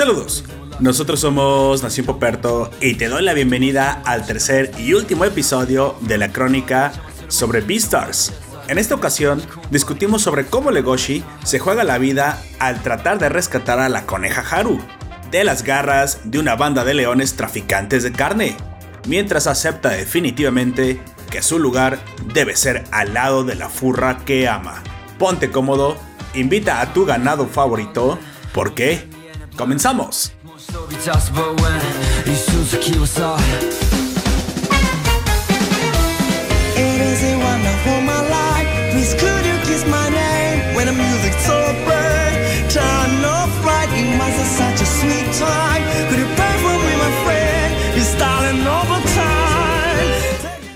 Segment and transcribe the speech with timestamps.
[0.00, 0.44] Saludos.
[0.78, 6.16] Nosotros somos Nación Poperto y te doy la bienvenida al tercer y último episodio de
[6.16, 6.92] la crónica
[7.28, 8.32] sobre Beastars.
[8.68, 13.78] En esta ocasión discutimos sobre cómo Legoshi se juega la vida al tratar de rescatar
[13.78, 14.80] a la coneja Haru
[15.30, 18.56] de las garras de una banda de leones traficantes de carne,
[19.06, 20.98] mientras acepta definitivamente
[21.30, 21.98] que su lugar
[22.32, 24.82] debe ser al lado de la furra que ama.
[25.18, 25.98] Ponte cómodo,
[26.32, 28.18] invita a tu ganado favorito,
[28.54, 29.09] porque
[29.60, 30.32] comenzamos.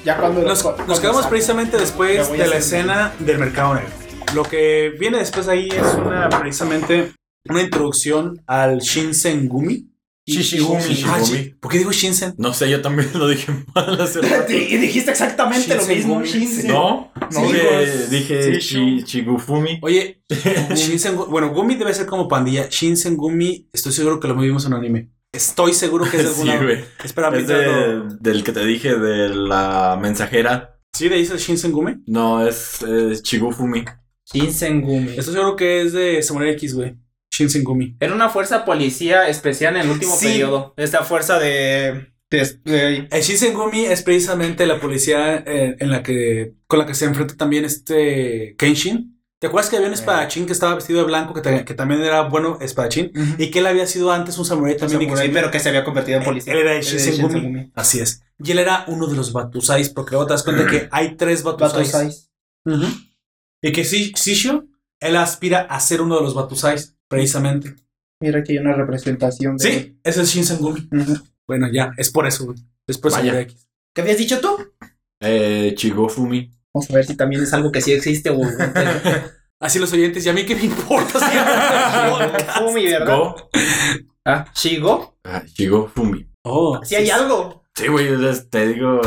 [0.04, 3.88] Ya cuando Nos, cuando nos quedamos precisamente después de la escena del mercado negro.
[4.34, 7.14] Lo que viene después ahí es una precisamente
[7.48, 9.90] una introducción al Shinsengumi.
[10.26, 10.82] Shishigumi.
[11.22, 12.34] Chi- ¿Por qué digo Shinsen?
[12.38, 14.50] No sé, yo también lo dije mal hace rato.
[14.52, 16.22] Y dijiste exactamente lo mismo.
[16.22, 16.68] Shinsen.
[16.68, 19.78] No, No, dije, dije Sí, Chigufumi.
[19.82, 20.22] Oye,
[20.74, 22.68] Shinsen, bueno, Gumi debe ser como pandilla.
[22.70, 25.10] Shinsengumi, estoy seguro que lo vimos en un anime.
[25.30, 26.62] Estoy seguro que es de Sí, alguna.
[26.64, 26.84] güey.
[27.04, 30.80] Espera, Es de- del que te dije de la mensajera.
[30.96, 31.96] ¿Sí le dice Shinsengumi?
[32.06, 33.84] No, es, es Chigufumi.
[34.32, 35.10] Shinsengumi.
[35.18, 36.94] Estoy seguro que es de Samurai X, güey.
[37.38, 37.96] Shinsengumi.
[38.00, 40.26] Era una fuerza policía especial en el último Sí.
[40.26, 40.74] periodo.
[40.76, 42.12] Esta fuerza de.
[42.30, 46.94] de- de- El Shinsengumi es precisamente la policía eh, en la que con la que
[46.94, 49.12] se enfrenta también este Kenshin.
[49.40, 52.00] ¿Te acuerdas que había un espadachín que estaba vestido de blanco que, ta- que también
[52.00, 55.02] era bueno espadachín y que él había sido antes un samurái también?
[55.02, 56.54] y que samurái, se- pero que se había convertido en policía.
[56.54, 57.34] Él era el Shinsengumi.
[57.34, 57.72] Shinsengumi.
[57.74, 58.22] Así es.
[58.42, 61.42] Y él era uno de los Batusais, porque luego te das cuenta que hay tres
[61.42, 61.92] Batusais.
[61.92, 62.30] Batosais.
[62.64, 62.86] Ujú.
[63.62, 64.64] Y que sí, Shisho,
[65.00, 67.74] él aspira a ser uno de los Batusais, precisamente.
[68.20, 69.64] Mira que hay una representación de.
[69.72, 70.88] Sí, es el Shinsengumi.
[70.92, 71.14] Ujú.
[71.46, 72.58] Bueno, ya, es por eso, güey.
[72.86, 73.26] Después Vaya.
[73.26, 73.68] Samurai X.
[73.94, 74.56] ¿Qué habías dicho tú?
[75.20, 76.50] Eh, Chigufumi.
[76.72, 78.38] Vamos a ver si también es algo que sí existe o.
[79.60, 81.18] Así los oyentes, y a mí qué me importa
[82.58, 83.16] si Fumi, ¿verdad?
[83.16, 83.36] Go.
[84.24, 85.16] Ah, Shigo.
[85.24, 86.26] Ah, Chigufumi.
[86.44, 87.64] Oh, Sí hay algo.
[87.74, 89.00] Sí, güey, es- te digo,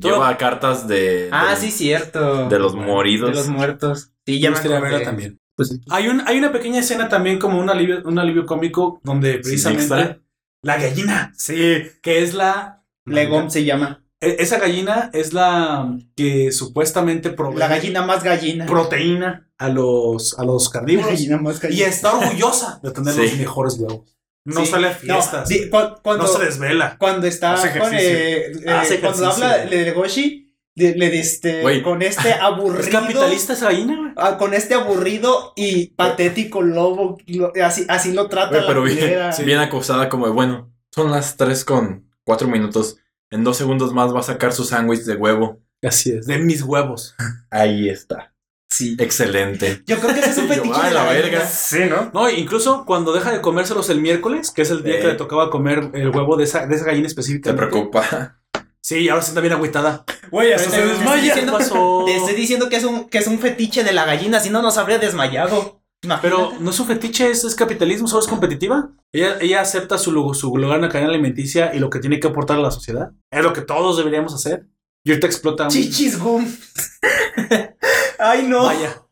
[0.00, 1.28] lleva cartas de...
[1.30, 2.48] Ah, de- sí, cierto.
[2.48, 3.30] De los moridos.
[3.30, 4.12] De los muertos.
[4.26, 5.38] Sí, Ya me me gustaría verla también.
[5.56, 9.34] Pues, Hay, un, hay una pequeña escena también como un alivio, un alivio cómico donde
[9.38, 10.20] precisamente
[10.62, 12.84] la gallina, sí, que es la...
[13.06, 14.04] Legom se llama.
[14.20, 18.66] E- Esa gallina es la que supuestamente provee La gallina más gallina.
[18.66, 21.86] proteína a los, a los La carnívoros gallina más y gallina.
[21.88, 23.20] está orgullosa de tener Sí.
[23.22, 24.16] los mejores huevos.
[24.44, 24.70] No Sí.
[24.70, 26.96] sale a No, fiestas, cu- cuando, no se desvela.
[26.98, 31.82] cuando está Hace con, eh, eh, Hace cuando habla de Legoshi, de, le este, Güey.
[31.82, 32.80] con este aburrido.
[32.80, 34.12] ¿Es capitalista esa gallina, güey?
[34.16, 38.82] ah, con este aburrido y patético lobo, lo- así, así lo trata Güey, la pero
[38.82, 42.96] bien, bien acosada como de, bueno, son las 3 con 4 minutos.
[43.30, 45.60] En dos segundos más va a sacar su sándwich de huevo.
[45.82, 47.14] Así es, de mis huevos.
[47.50, 48.34] Ahí está.
[48.68, 48.96] Sí.
[48.98, 49.82] Excelente.
[49.86, 51.38] Yo creo que ese es un fetiche de la la verga.
[51.38, 51.46] verga.
[51.46, 52.10] Sí, ¿no?
[52.12, 55.00] No, incluso cuando deja de comérselos el miércoles, que es el día Eh.
[55.00, 57.66] que le tocaba comer el huevo de esa, de esa gallina Te específicamente.
[57.68, 58.39] preocupa.
[58.82, 60.04] Sí, ahora se está bien agüitada.
[60.30, 61.22] Güey, hasta se desmaya.
[61.22, 62.02] diciendo- pasó?
[62.06, 64.62] Te estoy diciendo que es un, que es un fetiche de la gallina, si no
[64.62, 65.82] nos habría desmayado.
[66.02, 66.28] Imagínate.
[66.28, 68.88] Pero no es un fetiche, es, es capitalismo, solo es competitiva.
[69.12, 72.28] Ella, ella acepta su, su lugar en la cadena alimenticia y lo que tiene que
[72.28, 73.10] aportar a la sociedad.
[73.30, 74.66] Es lo que todos deberíamos hacer.
[75.04, 75.68] Y ahorita explota.
[75.68, 76.46] Chichis gum.
[78.18, 78.64] Ay, no.
[78.64, 79.02] Vaya.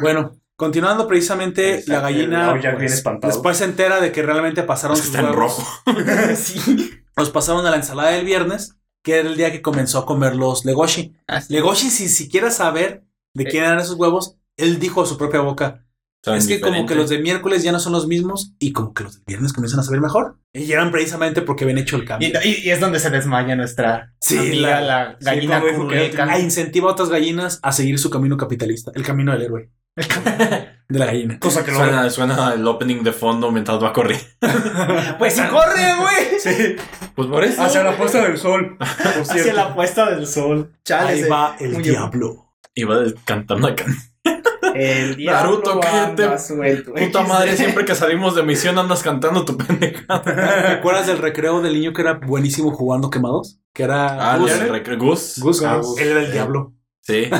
[0.00, 3.32] Bueno, continuando precisamente, la gallina ya pues, espantado.
[3.32, 5.62] después se entera de que realmente pasaron Es que sus está en rojo.
[6.36, 6.90] sí.
[7.16, 10.36] Los pasaron a la ensalada del viernes, que era el día que comenzó a comer
[10.36, 11.14] los Legoshi.
[11.26, 11.52] Así.
[11.52, 15.86] Legoshi, sin siquiera saber de quién eran esos huevos, él dijo a su propia boca,
[16.22, 18.92] Son es que como que los de miércoles ya no son los mismos y como
[18.92, 20.38] que los del viernes comienzan a saber mejor.
[20.52, 22.28] Y eran precisamente porque habían hecho el cambio.
[22.44, 26.24] y- y es donde se desmaya nuestra Sí, amiga, la- la, gallina que curruleca.
[26.30, 29.70] A incentiva a otras gallinas a seguir su camino capitalista, el camino del héroe.
[30.88, 31.38] de la gallina.
[31.38, 31.78] Cosa que no.
[31.78, 34.20] Suena, suena el opening de fondo mientras va a correr.
[35.18, 36.40] Pues sí, corre, güey.
[36.40, 36.76] Sí.
[37.14, 37.62] Pues por eso.
[37.62, 38.76] Hacia la puesta del sol.
[38.80, 40.72] Hacia la puesta del sol.
[40.84, 42.46] Chale, Ahí va el muy- diablo.
[42.74, 43.84] Iba cantando acá.
[44.74, 46.24] El Naruto, diablo cállate.
[46.24, 46.94] anda suelto.
[46.94, 50.22] Puta madre, siempre que salimos de misión andas cantando tu pendejada.
[50.22, 53.60] ¿Te acuerdas del recreo del niño que era buenísimo jugando quemados?
[53.74, 54.52] Que era Ah, Gus.
[54.52, 55.38] el recre- Gus.
[55.40, 55.98] Gus, Ah, Gus.
[55.98, 56.72] Él era el diablo.
[57.10, 57.30] Sí.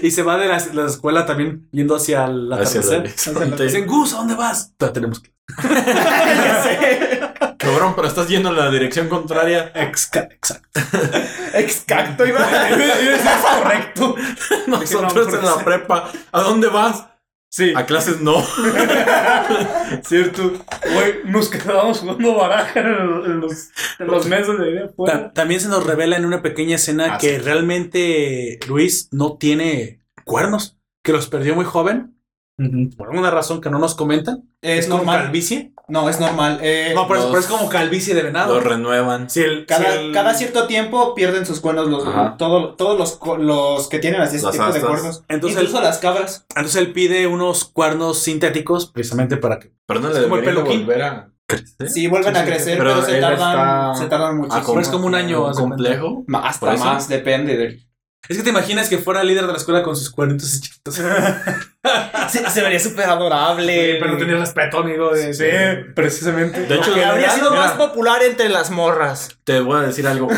[0.06, 3.14] y se va de la, la escuela también yendo hacia el atardecer.
[3.66, 4.72] Dicen, Gus, ¿a dónde vas?
[4.78, 5.32] Ya tenemos que.
[5.62, 7.20] Ya sé.
[7.58, 9.72] Cabrón, pero estás yendo en la dirección contraria.
[9.74, 10.68] Exca- Exacto.
[11.54, 12.40] Excacto, iba.
[12.40, 14.14] Es correcto.
[14.66, 16.10] Nosotros en la prepa.
[16.32, 17.04] ¿A dónde vas?
[17.56, 18.42] Sí, A clases no.
[20.02, 20.52] cierto.
[20.92, 24.90] Güey, nos quedábamos jugando baraja en, en los, en los meses de vida.
[25.06, 27.38] Ta- también se nos revela en una pequeña escena Ah, que sí.
[27.38, 32.13] realmente Luis no tiene cuernos, que los perdió muy joven,
[32.96, 34.44] por alguna razón que no nos comentan.
[34.62, 35.24] Es normal.
[35.24, 35.72] calvicie.
[35.86, 36.60] No, es normal.
[36.62, 38.54] eh, No, pero, es- los- pero es como calvicie de venado.
[38.54, 39.28] Lo renuevan.
[39.28, 42.36] Si el- cada, si el- cada cierto tiempo pierden sus cuernos los, Ajá.
[42.38, 45.24] todo- todos los, que tienen así ese tipo de cuernos.
[45.28, 46.46] Entonces Incluso las cabras.
[46.50, 49.72] Entonces él pide unos cuernos sintéticos precisamente para que.
[49.86, 50.86] Pero no le Es como el debería peluquín.
[50.86, 51.90] volver a crecer.
[51.90, 54.64] Sí, vuelven Sí, a crecer, pero pero, se, tardan, se tardan muchísimo.
[54.66, 55.48] Pero es como un año.
[55.48, 56.24] de complejo.
[56.28, 57.86] Ma- ¿Por Hasta más, depende del...
[58.28, 60.94] Es que te imaginas que fuera líder de la escuela con sus cuernitos chiquitos.
[62.30, 63.96] Se, se vería súper adorable.
[64.00, 65.10] Pero no tenía respeto, amigo.
[65.12, 65.44] De, sí,
[65.94, 66.62] precisamente.
[66.62, 69.28] De hecho, Que habría sido mira, más popular entre las morras.
[69.44, 70.28] te voy a decir algo.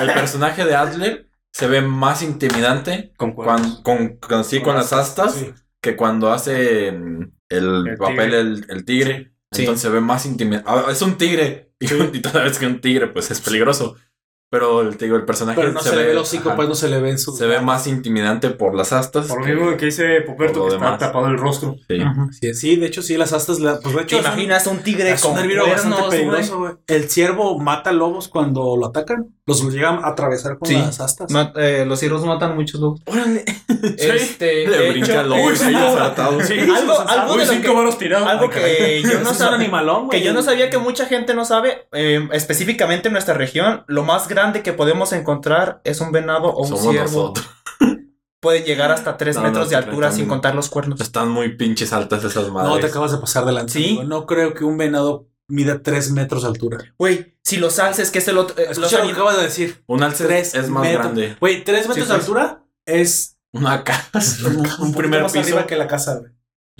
[0.00, 5.34] El personaje de Adler se ve más intimidante con con, con, sí, con las astas
[5.34, 5.52] Sí.
[5.80, 9.32] que cuando hace mm, el, El papel el, el tigre.
[9.50, 9.62] Sí.
[9.62, 10.70] Entonces se ve más intimidante.
[10.70, 11.72] Ah, Es un tigre.
[11.80, 11.86] Y,
[12.16, 13.96] y toda vez que un tigre, pues es peligroso.
[14.52, 16.68] Pero el, te digo, el personaje Pero no se, le ve el hocico, ajá, pues
[16.68, 17.34] no se le ve en su.
[17.34, 19.26] se ve más intimidante por las astas.
[19.28, 21.76] Por lo que- mismo que dice Poperto, que está tapado el rostro.
[21.88, 21.96] sí.
[22.38, 23.60] Sí, sí, de hecho, sí, las astas.
[23.60, 26.72] la- pues de ¿Te hecho, imaginas un tigre con un herbívoro bastante cuernos, peligroso, güey?
[26.72, 26.82] güey.
[26.86, 29.28] El ciervo mata lobos cuando lo atacan.
[29.44, 30.74] Los llegan a atravesar con Sí.
[30.76, 31.28] las astas.
[31.32, 33.00] Ma- eh, los ciervos matan muchos lobos.
[33.06, 33.44] Órale.
[33.98, 36.20] Este, Le brinca hecho, el lobo y es ahí algo- algo,
[37.08, 38.28] algo de que, varos tirados.
[38.28, 39.56] algo que yo no sabía.
[39.56, 43.82] animalón, Que yo no sabía que mucha gente no sabe, eh, específicamente en nuestra región,
[43.88, 47.02] lo más grande que podemos encontrar es un venado o un Somos ciervo.
[47.34, 47.50] nosotros.
[48.40, 51.00] Puede llegar hasta 3 No, metros no, de altura sin contar los cuernos.
[51.00, 52.70] Están muy pinches altas esas madres.
[52.72, 53.72] No, te acabas de pasar delante.
[53.72, 53.84] Sí.
[53.98, 54.04] amigo.
[54.04, 56.78] No creo que un venado mida 3 metros de altura.
[56.98, 58.58] Güey, si los alces, que es el otro.
[58.60, 59.82] eh, Escucha lo que acabas de decir.
[59.86, 61.36] Un alce 3 es más grande.
[61.40, 62.20] Güey, 3 metros de pues.
[62.20, 64.46] altura es Una casa.
[64.48, 65.44] un, Un, primer más piso.
[65.44, 66.32] arriba que la casa, güey.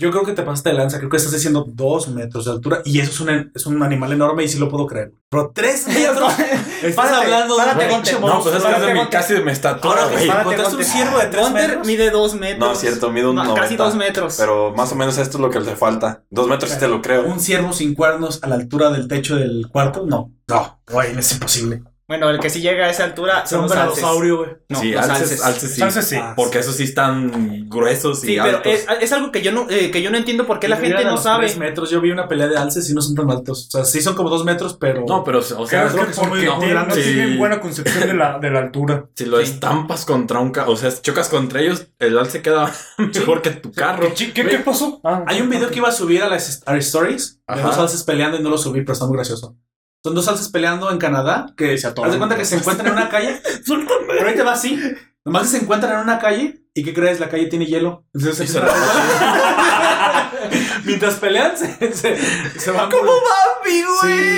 [0.03, 0.97] Yo creo que te pasaste de lanza.
[0.97, 2.81] Creo que estás diciendo 2 metros de altura.
[2.83, 5.13] Y eso es un, es un animal enorme y sí lo puedo creer.
[5.29, 6.33] Pero 3 metros.
[6.39, 8.19] Estás Párate, hablando de un pinche.
[8.19, 11.43] No, pues es que casi de mi estatura, Ahora que ¿encontraste un ciervo de 3
[11.47, 11.87] Gunter metros?
[11.87, 12.59] mide 2 metros.
[12.59, 13.61] No, es cierto, mido un No, 90.
[13.61, 14.35] Casi 2 metros.
[14.37, 16.23] Pero más o menos esto es lo que le falta.
[16.29, 17.23] Dos metros sí te lo creo.
[17.25, 20.33] Un ciervo sin cuernos a la altura del techo del cuarto, no.
[20.49, 21.81] No, güey, es imposible.
[22.05, 24.03] Bueno, el que sí llega a esa altura Es son un los alces.
[24.03, 24.49] güey.
[24.67, 25.81] No, sí, los alces, alces.
[25.81, 26.15] alces sí.
[26.19, 29.67] Ah, Porque esos sí están gruesos y Sí, pero es, es algo que yo no,
[29.69, 31.45] eh, que yo no entiendo por qué la gente no sabe.
[31.45, 31.89] 3 metros.
[31.89, 33.67] Yo vi una pelea de alces y no son tan altos.
[33.67, 35.05] O sea, sí son como 2 metros, pero.
[35.07, 37.03] No, pero, o sea, Creo que que son muy- no grandes.
[37.03, 37.37] tienen Sí.
[37.37, 39.05] buena concepción de la, de la altura.
[39.15, 39.43] si lo Sí.
[39.43, 43.51] estampas contra un carro, o sea, si chocas contra ellos, el alce queda mejor que
[43.51, 44.09] tu carro.
[44.15, 44.99] ¿Qué, qué, qué pasó?
[45.05, 47.67] Ah, Hay un video que iba a subir a las a stories de Ajá.
[47.69, 49.55] dos alces peleando y no lo subí, pero está muy gracioso.
[50.03, 52.09] Son dos alces peleando en Canadá que se atoran.
[52.09, 53.41] haz de cuenta que se encuentran en una calle.
[54.07, 54.77] pero ahí te va así.
[55.23, 57.21] Nomás que se encuentran en una calle y ¿qué crees?
[57.21, 58.03] La calle tiene hielo.
[58.13, 58.59] Entonces se
[60.83, 62.17] Mientras pelean se, se,
[62.59, 62.91] se van.
[62.91, 64.35] ¿Cómo Papi, Sí.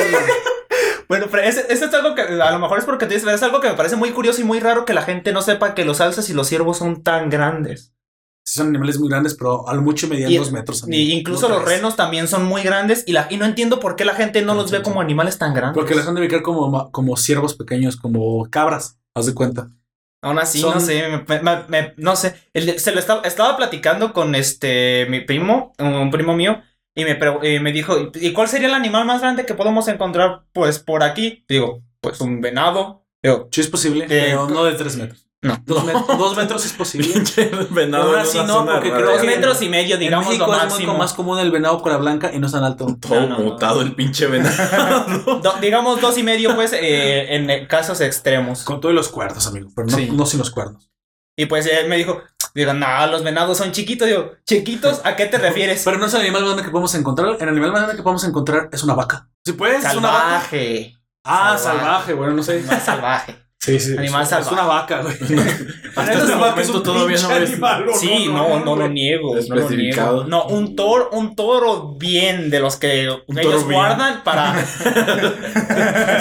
[1.07, 3.61] Bueno, pero ese- es algo que a lo mejor es porque te dices, es algo
[3.61, 6.01] que me parece muy curioso y muy raro que la gente no sepa que los
[6.01, 7.94] alces y los ciervos son tan grandes.
[8.55, 10.83] Son animales muy grandes, pero a lo mucho medían Y- dos metros.
[10.87, 11.77] Y incluso los tres.
[11.77, 14.55] renos también son muy grandes y, la, y no entiendo por qué la gente no
[14.55, 15.75] los ve como animales tan grandes.
[15.79, 18.97] Porque las han de ubicar como, como ciervos pequeños, como cabras.
[19.13, 19.69] Haz de cuenta.
[20.21, 22.35] Aún así, Son- no sé, me- me- me- no sé.
[22.53, 26.61] El se lo estaba, estaba platicando con este mi primo, un primo mío,
[26.95, 30.45] y me, y me dijo, ¿y cuál sería el animal más grande que podemos encontrar
[30.53, 31.45] pues por aquí?
[31.47, 33.05] Digo, pues un venado.
[33.21, 35.24] Digo, Sí es posible, pero no de tres metros.
[35.45, 35.61] No.
[35.65, 37.07] Dos, met- dos metros es posible.
[37.13, 40.53] Pinche venado así una no, porque creo Dos metros y medio, digamos en lo México
[40.53, 40.93] es muy máximo.
[40.93, 42.87] co- más común el venado con la blanca y no es tan alto.
[42.99, 43.43] Todo No, no, no.
[43.45, 45.39] mutado el pinche venado.
[45.43, 48.63] Do- digamos dos y medio, pues, eh, en eh, casos extremos.
[48.63, 50.09] Con todos los cuernos, amigo, pero no, Sí.
[50.11, 50.89] no sin los cuernos.
[51.37, 52.21] Y pues él me dijo,
[52.53, 54.07] digo, no, los venados son chiquitos.
[54.07, 55.01] Digo, ¿chiquitos?
[55.03, 55.81] ¿A qué te refieres?
[55.83, 57.35] Pero no es el animal más grande que podemos encontrar.
[57.39, 59.27] El animal más grande que podemos encontrar es una vaca.
[59.43, 60.19] Si puedes, es una vaca.
[60.23, 60.97] salvaje.
[61.25, 61.79] Ah, Salvaje.
[61.79, 62.63] salvaje, bueno, no sé.
[62.79, 63.35] Salvaje.
[63.65, 63.97] Sí, sí.
[63.97, 64.47] Animal es, salvaje.
[64.47, 65.15] Es una vaca, güey.
[65.95, 68.75] Hasta este vaca es un momento todavía no es animal, ¿o Sí, no, no, lo
[68.75, 68.89] güey.
[68.89, 69.35] niego.
[69.49, 70.23] No lo niego.
[70.25, 73.79] No, un toro, un toro bien de los que Un ellos toro bien.
[73.79, 74.53] guardan para.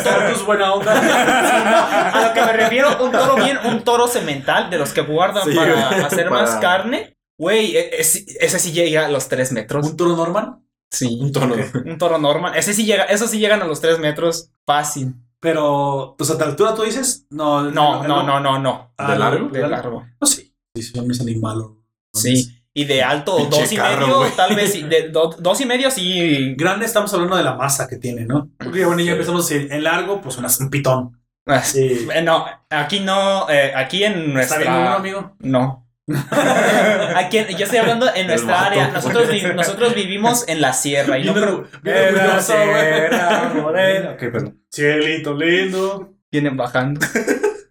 [0.05, 0.93] Toro es buena onda.
[2.15, 5.45] a lo que me refiero, un toro bien, un toro semental de los que guardan
[5.45, 7.17] Sí, para güey, hacer más carne.
[7.39, 9.87] Güey, e- ese, ese sí llega a los 3 metros.
[9.87, 10.57] ¿Un toro normal?
[10.91, 11.19] Sí.
[11.21, 11.57] Un tono.
[11.85, 12.53] Un toro normal.
[12.57, 15.15] Ese sí llega, esos sí llegan a los 3 metros fácil.
[15.45, 17.27] Pero, o sea, ¿de altura tú dices?
[17.29, 18.95] No, No, no, no, no, no.
[18.97, 19.49] Ah, ¿De largo?
[19.51, 20.03] De largo.
[20.19, 20.55] No, sí.
[20.75, 21.67] Sí, son mis animales.
[22.15, 22.63] Sí.
[22.73, 24.89] Y de alto, Pinche dos y carro, medio, tal vez.
[24.89, 26.55] De, do- dos y medio sí.
[26.57, 28.49] Grande estamos hablando de la masa que tiene, ¿no?
[28.59, 31.21] Porque bueno, ya empezamos a decir, en largo, pues una- un pitón.
[31.47, 32.09] Ah, Sí.
[32.25, 34.59] No, aquí no, eh, aquí en ¿Está nuestra...
[34.61, 35.37] bien número, amigo?
[35.41, 35.84] No.
[36.31, 37.49] ¿A quién?
[37.57, 38.89] Yo estoy hablando en nuestra área.
[38.89, 41.67] Nosotros, vi- nosotros vivimos en la sierra y no creo.
[41.85, 44.11] En la sierra morena.
[44.11, 44.61] Ok, perdón.
[44.71, 46.15] Cielito lindo.
[46.31, 47.01] Vienen bajando.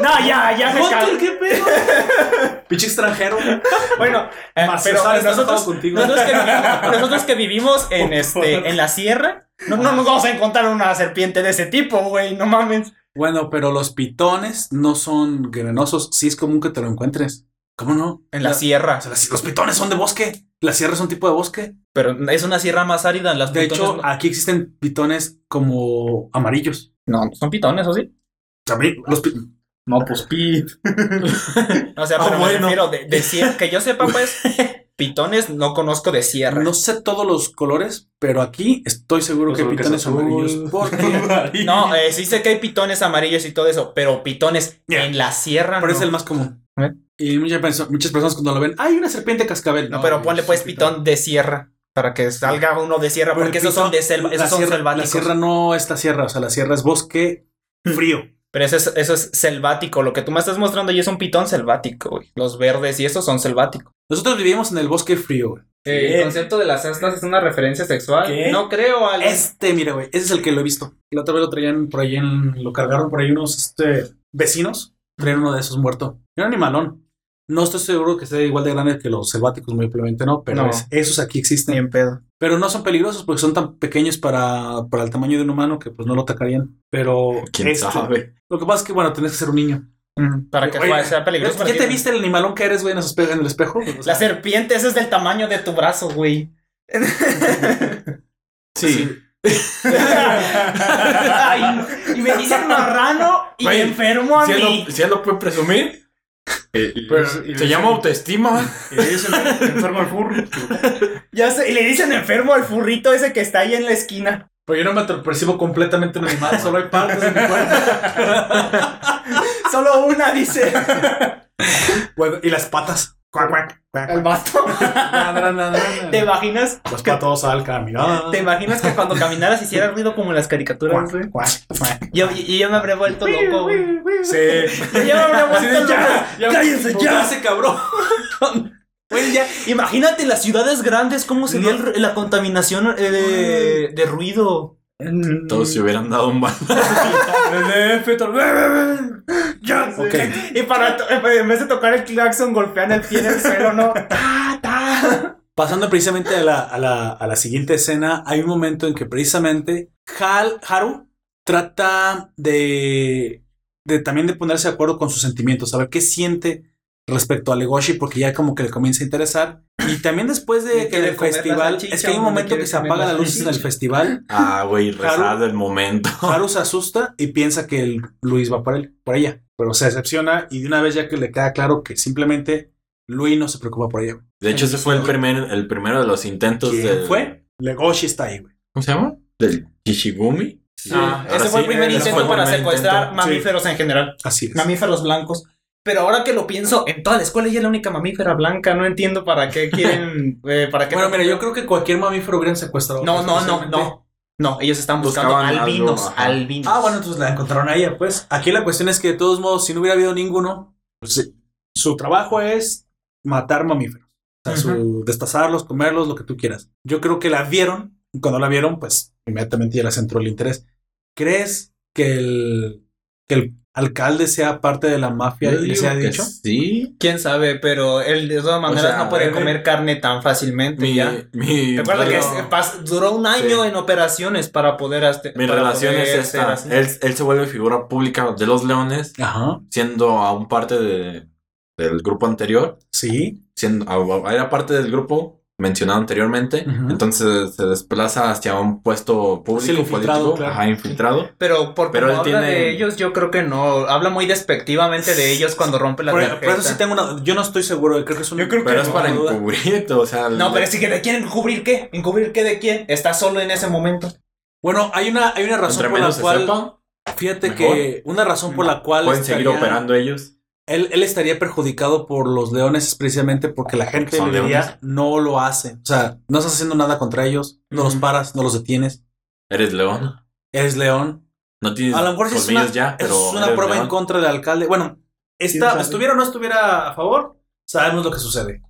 [0.00, 1.18] No, ya, ya me calmo.
[1.18, 1.64] ¿qué pedo?
[2.68, 3.38] Pinche extranjero.
[3.96, 5.98] Bueno, eh, pero nosotros, contigo.
[6.00, 10.24] nosotros, que vivimos, nosotros que vivimos en este en la sierra, no, no nos vamos
[10.26, 12.92] a encontrar una serpiente de ese tipo, güey, no mames.
[13.16, 16.08] Bueno, pero los pitones no son venenosos.
[16.12, 17.46] Sí es común que te lo encuentres.
[17.76, 18.22] ¿Cómo no?
[18.30, 18.98] En la sierra.
[18.98, 20.44] O sea, las- los pitones son de bosque.
[20.60, 21.74] La sierra es un tipo de bosque.
[21.92, 25.38] Pero es una sierra más árida en las De pitones hecho, no- aquí existen pitones
[25.48, 26.92] como amarillos.
[27.06, 28.16] no, son pitones, ¿o sí?
[29.06, 29.34] Los pi-
[29.86, 30.70] No, pues pit.
[31.96, 32.68] O sea, Ah, pero me bueno.
[32.68, 34.38] refiero de, de sierra, que yo sepa, pues,
[34.96, 36.62] pitones no conozco de sierra.
[36.62, 40.70] no sé todos los colores, pero aquí estoy seguro Pues que pitones amarillos.
[40.70, 45.18] Porque No, eh, sí sé que hay pitones amarillos y todo eso, pero pitones en
[45.18, 45.98] la sierra pero no.
[45.98, 46.66] es el más común.
[46.78, 46.92] ¿Eh?
[47.18, 49.90] Y muchas, muchas personas cuando lo ven, hay una serpiente cascabel.
[49.90, 53.58] No, pero ponle es pues pitón de sierra para que salga uno de sierra, porque
[53.58, 56.28] esos son de selva, la esos son sierra, La sierra no es la sierra, o
[56.28, 57.46] sea, la sierra es bosque
[57.84, 58.33] frío.
[58.54, 60.04] Pero eso es, eso es selvático.
[60.04, 62.30] Lo que tú me estás mostrando ahí es un pitón selvático, güey.
[62.36, 63.92] Los verdes y esos son selváticos.
[64.08, 65.62] Nosotros vivimos en el bosque frío, güey.
[65.84, 68.28] el concepto de las astas es una referencia sexual.
[68.28, 68.52] ¿Qué?
[68.52, 69.26] No creo, Alan.
[69.26, 70.94] Este, mira, güey, ese es el que lo he visto.
[71.10, 74.94] La otra vez lo traían por ahí en, lo cargaron por ahí unos este, vecinos.
[75.18, 76.20] Traían uno de esos muerto.
[76.36, 77.03] Era un animalón.
[77.48, 80.62] No estoy seguro que sea igual de grande que los selváticos, muy probablemente no, pero
[80.64, 80.70] No.
[80.70, 81.74] es- esos aquí existen.
[81.74, 82.22] Bien pedo.
[82.38, 85.78] Pero no son peligrosos porque son tan pequeños para, para el tamaño de un humano
[85.78, 86.80] que pues no lo atacarían.
[86.90, 88.34] Pero ¿Quién este- sabe?
[88.48, 89.88] Lo que pasa es que, bueno, tenés que ser un niño.
[90.50, 91.66] Para que Oye, ser peligroso.
[91.66, 93.80] ¿Ya te viste el animalón que eres, güey, en, en el espejo?
[94.06, 96.50] La serpiente, ese es del tamaño de tu brazo, güey.
[98.76, 99.08] Sí.
[99.84, 101.86] Ay,
[102.16, 104.84] y me dicen marrano y enfermo a Si él, mí.
[104.86, 106.03] lo, si él lo puede presumir.
[106.74, 108.62] Eh, Pero- se llama autoestima.
[108.90, 110.34] Y le dicen enfermo al furro.
[111.32, 114.50] Ya sé, y le dicen enfermo al furrito ese que está ahí en la esquina.
[114.66, 117.74] Pero yo no me percibo completamente un animal, solo hay partes de mi cuerpo.
[119.70, 120.72] Solo una, dice.
[122.16, 123.16] Bueno, y las patas.
[123.34, 124.10] Cuac, cuac, cuac.
[124.10, 124.64] El vato.
[126.12, 126.22] ¿Te na.
[126.22, 126.80] imaginas?
[126.88, 128.30] Los patos al caminar.
[128.30, 131.28] ¿Te imaginas que cuando caminaras hiciera ruido como en las caricaturas, güey?
[131.30, 132.10] Cuac, cuac.
[132.12, 133.98] Yo, y yo me habré vuelto loco, güey.
[134.22, 134.36] Sí.
[134.94, 135.94] Yo me habré vuelto
[136.38, 136.52] loco.
[136.52, 137.24] ¡Cállense ya!
[137.24, 137.76] ese cabrón!
[139.10, 144.06] Güey, ya, imagínate las ciudades grandes cómo sería el la contaminación eh, de, de
[145.48, 146.54] Todos se hubieran dado un bal.
[147.52, 148.32] El DF, todo-
[149.62, 150.14] Ya, Ok.
[150.54, 153.72] Y para to- en vez de tocar el claxon, golpean el pie en el suelo,
[153.72, 153.92] ¿no?
[154.08, 155.38] Ta, ta.
[155.54, 159.06] Pasando precisamente a la, a, la, a la siguiente escena, hay un momento en que
[159.06, 161.08] precisamente Hal, Haru
[161.46, 163.44] trata de,
[163.86, 166.73] de también de ponerse de acuerdo con sus sentimientos, saber qué siente
[167.06, 169.62] respecto a Legoshi, porque ya como que le comienza a interesar.
[169.88, 173.06] Y también después de que el festival, es que hay un momento que se apaga
[173.06, 175.40] la luz en el festival, Ah, güey, rezar Haru.
[175.42, 176.08] del momento.
[176.22, 179.84] Haru se asusta y piensa que el Luis va por él, por ella, pero se
[179.86, 182.72] decepciona y de una vez ya que le queda claro que simplemente
[183.06, 184.16] Luis no se preocupa por ella.
[184.40, 187.44] De hecho, ese fue el, primer, el primero de los intentos ¿Quién del- fue?
[187.58, 188.54] Legoshi está ahí, güey.
[188.72, 189.16] ¿Cómo se llama?
[189.38, 190.60] Del Kishigumi.
[190.92, 193.16] Ah, ahora ese fue el sí, primer intento el para secuestrar intento.
[193.26, 194.16] mamíferos en general.
[194.24, 194.54] Así es.
[194.56, 195.44] Mamíferos blancos.
[195.84, 198.74] Pero ahora que lo pienso, en toda la escuela ella es la única mamífera blanca.
[198.74, 200.40] No entiendo para qué quieren.
[200.48, 203.04] eh, para qué Bueno, mira, yo creo que cualquier mamífero hubieran secuestrado.
[203.04, 204.00] No, no, no, no.
[204.36, 206.12] No, ellos están buscando Buscaban albinos.
[206.16, 206.72] albinos.
[206.72, 208.26] Ah, bueno, entonces la encontraron a ella, pues.
[208.30, 211.32] Aquí la cuestión es que de todos modos, si no hubiera habido ninguno, pues,
[211.76, 212.88] su trabajo es
[213.24, 214.08] matar mamíferos.
[214.44, 216.68] O sea, su, destazarlos, comerlos, lo que tú quieras.
[216.84, 220.26] Yo creo que la vieron, y cuando la vieron, pues inmediatamente ya les entró el
[220.28, 220.66] interés.
[221.16, 222.84] ¿Crees que el,
[223.28, 226.22] que el alcalde sea parte de la mafia Yo y haya que dicho?
[226.22, 226.94] Sí.
[226.98, 230.94] Quién sabe, pero él de todas maneras sea, no puede comer carne tan fácilmente Mi,
[230.94, 231.12] ya.
[231.32, 233.68] mi, Recuerda que es- duró un año Sí.
[233.68, 235.36] en operaciones para poder hacer.
[235.36, 236.54] mi relación es esta.
[236.70, 241.26] Él, él se vuelve figura pública de los leones, Ajá, siendo aún parte de,
[241.76, 242.78] del grupo anterior.
[242.92, 243.40] sí.
[243.56, 246.64] Siendo, era parte del grupo mencionado anteriormente.
[246.90, 250.52] Entonces se desplaza hacia un puesto público, Sí, infiltrado, político, claro.
[250.52, 251.30] ajá, infiltrado.
[251.38, 253.86] Pero por Pero como él habla tiene- de ellos, yo creo que no.
[253.86, 256.40] Habla muy despectivamente de ellos cuando rompe la tarjeta.
[256.40, 257.22] por eso sí tengo una.
[257.22, 258.04] Yo no estoy seguro.
[258.04, 258.38] Creo que es un.
[258.38, 259.08] Yo creo Pero es no para
[259.98, 260.28] o sea.
[260.28, 261.88] No, pero sí que de quién encubrir qué.
[261.92, 262.84] ¿Encubrir qué de quién?
[262.88, 264.12] Está solo en ese momento.
[264.62, 266.40] Bueno, hay una, hay una razón entre por la cual.
[266.40, 266.80] sepa,
[267.16, 267.74] Fíjate mejor.
[267.74, 269.04] que una razón por la cual.
[269.04, 270.33] pueden seguir operando ellos.
[270.66, 275.18] Él, él estaría perjudicado por los leones es precisamente porque la gente le diría no
[275.20, 275.74] lo hace.
[275.74, 279.04] O sea, no estás haciendo nada contra ellos, no los paras, no los detienes.
[279.50, 280.14] Eres león.
[280.52, 281.28] Eres león.
[281.60, 284.18] No tienes A lo mejor es una, ya, es pero una eres prueba en contra
[284.18, 284.66] del alcalde.
[284.66, 284.98] Bueno,
[285.38, 285.82] sabe?
[285.82, 288.62] estuviera o no estuviera a favor, sabemos lo que sucede.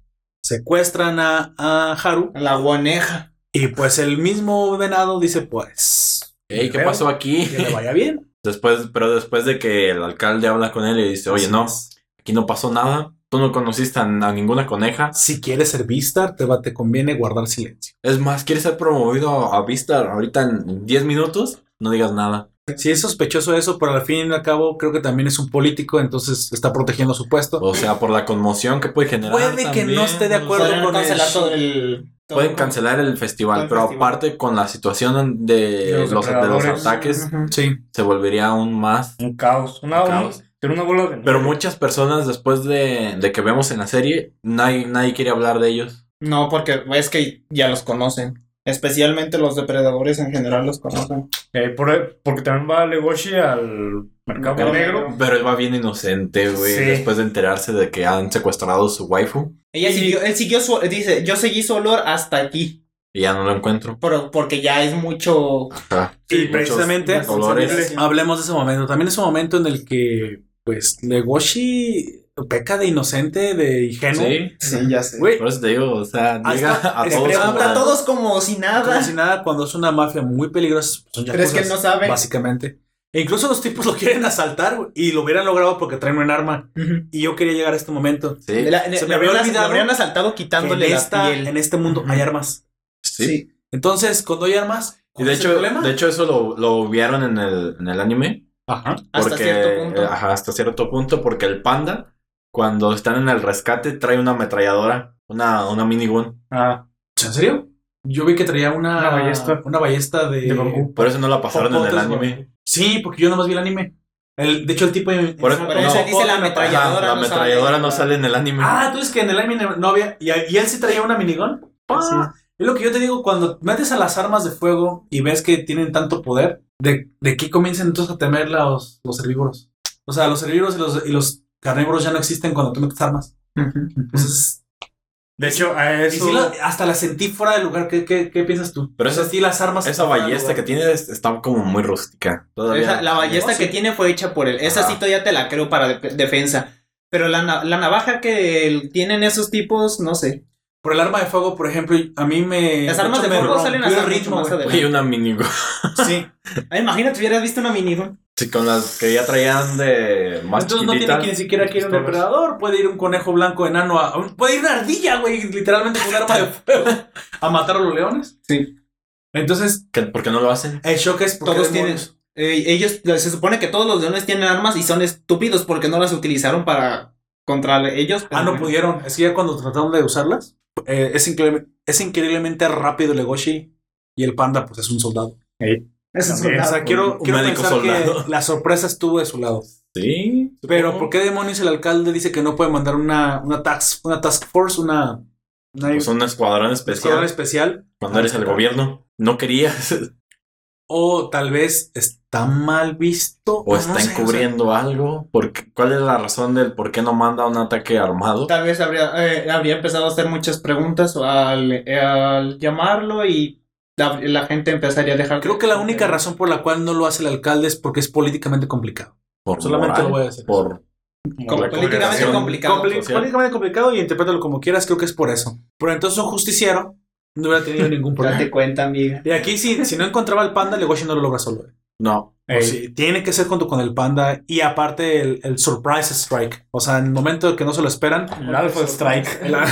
[0.43, 3.33] Secuestran a, a Haru La guaneja.
[3.53, 7.47] y pues el mismo venado dice pues Ey, ¿qué pasó aquí?
[7.47, 8.34] que le vaya bien.
[8.45, 11.65] Después, pero después de que el alcalde habla con él y dice, oye, Así no,
[11.65, 11.91] es.
[12.21, 13.13] aquí no pasó nada.
[13.31, 15.13] Tú no conociste a, a ninguna coneja.
[15.13, 17.95] Si quieres ser Vistar, te, va, te conviene guardar silencio.
[18.03, 21.63] Es más, ¿quieres ser promovido a Vista ahorita en 10 minutos?
[21.81, 22.51] No digas nada.
[22.77, 25.51] Sí, es sospechoso eso, pero al fin y al cabo creo que también es un
[25.51, 27.59] político, entonces está protegiendo su puesto.
[27.61, 29.33] O sea, por la conmoción que puede generar.
[29.33, 32.11] Puede que no esté de acuerdo con cancelar el- todo el.
[32.27, 34.09] Todo- Pueden cancelar el festival, el pero festival.
[34.09, 36.87] aparte con la situación de, De los los, de los depredadores.
[36.87, 37.29] ataques.
[37.51, 37.77] Sí.
[37.93, 39.17] se volvería aún más.
[39.21, 39.83] Un caos.
[39.83, 40.43] Una, Un caos.
[40.61, 44.33] Era una bola de Pero muchas personas después de, de que vemos en la serie,
[44.43, 46.07] nadie, nadie quiere hablar de ellos.
[46.21, 48.44] No, porque es que ya los conocen.
[48.67, 51.29] Especialmente los depredadores en general los conocen.
[51.53, 55.15] Eh, por- porque también va Legoshi al mercado negro.
[55.19, 56.85] Pero él va bien inocente, güey, Sí.
[56.85, 60.79] después de enterarse de que han secuestrado su waifu Ella Y- siguió, él siguió su,
[60.89, 62.81] dice, yo seguí su olor hasta aquí.
[63.17, 63.97] y ya no lo encuentro.
[64.01, 65.69] Pero, porque ya es mucho.
[65.73, 66.19] Ajá.
[66.29, 67.95] Y precisamente colores.
[67.97, 68.87] hablemos de ese momento.
[68.87, 74.25] También es un momento en el que, pues, Legoshi peca de inocente, de ingenuo.
[74.27, 75.19] Sí, Sí, ya sé.
[75.19, 77.39] Por eso te digo, o sea, llega a todos.
[77.39, 78.83] como- a todos como si nada.
[78.83, 82.09] como si nada, cuando es una mafia muy peligrosa, son Pero es que no sabe.
[82.09, 82.81] Básicamente.
[83.13, 86.71] E incluso los tipos lo quieren asaltar y lo hubieran logrado porque traen un arma.
[87.13, 88.37] Y yo quería llegar a este momento.
[88.45, 91.47] Sí, La- Se me había habrían- olvidado habrían asaltado quitándole en, la esta, piel.
[91.47, 92.67] en este mundo hay armas.
[93.03, 93.51] sí.
[93.71, 95.81] Entonces, cuando hay armas, Y ¿cuál de es el hecho, problema?
[95.81, 98.47] de hecho eso lo, lo vieron en el, en el anime.
[98.69, 98.95] Ajá.
[99.13, 100.03] Hasta cierto punto.
[100.03, 102.14] eh, ajá, hasta cierto punto, porque el panda,
[102.55, 106.41] cuando están en el rescate, trae una ametralladora, una, una minigun.
[106.53, 106.87] Ah,
[107.21, 107.69] ¿En serio?
[108.05, 109.61] Yo vi que traía una, Una ballesta.
[109.65, 110.43] Una ballesta de.
[110.43, 110.95] De bambú.
[110.95, 112.53] Por eso no la pasaron en el anime.
[112.65, 113.97] Sí, porque yo nomás vi el anime.
[114.37, 115.11] El, de hecho, el tipo.
[115.41, 117.09] Por eso- no, dice la ametralladora.
[117.09, 117.83] la no ametralladora sale.
[117.83, 118.63] no sale en el anime.
[118.65, 120.17] Ah, tú dices que en el anime no había.
[120.21, 121.61] Y, y él sí traía una minigun.
[121.89, 125.23] Ah, Es lo que yo te digo, cuando metes a las armas de fuego y
[125.23, 129.71] ves que tienen tanto poder, ¿de, de qué comienzan entonces a temer los, los herbívoros?
[130.05, 133.01] O sea, los herbívoros y los, y los carnívoros ya no existen cuando tú metes
[133.01, 133.35] armas.
[133.57, 134.65] Entonces,
[135.37, 136.27] de hecho, a y eso.
[136.27, 137.89] sí la- hasta la sentí fuera de lugar.
[137.89, 138.95] ¿Qué, qué, qué piensas tú?
[138.97, 139.87] Pero O sea, esa- sí, las armas.
[139.87, 142.49] Esa de ballesta que tiene es- está como muy rústica.
[142.55, 142.83] Todavía.
[142.85, 143.71] Esa- la ballesta No, que sí.
[143.71, 144.59] tiene fue hecha por él.
[144.61, 144.91] Esa Ajá.
[144.91, 146.69] sí todavía te la creo para de- defensa.
[147.11, 150.45] Pero la, la navaja que tienen esos tipos, no sé.
[150.83, 152.83] Por el arma de fuego, por ejemplo, a mí me.
[152.83, 154.79] Las armas hecho, de me fuego salen el mucho más adelante.
[154.79, 155.47] Y una minigun.
[156.07, 156.27] Sí.
[156.71, 158.21] Ah, imagínate, hubieras visto una minigun.
[158.37, 161.87] Sí, con las que ya traían de más Entonces no tiene ni siquiera que ir
[161.87, 162.59] un depredador.
[162.59, 164.35] Puede ir un conejo blanco enano a.
[164.37, 166.85] puede ir una ardilla, güey, literalmente con un arma de fuego
[167.41, 168.39] a matar a los leones.
[168.43, 168.77] Sí.
[169.33, 170.81] Entonces, ¿Qué- ¿Por qué no lo hacen?
[170.85, 171.97] el shock es porque Todos tienen.
[172.37, 175.99] eh, ellos, se supone que todos los leones tienen armas y son estúpidos porque no
[176.01, 177.15] las utilizaron para
[177.47, 178.27] contra ellos.
[178.31, 179.01] Ah, no pudieron.
[179.07, 183.73] Es que ya cuando trataron de usarlas, eh, es, increíble- es increíblemente rápido el Legoshi
[184.17, 185.37] y el panda, pues es un soldado.
[185.61, 186.61] Eso es También.
[186.61, 188.25] O sea, quiero, un quiero médico pensar soldado.
[188.25, 189.63] que la sorpresa estuvo de su lado.
[189.95, 190.57] Sí.
[190.67, 190.99] Pero.
[190.99, 194.45] ¿por qué demonios el alcalde dice que no puede mandar una, una, task, una task
[194.47, 195.21] force, una,
[195.77, 196.97] una Pues un escuadrón especial.
[196.99, 197.87] escuadrón especial?
[198.01, 199.07] Cuando eres el gobierno.
[199.19, 199.95] No querías.
[200.87, 203.61] O tal vez está mal visto.
[203.61, 205.29] O no está sé, o sea, encubriendo algo.
[205.33, 208.47] ¿Por qué- ¿Cuál es la razón del por qué no manda un ataque armado?
[208.47, 213.64] Tal vez habría, eh, habría empezado a hacer muchas preguntas al, al llamarlo y
[213.97, 215.41] la, la gente empezaría a dejar.
[215.41, 218.01] Creo que la única razón por la cual no lo hace el alcalde es porque
[218.01, 219.17] es políticamente complicado.
[219.45, 220.47] Por Solamente moral, lo voy a decir.
[220.47, 220.83] Por
[221.47, 222.83] Como políticamente complicado.
[222.83, 223.15] Compli- social.
[223.19, 225.59] políticamente complicado y interprétalo como quieras, creo que es por eso.
[225.79, 226.97] Pero entonces un justiciero
[227.37, 228.39] no hubiera tenido ningún problema.
[228.39, 229.23] Date cuenta, amiga.
[229.25, 231.65] Y aquí, si, si no encontraba el panda, Legoshi no lo logra solo.
[232.01, 232.35] No.
[232.49, 236.67] O sí, tiene que ser junto con el panda y aparte el, el surprise strike.
[236.73, 239.43] O sea, en el momento de que no se lo esperan, El Alpha Strike.
[239.49, 239.65] la,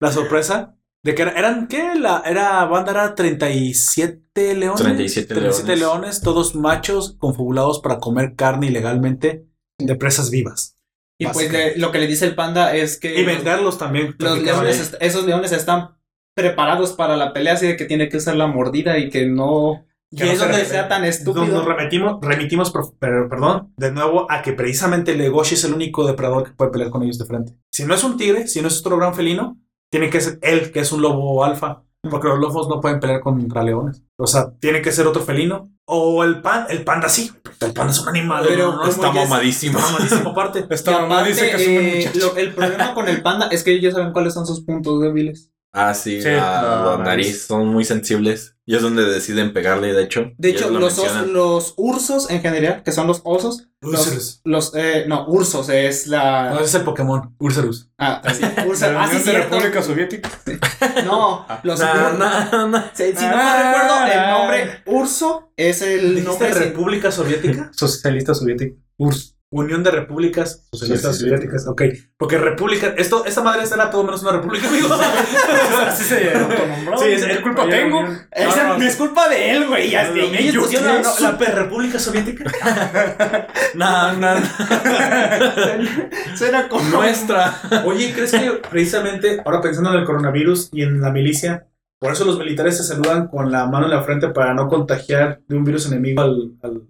[0.00, 1.94] la sorpresa de que era- eran, ¿qué?
[1.94, 4.82] La era, banda era 37 leones.
[4.82, 5.78] 37 leones.
[5.78, 9.46] leones, todos machos confabulados para comer carne ilegalmente
[9.78, 10.76] de presas vivas.
[11.20, 14.14] Y pues le- lo que le dice el panda es que Y venderlos también.
[14.18, 15.96] los leones, esos leones están
[16.36, 19.84] preparados para la pelea, así de que tiene que usar la mordida y que no,
[20.12, 21.44] Y que es no donde sea tan estúpido.
[21.46, 26.06] nos remitimos, remitimos per- per- perdón, de nuevo a que precisamente Legoshi es el único
[26.06, 27.54] depredador que puede pelear con ellos de frente.
[27.72, 30.70] Si no es un tigre, si no es otro gran felino, tiene que ser él,
[30.72, 31.82] que es un lobo alfa.
[32.08, 34.04] Porque los lobos no pueden pelear contra leones.
[34.18, 35.72] O sea, tiene que ser otro felino.
[35.84, 37.30] O el pan, el panda sí.
[37.60, 38.44] El panda es un animal.
[38.46, 39.78] Pero no, como Está ya es- mamadísimo.
[39.80, 40.60] Está mamadísimo aparte.
[40.92, 43.72] Mamá aparte, dice que es un eh, lo- el problema con el panda es que
[43.72, 45.50] ellos saben cuáles son sus puntos débiles.
[45.72, 47.04] Ah, sí, Sí, la, la la nariz.
[47.06, 48.56] nariz son muy sensibles.
[48.70, 50.30] Y es donde deciden pegarle, de hecho.
[50.36, 54.42] De hecho, lo los, los ursos en general, que son los osos, Ursurus.
[54.44, 56.52] los, eh, no, ursos es No, la...
[56.56, 57.34] ese es el Pokémon.
[57.38, 57.88] Ursurus.
[57.96, 59.38] Ah, sí, De ursa- la ah, sí, de.
[59.38, 60.28] República Soviética.
[61.06, 62.82] No, los Nah, nah, nah.
[62.92, 64.30] Si, si no Ah, recuerdo, el ah.
[64.38, 66.52] nombre urso es el ¿Dijiste nombre...
[66.52, 67.70] República Soviética?
[67.72, 68.76] Socialista Soviética.
[68.98, 69.34] URSS.
[69.50, 71.30] Unión de Repúblicas Socialistas Sí, sí, sí.
[71.30, 71.66] Soviéticas.
[71.66, 71.82] Ok.
[72.18, 72.94] Porque República.
[72.98, 74.88] Esto, esta madre era todo menos una república, amigo.
[75.86, 76.98] Así se autonombró.
[76.98, 78.02] Sí, es- ¿Qué culpa Oye, tengo?
[78.02, 79.90] No, no, no es culpa de él, güey.
[79.94, 82.44] No, no, ellos ¿yo pusieron la, la- ¿Super República Soviética?
[83.74, 84.38] Nah, nah,
[86.36, 86.88] Suena como...
[86.90, 87.54] Nuestra.
[87.84, 91.66] Oye, ¿crees que precisamente ahora pensando en el coronavirus y en la milicia,
[91.98, 95.40] por eso los militares se saludan con la mano en la frente para no contagiar
[95.48, 96.82] de un virus enemigo al, al-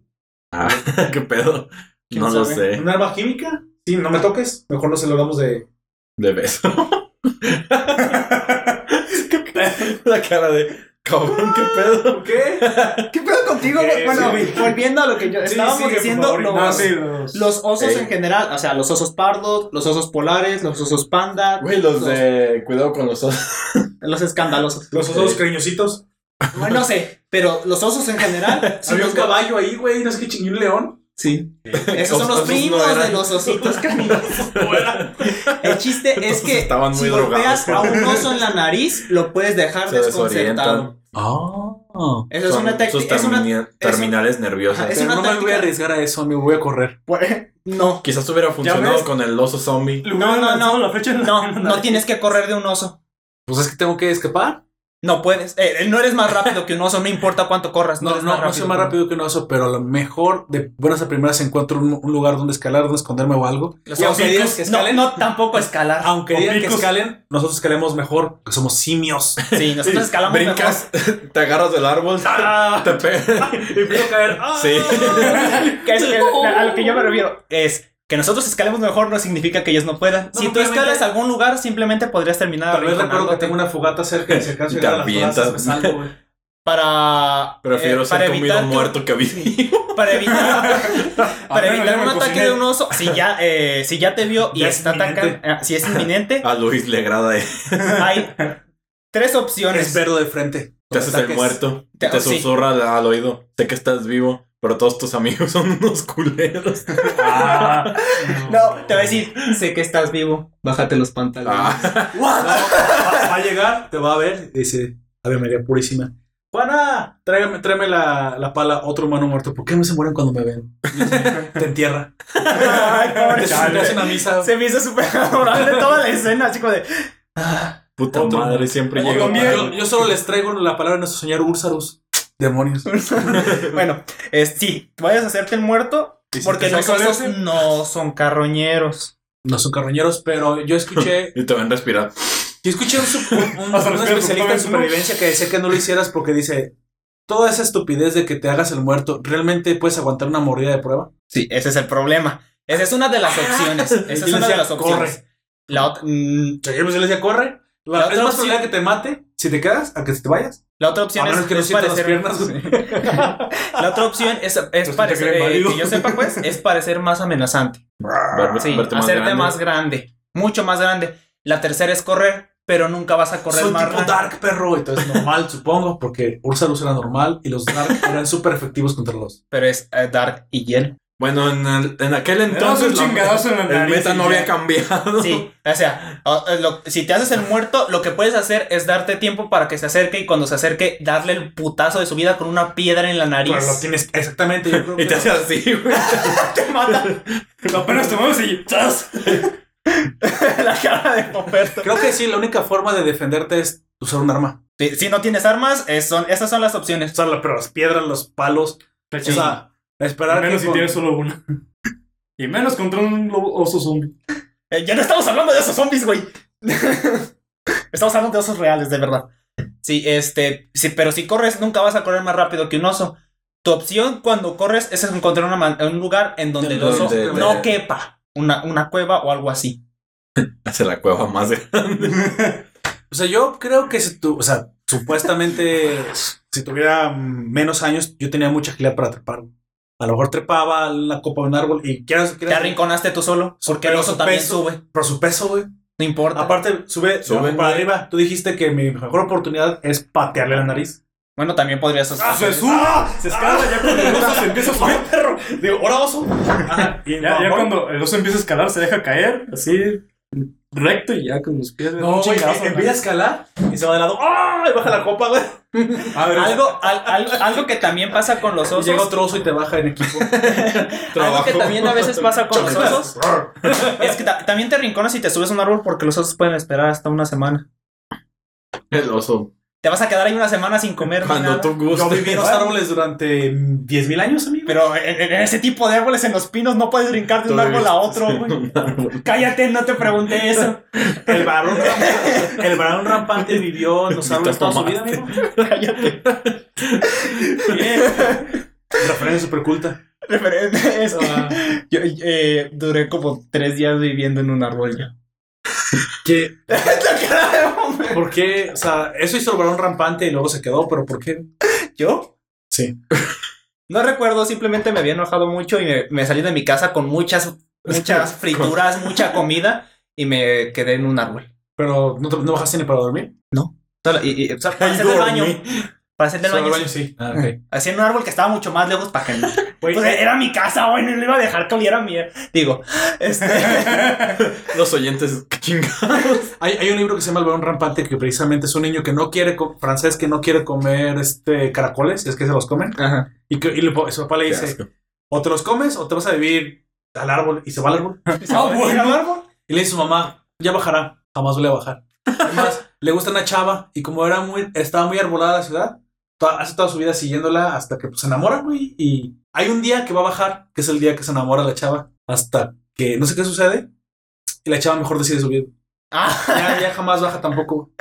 [0.52, 0.68] Ah,
[1.12, 1.68] qué pedo.
[2.10, 2.78] ¿Quién No lo sé.
[2.80, 3.62] ¿Un arma química?
[3.86, 4.66] Sí, no me toques.
[4.68, 5.66] Mejor no se lo damos de.
[6.16, 6.68] De beso.
[9.30, 9.98] ¿Qué pedo?
[10.04, 10.88] La cara de.
[11.02, 12.22] Cabrón, qué pedo.
[12.22, 12.58] ¿Qué?
[13.12, 13.80] ¿Qué pedo contigo?
[13.80, 14.02] güey?
[14.02, 14.52] Eh, bueno, sí.
[14.60, 16.42] volviendo a lo que yo Sí, estábamos diciendo, favor.
[16.42, 17.34] los, No, sí, los...
[17.34, 17.96] los osos Ey.
[18.00, 22.04] en general, o sea, los osos pardos, los osos polares, los osos panda, Güey, los
[22.04, 22.62] de.
[22.66, 23.40] Cuidado con los osos.
[24.00, 24.92] los escandalosos.
[24.92, 26.04] Los osos cariñositos.
[26.58, 30.04] Bueno, no sé, pero los osos en general, Había un los- caballo ahí, güey.
[30.04, 30.97] No sé qué chingó un león.
[31.18, 31.50] Sí.
[31.64, 34.22] Esos son los no primos de los ositos caninos.
[35.64, 37.88] El chiste es que estaban muy si golpeas drogados.
[37.88, 40.96] a un oso en la nariz, lo puedes dejar Se desconcertado.
[41.12, 42.24] Ah.
[42.30, 43.16] Eso es una técnica.
[43.16, 43.68] Es una...
[43.80, 44.84] terminales nerviosas.
[44.84, 47.02] Ajá, es una no me voy a arriesgar a eso, me voy a correr.
[47.64, 48.00] No.
[48.02, 50.02] Quizás hubiera funcionado con el oso zombie.
[50.04, 50.78] No, no, no.
[50.78, 51.82] No, no nariz.
[51.82, 53.02] tienes que correr de un oso.
[53.44, 54.67] Pues es que tengo que escapar.
[55.00, 55.54] No puedes.
[55.58, 58.02] Eh, no eres más rápido que un oso, no importa cuánto corras.
[58.02, 58.58] No, No, eres no, más no rápido.
[58.58, 61.78] soy más rápido que un oso, pero a lo mejor de buenas a primeras encuentro
[61.78, 63.76] un, un lugar donde escalar, donde esconderme o algo.
[63.84, 66.02] Los Y aunque digas que escalen- no, tampoco escalar.
[66.04, 69.36] Aunque digan que escalen, nosotros escalemos mejor, porque somos simios.
[69.56, 70.88] Sí, nosotros escalamos Brincas,
[71.32, 72.20] te agarras del árbol,
[72.82, 73.48] te pegas.
[73.52, 74.38] y a caer.
[74.40, 74.58] ¡Ah!
[74.60, 74.70] Sí.
[75.86, 79.18] Que es- que- a lo que yo me refiero es que nosotros escalemos mejor no
[79.18, 80.30] significa que ellos no puedan.
[80.34, 83.54] No, si tú escalas a algún lugar, simplemente podrías terminar Tal vez recuerdo que tengo
[83.54, 85.34] una fogata cerca y Y llegar a te las avientas.
[85.36, 86.08] fogatas, me salgo, güey.
[86.64, 89.94] para Prefiero eh, ser para comido muerto que vivo.
[89.96, 90.80] para evitar
[91.48, 92.44] para evitar un ataque cociné.
[92.46, 95.38] de un oso si ya eh, si ya te vio y Ya es está atacando
[95.42, 97.36] eh, si es inminente A Luis le agrada.
[97.38, 97.44] eh.
[98.00, 98.34] hay
[99.12, 100.74] tres opciones Es verlo de frente.
[100.90, 101.86] Te haces el muerto.
[101.98, 102.36] Te- Te sí.
[102.36, 103.44] susurra al oído.
[103.58, 106.84] Sé que estás vivo, pero todos tus amigos son unos culeros.
[107.22, 107.94] Ah,
[108.50, 112.42] no te va a decir sé que estás vivo bájate los pantalones Ah, Va,
[113.30, 116.12] va a llegar, te va a ver dice, Ave María Purísima.
[116.50, 119.52] Juana, tráigame, tráeme la, la pala, otro humano muerto.
[119.52, 120.78] ¿Por qué no se mueren cuando me ven?
[121.52, 122.14] Te entierra.
[122.34, 123.80] Ay, pobre Te chale.
[123.80, 124.42] hace una misa.
[124.42, 126.84] se me hizo súper adorable toda la escena como de
[127.94, 129.54] puta Otro- madre, siempre otro llega.
[129.56, 132.02] Yo, yo solo les traigo la palabra de nuestro señor Úrsarus.
[132.38, 132.84] Demonios.
[133.72, 137.20] bueno es, sí vayas a hacerte el muerto ¿Y si porque te los saca osos
[137.26, 137.38] leche?
[137.40, 142.12] no son carroñeros No son carroñeros, pero yo escuché Y te van a respirar.
[142.62, 143.74] Yo escuché un, un-
[144.04, 146.76] especialista en supervivencia que decía que no lo hicieras porque dice,
[147.26, 150.78] toda esa estupidez de que te hagas el muerto, ¿realmente puedes aguantar una mordida de
[150.82, 151.10] prueba?
[151.28, 152.42] Sí, ese es el problema.
[152.66, 153.90] Esa es una de las opciones.
[153.92, 155.10] Esa es una de las opciones.
[155.16, 155.28] "Corre".
[155.68, 157.60] La, ot- mm, yo pues, le decía, corre.
[157.84, 160.28] La, La es otra más probable que te mate si te quedas a que te
[160.28, 160.66] vayas.
[160.80, 162.06] La otra opción es, que no es parecer.
[162.06, 162.40] piernas.
[162.40, 165.34] la otra opción es, es parecer.
[165.34, 167.80] eh, que yo sepa, pues, es parecer más amenazante.
[168.60, 169.34] Sí, verte más hacerte grande.
[169.34, 170.14] más grande.
[170.34, 171.18] Mucho más grande.
[171.44, 174.16] La tercera es correr, pero nunca vas a correr Soy más tipo rápido.
[174.16, 174.76] Dark, perro.
[174.76, 179.44] Entonces, normal, supongo, porque Ursalus era normal y los Dark eran súper efectivos contra los.
[179.48, 180.96] Pero es eh, Dark y Hielo.
[181.20, 185.20] Bueno, en, el- en aquel Entonces un chingadazo en la el meta no había cambiado.
[185.20, 188.86] Sí, o sea, o- lo- si te haces el muerto, lo que puedes hacer es
[188.86, 192.14] darte tiempo para que se acerque y cuando se acerque, darle el putazo de su
[192.14, 193.52] vida con una piedra en la nariz.
[193.58, 194.70] Pero lo tienes exactamente.
[194.70, 195.94] Yo creo Y te que hace así, güey.
[196.54, 197.04] te mata.
[197.76, 199.10] Apenas te mueves y ¡zas!
[200.64, 201.82] la cara de Poperto.
[201.82, 204.62] Creo que sí, la única forma de defenderte es usar un arma.
[204.78, 207.12] Si, si no tienes armas, es- son, estas son las opciones.
[207.12, 208.78] Usar la- pero las piedras, los palos.
[209.12, 211.44] O sea, esperar menos que si con- tienes solo una.
[212.38, 214.14] Y menos contra un oso zombie.
[214.70, 216.22] Eh, ya no estamos hablando de esos zombies, güey.
[217.92, 219.24] estamos hablando de osos reales, de verdad.
[219.82, 223.16] Sí, este, sí, pero si corres, nunca vas a correr más rápido que un oso.
[223.64, 228.20] Tu opción cuando corres es encontrar una un lugar en donde el oso no quepa.
[228.36, 229.84] Una, una cueva o algo así.
[230.64, 232.64] Hace la cueva más grande.
[233.10, 238.28] O sea, yo creo que si tú, o sea, supuestamente, si tuviera menos años, yo
[238.28, 239.44] tenía mucha agilidad para trepar.
[240.00, 243.10] A lo mejor trepaba a la copa de un árbol y quieras, Te quieras arrinconaste
[243.10, 244.80] tú solo, porque el oso también peso- sube.
[244.92, 245.64] por su peso, güey.
[245.98, 246.40] No importa.
[246.40, 248.08] Aparte, sube, sube para arriba.
[248.08, 251.04] Tú dijiste que mi mejor oportunidad es patearle la nariz.
[251.36, 252.72] Bueno, también podrías Ah, se sube,
[253.20, 254.96] se escala ya cuando el oso se empieza a subir.
[255.10, 255.36] perro.
[255.60, 256.26] Digo, ahora oso.
[257.06, 260.00] Y ya, ya cuando el oso empieza a escalar, se deja caer, así,
[260.72, 261.92] recto y ya con los pies.
[261.94, 264.18] No, güey, chingazo, empieza a escalar y se va de lado.
[264.20, 264.64] ¡Ah!
[264.68, 265.42] Y baja la copa, güey.
[266.16, 268.86] A ver, Algo, al- algo, algo que también pasa con los osos.
[268.86, 270.18] llega otro oso y te baja en equipo.
[271.20, 273.18] Algo que también a veces pasa con los osos.
[274.00, 276.34] Es que ta- también te rinconas y te subes a un árbol porque los osos
[276.36, 277.68] pueden esperar hasta una semana.
[278.90, 279.52] El oso.
[279.80, 281.60] Te vas a quedar ahí una semana sin comer Cuando nada.
[281.60, 282.00] tú gustes.
[282.00, 284.64] Yo viví en los árboles durante 10.000 años, amigo.
[284.66, 287.60] Pero en, en ese tipo de árboles, en los pinos, no puedes brincar de un
[287.60, 288.72] árbol a otro, güey.
[289.22, 290.80] Cállate, no te pregunté eso.
[291.26, 295.24] El varón, rampante, el varón rampante vivió en los árboles toda su vida, amigo.
[295.54, 296.22] Cállate.
[298.90, 300.02] Referencia super culta.
[300.28, 301.48] Referente es que Ah.
[301.88, 305.14] yo eh, duré como tres días viviendo en un árbol ya.
[306.24, 306.56] ¿Qué?
[308.14, 308.70] ¿Por qué?
[308.72, 311.44] O sea, eso hizo el varón rampante y luego se quedó, pero ¿por qué?
[311.96, 312.38] ¿Yo?
[312.70, 312.96] Sí.
[313.90, 317.06] No recuerdo, simplemente me había enojado mucho y me, me salí de mi casa con
[317.06, 321.54] muchas, muchas frituras, mucha comida y me quedé en un árbol.
[321.74, 323.32] Pero ¿no, te- no bajaste ni para dormir?
[324.04, 325.44] Solo- y, y- o sea, para hacer del baño.
[326.18, 326.64] Para hacer del baño.
[326.64, 327.14] al baño, sí.
[327.16, 327.32] Ah.
[327.70, 329.34] Hacía en un árbol que estaba mucho más lejos para que
[329.80, 332.28] Pues era mi casa, güey, no le iba a dejar que oliera mía.
[332.52, 332.80] Digo,
[333.20, 333.46] este.
[334.76, 336.56] Los oyentes chingados.
[336.60, 339.04] Hay, hay un libro que se llama El varón rampante que precisamente es un niño
[339.04, 343.00] que no quiere, francés, que no quiere comer este caracoles, es que se los comen.
[343.00, 343.32] Ajá.
[343.48, 344.88] Y, que, y le su papá le dice, asco.
[345.30, 347.62] o te los comes o te vas a vivir al árbol.
[347.64, 348.22] Y se va al árbol.
[348.24, 349.46] Ah, bueno.
[349.68, 352.04] Y le dice a su mamá, ya bajará, jamás vuelve a bajar.
[352.24, 355.98] Además, le gusta una chava y como era muy, estaba muy arbolada la ciudad,
[356.38, 358.94] to- hace toda su vida siguiéndola hasta que pues, se enamora, güey.
[358.98, 361.64] Y hay un día que va a bajar, que es el día que se enamora
[361.64, 363.90] la chava, hasta que no sé qué sucede.
[364.64, 365.68] Y la chava mejor decide subir.
[366.10, 367.92] Ah, Ya, ya jamás baja tampoco.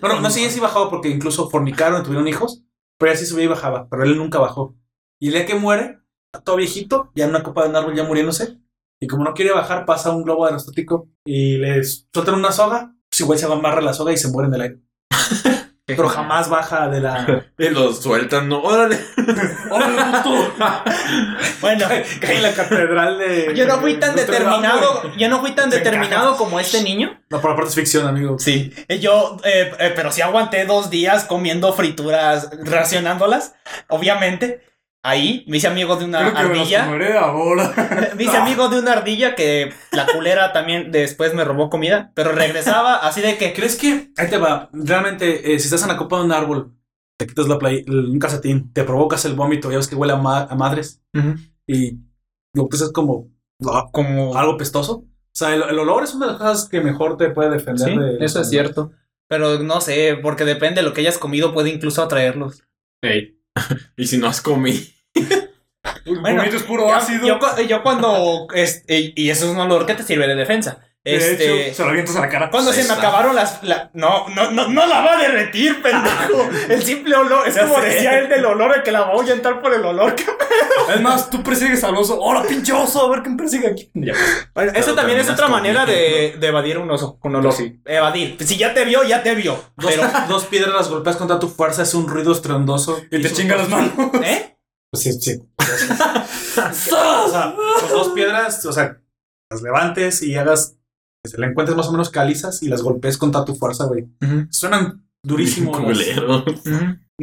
[0.00, 2.62] Bueno, no sé si sí bajaba porque incluso fornicaron tuvieron hijos,
[2.98, 4.76] pero ella sí subía y bajaba, pero él nunca bajó.
[5.20, 6.00] Y el día que muere,
[6.44, 8.58] todo viejito, ya en una copa de un árbol ya muriéndose,
[9.00, 13.20] y como no quiere bajar, pasa un globo aerostático y le sueltan una soga, pues
[13.20, 14.80] igual se amarra la soga y se muere en el aire.
[15.96, 17.44] Pero jamás baja de la...
[17.58, 18.96] Y los sueltan, no, órale.
[21.60, 21.86] bueno,
[22.20, 23.52] Cae en la catedral de...
[23.54, 25.12] yo no fui tan de determinado.
[25.16, 27.18] Yo no fui tan determinado como este niño.
[27.30, 28.38] No, por aparte es ficción, amigo.
[28.38, 28.72] Sí.
[29.00, 33.54] Yo, eh, eh, pero sí aguanté dos días comiendo frituras, racionándolas.
[33.88, 34.62] Obviamente.
[35.08, 36.84] Ahí me hice amigo de una Creo que me los ardilla.
[36.86, 38.12] comeré ahora.
[38.16, 42.12] Me hice amigo de una ardilla que la culera también después me robó comida.
[42.14, 43.52] Pero regresaba así de que.
[43.52, 44.68] ¿Crees que ahí te va?
[44.72, 46.74] Realmente, eh, si estás en la copa de un árbol,
[47.18, 50.16] te quitas la play, un calcetín, te provocas el vómito, ya ves que huele a,
[50.16, 51.00] ma- a madres
[51.66, 51.98] y
[52.54, 53.28] lo que es como
[53.66, 54.36] ah, Como.
[54.36, 54.92] algo pestoso.
[55.04, 55.06] O
[55.38, 57.96] sea, el, el olor es una de las cosas que mejor te puede defender Sí,
[57.96, 58.24] de.
[58.24, 58.92] eso es cierto.
[59.28, 62.64] Pero no sé, porque depende de lo que hayas comido, puede incluso atraerlos.
[63.96, 64.78] Y si no has comido.
[66.04, 67.26] Bueno, Vomito es puro Yo, ácido.
[67.26, 68.46] yo cu- yo cuando.
[68.54, 70.80] este, y eso es un olor que te sirve de defensa.
[71.04, 71.68] de Este.
[71.68, 72.50] hecho, se lo avientas a la cara.
[72.50, 73.62] Cuando se me acabaron las.
[73.62, 76.50] la- no, no, no, no la va a derretir, pendejo.
[76.68, 77.48] El simple olor.
[77.48, 77.86] Es Ya como sé.
[77.88, 80.14] decía él del olor, el que la va a ahuyentar por el olor.
[80.14, 80.26] que-
[80.94, 82.20] Es más, tú persigues al oso.
[82.20, 83.06] ¡Hola, pinche oso!
[83.06, 83.90] A ver quién persigue aquí.
[83.94, 84.12] Ya.
[84.54, 87.52] Bueno, Pero esa también es otra manera de, de evadir un oso con olor.
[87.54, 87.80] Sí.
[87.86, 88.36] Evadir.
[88.44, 89.58] Si ya te vio, ya te vio.
[89.76, 90.02] Dos, Pero.
[90.28, 93.00] dos piedras las golpeas contra tu fuerza, es un ruido estruendoso.
[93.10, 93.92] Y te chinga las manos.
[94.22, 94.56] ¿Eh?
[94.90, 95.38] Pues sí, sí.
[95.58, 99.00] o sea, con dos piedras, o sea,
[99.50, 100.76] las levantes y hagas.
[101.24, 104.06] que se le encuentres más o menos calizas y las golpees contra tu fuerza, güey.
[104.50, 105.72] Suenan durísimo.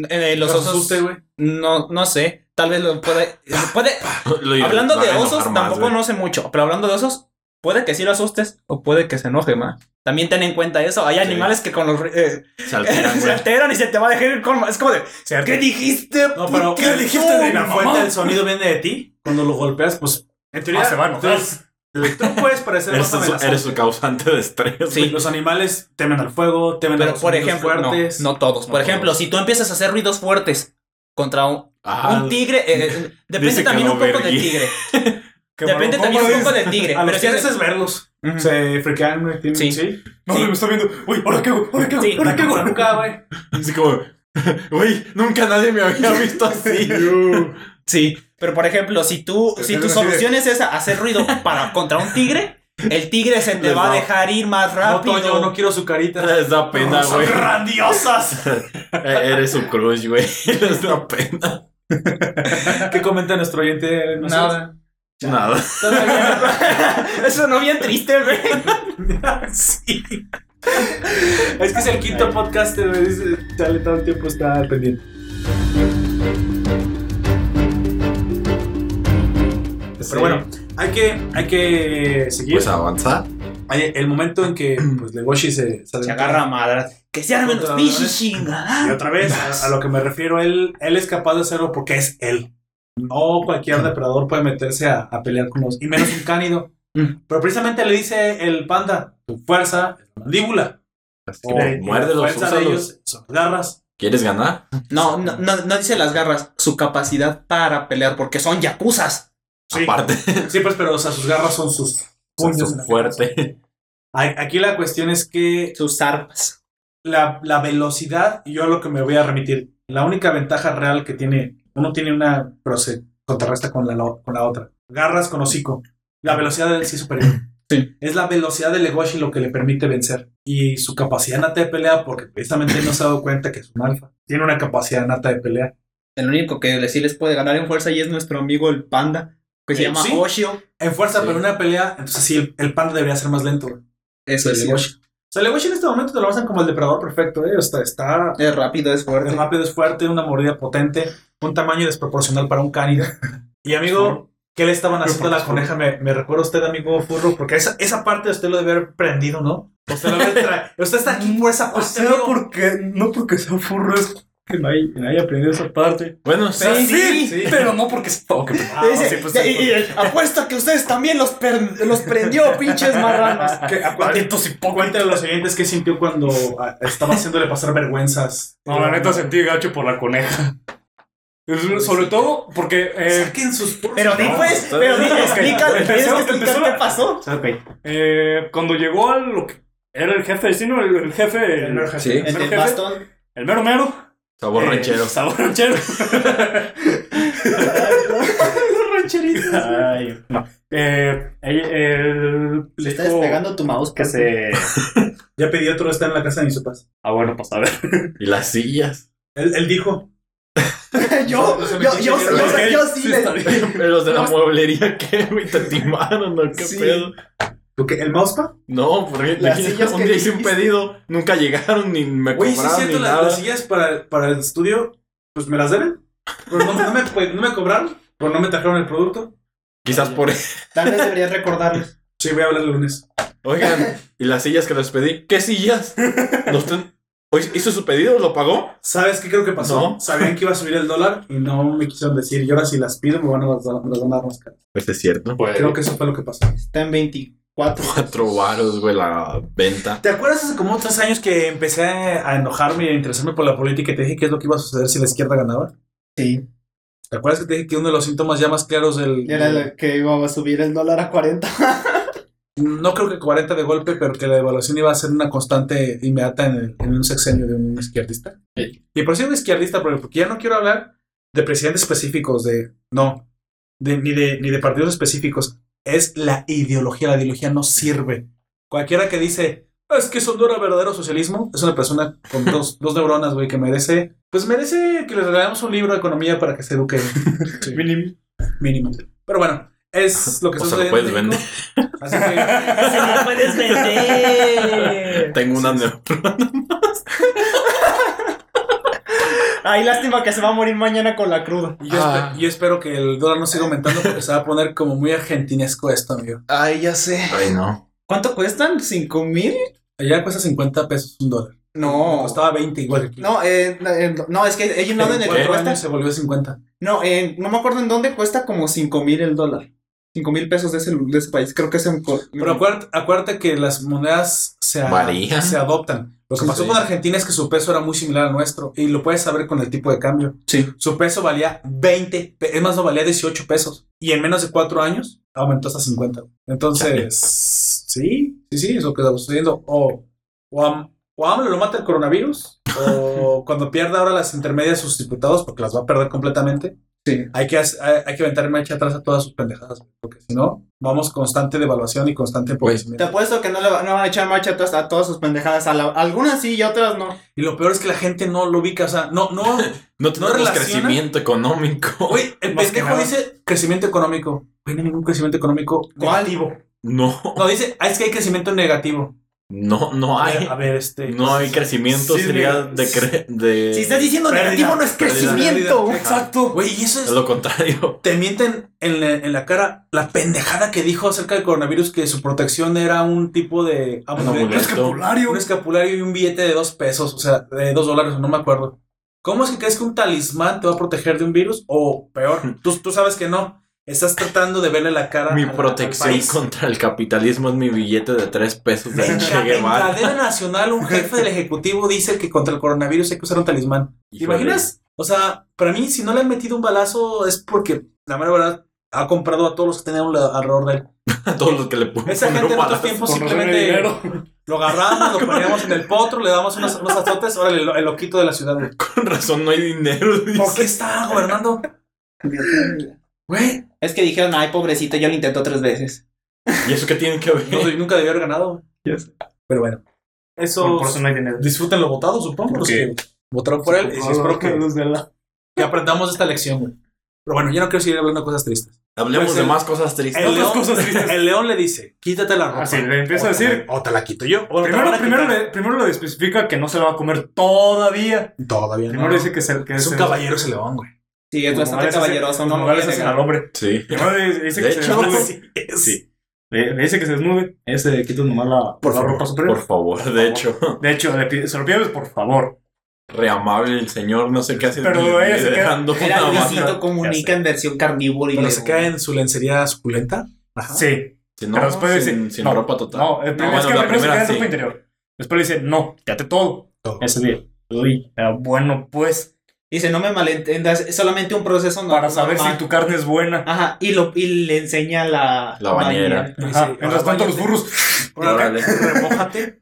[0.10, 0.74] Eh, los las osos.
[0.76, 1.16] asuste, güey.
[1.38, 2.50] No, no sé.
[2.54, 3.40] Tal vez lo puede.
[3.74, 3.92] puede
[4.42, 6.52] Lo- hablando lo de osos, más, tampoco no sé mucho.
[6.52, 7.28] Pero hablando de osos,
[7.66, 9.82] puede que sí lo asustes o puede que se enoje más.
[10.04, 11.04] También ten en cuenta eso.
[11.08, 12.00] Hay animales que con los.
[12.14, 13.32] eh, Se alteran, se güey.
[13.32, 14.64] alteran y se te va a dejar ir con.
[14.70, 15.02] Es como de.
[15.44, 16.28] ¿Qué dijiste?
[16.38, 19.18] No, pero ¿Qué dijiste de la fuente del sonido viene de ti.
[19.24, 21.32] Cuando lo golpeas, pues en teoría Ah, se va a enojar.
[21.32, 21.62] entonces,
[22.20, 23.48] Tú puedes parecer Eres, más su- amenazante.
[23.48, 24.76] eres su causante de estrés.
[24.94, 25.06] Sí.
[25.10, 28.20] Los animales temen al fuego, temen a Pero los por ejemplo, no, fuertes.
[28.22, 28.68] no todos.
[28.68, 29.18] Por ejemplo, todos.
[29.18, 30.76] si tú empiezas a hacer ruidos fuertes
[31.16, 34.68] contra un, Ah, un tigre, eh, depende también un poco del tigre.
[35.58, 36.96] Qué Depende también ¿Cómo un poco del tigre.
[36.96, 38.12] A Pero los si tigres es verlos.
[38.38, 39.40] Se friquean, güey.
[39.40, 39.72] tienen- Sí.
[39.72, 40.04] sí.
[40.26, 40.90] No, me está viendo.
[41.08, 41.70] Uy, ¿ahora qué hago?
[41.72, 42.04] ¿Ahora qué hago?
[42.04, 42.16] Sí.
[42.18, 42.64] ¿Ahora qué hago?
[42.64, 43.12] Nunca, güey.
[43.52, 44.00] Así como,
[44.72, 46.90] güey, nunca nadie me había visto así.
[47.86, 51.26] Sí, pero por ejemplo, si tú, Pero si tu de- solución es esa, hacer ruido
[51.44, 54.80] para contra un tigre, el tigre se te Les va a dejar ir más No,
[54.82, 55.22] rápido.
[55.22, 56.26] Toño, no quiero su carita.
[56.26, 57.28] Les da pena, Son güey.
[57.28, 58.42] grandiosas.
[58.92, 60.26] Eh, Eres su crush, güey.
[60.46, 61.66] Les da pena.
[62.92, 64.18] ¿Qué comenta nuestro oyente?
[64.18, 64.36] No sé.
[65.22, 65.58] Nada.
[67.26, 68.38] Eso no bien triste, güey.
[69.54, 70.04] sí.
[71.60, 73.38] Es que es el quinto podcast, güey.
[73.58, 75.02] Chale, todo el tiempo está pendiente.
[80.10, 82.56] Pero bueno, hay que, hay que seguir.
[82.56, 83.24] Pues avanzar.
[83.72, 87.06] El momento en que pues, Legoshi se, agarra a madras.
[87.12, 88.88] Que se armen los bichis chingadas.
[88.88, 91.72] Y otra vez, a, a, lo que me refiero, él, él es capaz de hacerlo
[91.72, 92.52] porque es él.
[92.98, 95.82] No cualquier depredador puede meterse a, a pelear con los.
[95.82, 96.72] Y menos un cánido.
[96.94, 100.82] Pero precisamente le dice el panda: tu fuerza es la mandíbula.
[101.44, 102.68] O muérdelos, fuerza de úsalos.
[102.68, 103.82] ellos son garras.
[103.98, 104.68] ¿Quieres ganar?
[104.92, 109.34] No, no, no, no dice las garras, su capacidad para pelear, porque son yakuzas.
[109.72, 109.84] Sí.
[109.84, 110.14] Aparte,
[110.50, 112.06] Sí, pues, pero o sea, sus garras son sus
[112.38, 112.70] puños.
[112.70, 113.60] son la fuerte.
[114.14, 116.64] Aquí la cuestión es que Sus armas.
[117.04, 120.76] la, la velocidad, y yo a lo que me voy a remitir, la única ventaja
[120.76, 124.72] real que tiene, uno tiene una, pero se contrarresta con la, con la otra.
[124.88, 125.84] Garras con hocico.
[126.24, 127.30] La velocidad de él sí es superior.
[127.68, 127.98] Sí.
[128.00, 130.30] Es la velocidad de Legoshi lo que le permite vencer.
[130.46, 133.72] Y su capacidad nata de pelea, porque precisamente no se ha dado cuenta que es
[133.74, 134.12] un alfa.
[134.28, 135.74] Tiene una capacidad nata de pelea.
[136.16, 138.84] El único que le- sí les puede ganar en fuerza y es nuestro amigo el
[138.84, 140.12] panda, que se Eh, llama sí.
[140.16, 140.62] Oshio.
[140.78, 141.24] En fuerza, Sí.
[141.26, 143.82] pero en una pelea, entonces sí, el, el panda debería ser más lento.
[144.28, 145.02] Eso El es Legoshi.
[145.38, 147.52] O Legoshi en este momento te lo basan como el depredador perfecto, ¿eh?
[147.58, 149.30] Está, está Es rápido, es fuerte.
[149.30, 151.10] Es rápido, es fuerte, una mordida potente,
[151.42, 153.06] un tamaño desproporcional para un cánido.
[153.64, 155.76] Y amigo, ¿qué le estaban haciendo a la coneja?
[155.76, 159.42] Me, me recuerda usted, amigo Furro, porque esa, esa parte usted lo debe haber prendido,
[159.42, 159.72] ¿no?
[159.92, 160.42] Usted, lo debe
[160.78, 161.88] usted está aquí por esa O parte.
[161.90, 162.24] sea, amigo.
[162.26, 166.18] porque, no porque sea furro, es que no no hay aprendido esa parte.
[166.24, 166.64] Bueno, sí.
[166.66, 167.44] Pero Sí, sí.
[167.50, 170.86] pero no porque se Ok, Ah, sí, pues, y- sí, y- y- apuesto que ustedes
[170.86, 173.52] también los, per- los prendió, pinches marranos.
[173.68, 176.30] que- a- Malditos Cuéntale a los oyentes qué sintió cuando
[176.60, 178.60] ah, estaba haciéndole pasar vergüenzas.
[178.66, 180.56] No, la neta sentí gacho por la coneja.
[181.48, 185.70] Es- Sobre todo porque eh, Saquen sus Pero di No, pues, está pero di, explica,
[185.70, 187.22] Ok, tienes que explicar qué pasó.
[187.84, 189.56] eh, cuando llegó al lo que
[189.94, 192.00] era el jefe destino, el, el jefe, El jefe.
[192.00, 192.12] Sí.
[192.12, 192.56] El del jefe?
[192.58, 192.94] bastón.
[193.36, 193.94] el mero mero,
[194.40, 195.06] Sabor eh, ranchero.
[195.08, 195.76] sabor ranchero.
[199.54, 200.46] Ay, no.
[200.72, 203.94] Eh, él, él Le está despegando tu mouse.
[203.94, 204.52] que se.
[205.38, 206.90] Ya pedí otro, está en la casa de mis papás.
[207.04, 207.70] Ah, bueno, pues a ver.
[208.20, 209.12] Y las sillas.
[209.36, 210.10] Él, él dijo,
[211.28, 213.24] yo, Los yo, yo, yo, yo, yo sí le-
[213.74, 215.46] Pero los de la mueblería, ¿qué, güey?
[215.46, 216.78] ¿Te timaron o qué Sí.
[216.80, 217.12] pedo?
[217.78, 218.52] ¿Lo que, ¿el mousepad?
[218.68, 222.52] No, porque Las sillas un que día hice un pedido, nunca llegaron ni me Güey,
[222.52, 223.24] sí es cobraron cierto, ni las, nada.
[223.24, 224.94] las sillas para, para el estudio,
[225.34, 226.00] pues me las deben.
[226.50, 229.36] Pero no, no me, pues, no me cobraron, pues no me trajeron el producto.
[229.84, 230.32] Quizás por
[230.74, 232.00] Tal vez deberías recordarles.
[232.18, 233.08] Sí, voy a hablar el lunes.
[233.44, 235.26] Oigan, ¿y las sillas que les pedí?
[235.28, 235.96] ¿Qué sillas?
[236.52, 236.94] ¿No están-
[237.32, 238.18] Oye, ¿Hizo su pedido?
[238.20, 238.72] ¿Lo pagó?
[238.82, 239.80] ¿Sabes qué creo que pasó?
[239.80, 240.00] No.
[240.00, 242.42] Sabían que iba a subir el dólar y no me quisieron decir.
[242.44, 244.40] Y ahora si las pido me van a, las- me las van a dar más
[244.40, 244.60] caras.
[244.72, 245.36] Pues es cierto.
[245.36, 246.46] Creo que eso fue lo que pasó.
[246.56, 247.45] Está en 24.
[247.56, 250.02] Cuatro varos, güey, la venta.
[250.02, 253.56] ¿Te acuerdas hace como tres años que empecé a enojarme y a interesarme por la
[253.58, 255.74] política y te dije qué es lo que iba a suceder si la izquierda ganaba?
[256.18, 256.48] Sí.
[257.10, 259.30] ¿Te acuerdas que te dije que uno de los síntomas ya más claros del...
[259.32, 261.48] Era el que iba a subir el dólar a 40.
[262.58, 266.00] No creo que 40 de golpe, pero que la devaluación iba a ser una constante
[266.04, 268.40] inmediata en, el- en un sexenio de un izquierdista.
[268.94, 270.96] Y por ser un izquierdista, porque porque ya no quiero hablar
[271.34, 272.72] de presidentes específicos, de...
[272.94, 273.28] No,
[273.82, 275.60] de, ni, de, ni de partidos específicos.
[275.86, 278.28] Es la ideología, la ideología no sirve.
[278.70, 282.44] Cualquiera que dice, "Ah, es que eso no era verdadero socialismo, es una persona con
[282.52, 284.16] dos, dos neuronas, güey, que merece...
[284.32, 287.00] Pues merece que le regalemos un libro de economía para que se eduque.
[287.62, 288.14] Sí, Mínimo.
[288.60, 288.92] mínimo.
[289.26, 291.98] Pero bueno, es lo que O está se lo sucediendo puedes en México.
[292.02, 292.26] Así que...
[292.92, 295.34] Se lo puedes vender.
[295.34, 296.38] Tengo una neurona.
[299.68, 301.76] Ay, lástima que se va a morir mañana con la cruda.
[301.82, 302.34] Y yo, Ah.
[302.34, 304.96] espe- yo espero que el dólar no siga aumentando porque se va a poner como
[304.96, 306.42] muy argentinesco esto, amigo.
[306.48, 307.18] Ay, ya sé.
[307.34, 307.90] Ay, no.
[308.08, 308.80] ¿Cuánto cuestan?
[308.80, 309.56] ¿Cinco mil?
[309.98, 311.56] Allá cuesta 50 pesos un dólar.
[311.74, 312.20] Me No.
[312.22, 313.20] costaba 20 igual que.
[313.20, 315.76] No, eh, eh, no, es que he llenado en en el cuatro cuesta.
[315.76, 316.60] se volvió 50.
[316.80, 319.72] No, eh, no me acuerdo en dónde cuesta como 5 mil el dólar.
[320.14, 321.54] 5 mil pesos de ese, de ese país.
[321.54, 322.02] Creo que es en.
[322.32, 326.18] Pero acuérdate, acuérdate que las monedas se, a- se adoptan.
[326.30, 326.68] Lo que Sí, pasó sí.
[326.70, 328.74] con Argentina es que su peso era muy similar al nuestro.
[328.76, 330.36] Y lo puedes saber con el tipo de cambio.
[330.48, 330.66] Sí.
[330.78, 333.88] Su peso valía 20, pe- es más, no valía 18 pesos.
[334.00, 336.24] Y en menos de 4 años aumentó hasta 50.
[336.48, 337.16] Entonces,
[337.88, 339.64] sí, sí, sí, es lo que está sucediendo.
[339.68, 340.04] O,
[340.52, 344.98] o, am- o AMLO lo mata el coronavirus, o cuando pierda ahora las intermedias sus
[344.98, 346.78] diputados, porque las va a perder completamente.
[347.06, 347.26] Sí.
[347.34, 347.66] Hay que, hay,
[348.06, 352.08] hay que aventar marcha atrás a todas sus pendejadas, porque si no, vamos constante devaluación
[352.10, 353.06] y constante Te empobrecimiento.
[353.06, 355.68] apuesto que no le va- no van a echar marcha atrás a todas sus pendejadas.
[355.68, 357.10] A la- algunas sí y otras no.
[357.36, 359.44] Y lo peor es que la gente no lo ubica, o sea, no, no,
[360.00, 360.66] No tenemos relaciona?
[360.66, 361.90] crecimiento económico.
[362.10, 364.48] Güey, el pendejo dice crecimiento económico.
[364.66, 366.24] Güey, no hay ningún crecimiento económico ¿Cuál?
[366.24, 366.54] negativo.
[366.82, 367.22] No.
[367.38, 369.16] No, dice, ah, es que hay crecimiento negativo.
[369.48, 370.40] No, no A hay.
[370.40, 371.10] ver, a ver, este.
[371.10, 373.74] No hay crecimiento, Sí, sería de, cre- de...
[373.76, 375.92] Si estás diciendo Pérdida, negativo, no es pérdida, crecimiento.
[375.92, 376.50] Exacto.
[376.50, 377.12] Güey, y eso Es es.
[377.12, 378.00] lo contrario.
[378.02, 382.08] Te mienten en la, en la cara la pendejada que dijo acerca del coronavirus, que
[382.08, 384.56] su protección era un tipo de amuleto.
[384.56, 385.30] Escapulario.
[385.32, 388.38] un escapulario y un billete de dos pesos, o sea, de dos dólares, no me
[388.38, 388.80] acuerdo.
[389.22, 391.64] ¿Cómo es que crees que un talismán te va a proteger de un virus?
[391.68, 393.64] O peor, tú, tú sabes que no.
[393.88, 396.32] Estás tratando de verle la cara Mi protección país.
[396.32, 399.92] contra el capitalismo es mi billete de tres pesos de En, Che ca- en Guevara.
[399.94, 403.46] cadena nacional, un jefe del ejecutivo dice que contra el coronavirus hay que usar un
[403.46, 403.96] talismán.
[404.10, 404.40] ¿Te Híjole.
[404.40, 404.82] imaginas?
[404.96, 408.32] O sea, para mí, si no le han metido un balazo, es porque la mera
[408.32, 410.88] verdad ha comprado a todos los que tenían alrededor de él.
[411.26, 413.80] A todos los que le pueden Esa gente un en otros tiempos simplemente
[414.48, 417.36] lo agarramos, lo poníamos en el potro, le damos unos, unos azotes.
[417.38, 418.56] Órale, el, el loquito de la ciudad.
[418.96, 420.20] Con razón no hay dinero.
[420.20, 420.38] dice.
[420.40, 421.62] ¿Por qué está gobernando?
[423.28, 426.08] Güey, Es que dijeron, ay, pobrecito, yo lo intento tres veces.
[426.68, 427.48] ¿Y eso qué tiene que ver?
[427.52, 428.62] no, nunca debió haber ganado.
[429.48, 429.82] Pero bueno,
[430.38, 430.78] eso.
[430.78, 431.38] Por eso no hay dinero.
[431.40, 432.96] Disfruten lo votado, supongo, los que
[433.32, 433.94] votaron por él.
[433.96, 435.06] Y sí, espero que, de
[435.58, 436.74] que aprendamos esta lección, güey.
[437.26, 438.80] Pero bueno, yo no quiero seguir hablando de cosas tristes.
[438.98, 440.24] Hablemos Pues de el- más cosas tristes.
[440.24, 441.10] El león, cosas tristes.
[441.10, 442.64] el león le dice, quítate la ropa.
[442.64, 443.66] Así le empieza a decir.
[443.68, 444.46] O te la quito yo.
[444.50, 446.96] O te la Primero, primero, le, primero le especifica que no se la va a
[446.96, 448.36] comer todavía.
[448.48, 449.16] Todavía Primero no.
[449.16, 450.90] dice que, se, que es un se- caballero ese león, güey.
[451.32, 453.50] Sí, es bastante caballeroso, no modales hacen al hombre.
[453.54, 453.86] Sí.
[453.90, 455.52] Le dice De que se hecho, desnude.
[455.78, 456.12] Sí.
[456.52, 457.58] Le, le dice que se desnude.
[457.66, 459.56] Ese le quita nomás la, Por la favor, ropa superior.
[459.58, 460.58] Por favor, de hecho.
[460.82, 462.60] De hecho, le pide- se lo pides por favor.
[463.08, 464.82] Re amable el señor, no sé qué hace.
[464.82, 468.86] Pero ella se queda- Era Luisito comunica en versión carnívoro y Pero le- se cae
[468.88, 470.28] en su lencería suculenta.
[470.56, 470.74] Ajá.
[470.74, 471.12] Sí.
[471.38, 472.36] Si no, pero después sin, dice.
[472.38, 473.02] sin no, ropa total.
[473.02, 474.86] No, el primer, No, es bueno, que la primero se primera queda en ropa interior.
[475.18, 476.72] Después le dice, no, quédate todo.
[476.82, 477.00] Todo.
[477.02, 477.44] Ese día.
[477.70, 479.35] Uy, bueno, pues.
[479.76, 482.54] Dice, no me malentiendas, es solamente un proceso Para saber normal".
[482.54, 483.44] si tu carne es buena.
[483.46, 485.58] Ajá, y, lo, y le enseña la...
[485.60, 486.34] La bañera.
[486.38, 486.68] Y Ajá.
[486.68, 487.66] dice, Mientras tanto, los burros.
[488.16, 488.62] Órale.
[488.62, 489.62] Remójate.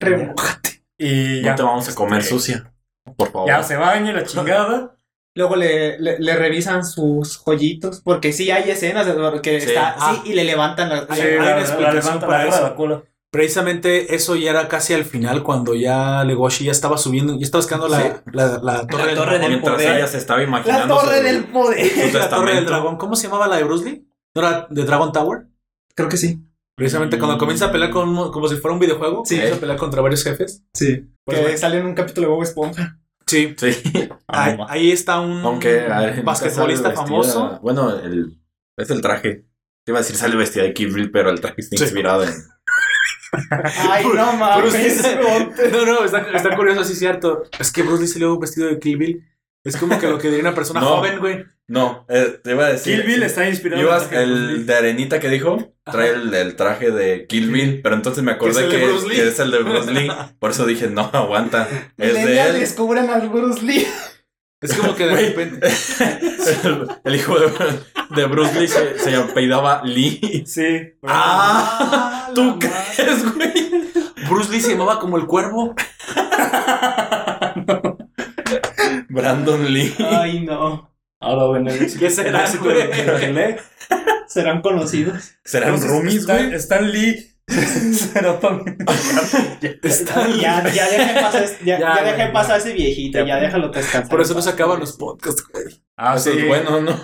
[0.00, 0.82] Remójate.
[0.98, 1.50] Y ya.
[1.50, 2.72] No te vamos a comer Este, sucia.
[3.16, 3.48] Por favor.
[3.48, 4.96] Ya se baña la chingada.
[5.36, 9.68] Luego le, le, le revisan sus joyitos, porque sí hay escenas de que Sí.
[9.68, 10.20] está Ah.
[10.24, 11.06] sí, y le levantan la...
[11.14, 12.62] Sí, hay la- una explicación para la eso.
[12.62, 13.02] la cola.
[13.32, 17.60] Precisamente eso ya era casi al final, cuando ya Legoshi ya estaba subiendo, ya estaba
[17.62, 18.08] escalando la, Sí.
[18.32, 19.40] la, la torre, del, torre dragón.
[19.42, 19.96] del Mientras poder.
[19.96, 20.96] ella se estaba La imaginando.
[20.96, 22.10] torre su- del poder.
[22.10, 22.96] su la torre del dragón.
[22.96, 24.06] ¿Cómo se llamaba la de Bruce Lee?
[24.34, 25.46] ¿No era de Dragon Tower?
[25.94, 26.40] Creo que sí.
[26.76, 29.36] Precisamente cuando comienza a pelear con, un- como si fuera un videojuego, Sí.
[29.36, 30.64] comienza a pelear contra varios jefes.
[30.74, 31.06] Sí.
[31.24, 31.58] Pues que bueno.
[31.58, 32.98] sale en un capítulo de Bob Esponja.
[33.26, 33.54] Sí.
[33.56, 33.68] Sí.
[34.26, 35.68] Ahí, ahí está un Aunque.
[35.82, 37.60] ver, basquetbolista famoso.
[37.62, 38.40] Bueno, el,
[38.76, 39.44] es el traje.
[39.84, 41.82] Te iba a decir sale vestida de Kill Bill, pero el traje está Sí.
[41.84, 42.30] inspirado en.
[43.90, 44.72] Ay, no mames.
[44.72, 47.44] Bruce Lee- no, no, está, está curioso, sí, cierto.
[47.58, 49.26] Es que Bruce Lee salió vestido de Kill Bill.
[49.62, 50.86] Es como que lo que diría una persona No.
[50.96, 51.44] joven, güey.
[51.68, 52.96] No, eh, te iba a decir.
[52.96, 57.26] Kill Bill está inspirado Ibas, el de Arenita que dijo, trae el, el traje de
[57.28, 59.14] Kill Bill, pero entonces me acordé Que es el que, de Bruce Lee.
[59.16, 60.10] que es el de Bruce Lee.
[60.40, 61.68] Por eso dije, no, aguanta.
[61.96, 62.58] Es de él.
[62.58, 63.86] descubren al Bruce Lee.
[64.60, 65.66] Es como que de repente.
[66.64, 67.50] el, el hijo de,
[68.14, 70.44] de Bruce Lee se, se apellidaba Lee.
[70.46, 70.92] Sí.
[71.02, 72.68] Ah, ¿Tú la madre.
[72.96, 73.70] crees, güey?
[74.28, 75.74] Bruce Lee se llamaba como el cuervo.
[79.08, 79.94] Brandon Lee.
[79.98, 80.90] Ay, no.
[81.20, 83.56] Ahora, bueno, ¿Qué será, güey?
[84.26, 85.32] Serán conocidos.
[85.44, 86.54] ¿Serán roomies, güey?
[86.54, 87.29] Stan Lee.
[88.40, 88.76] También.
[90.40, 93.34] Ya, ya dejen pasar, ya, Ya, ya dejen güey, pasar a ese viejito, Ya, ya
[93.34, 93.42] pues.
[93.42, 94.08] déjalo descansar.
[94.10, 95.82] Por eso no se acaban los podcasts, güey.
[95.96, 96.92] Ah, Eso es bueno, ¿no?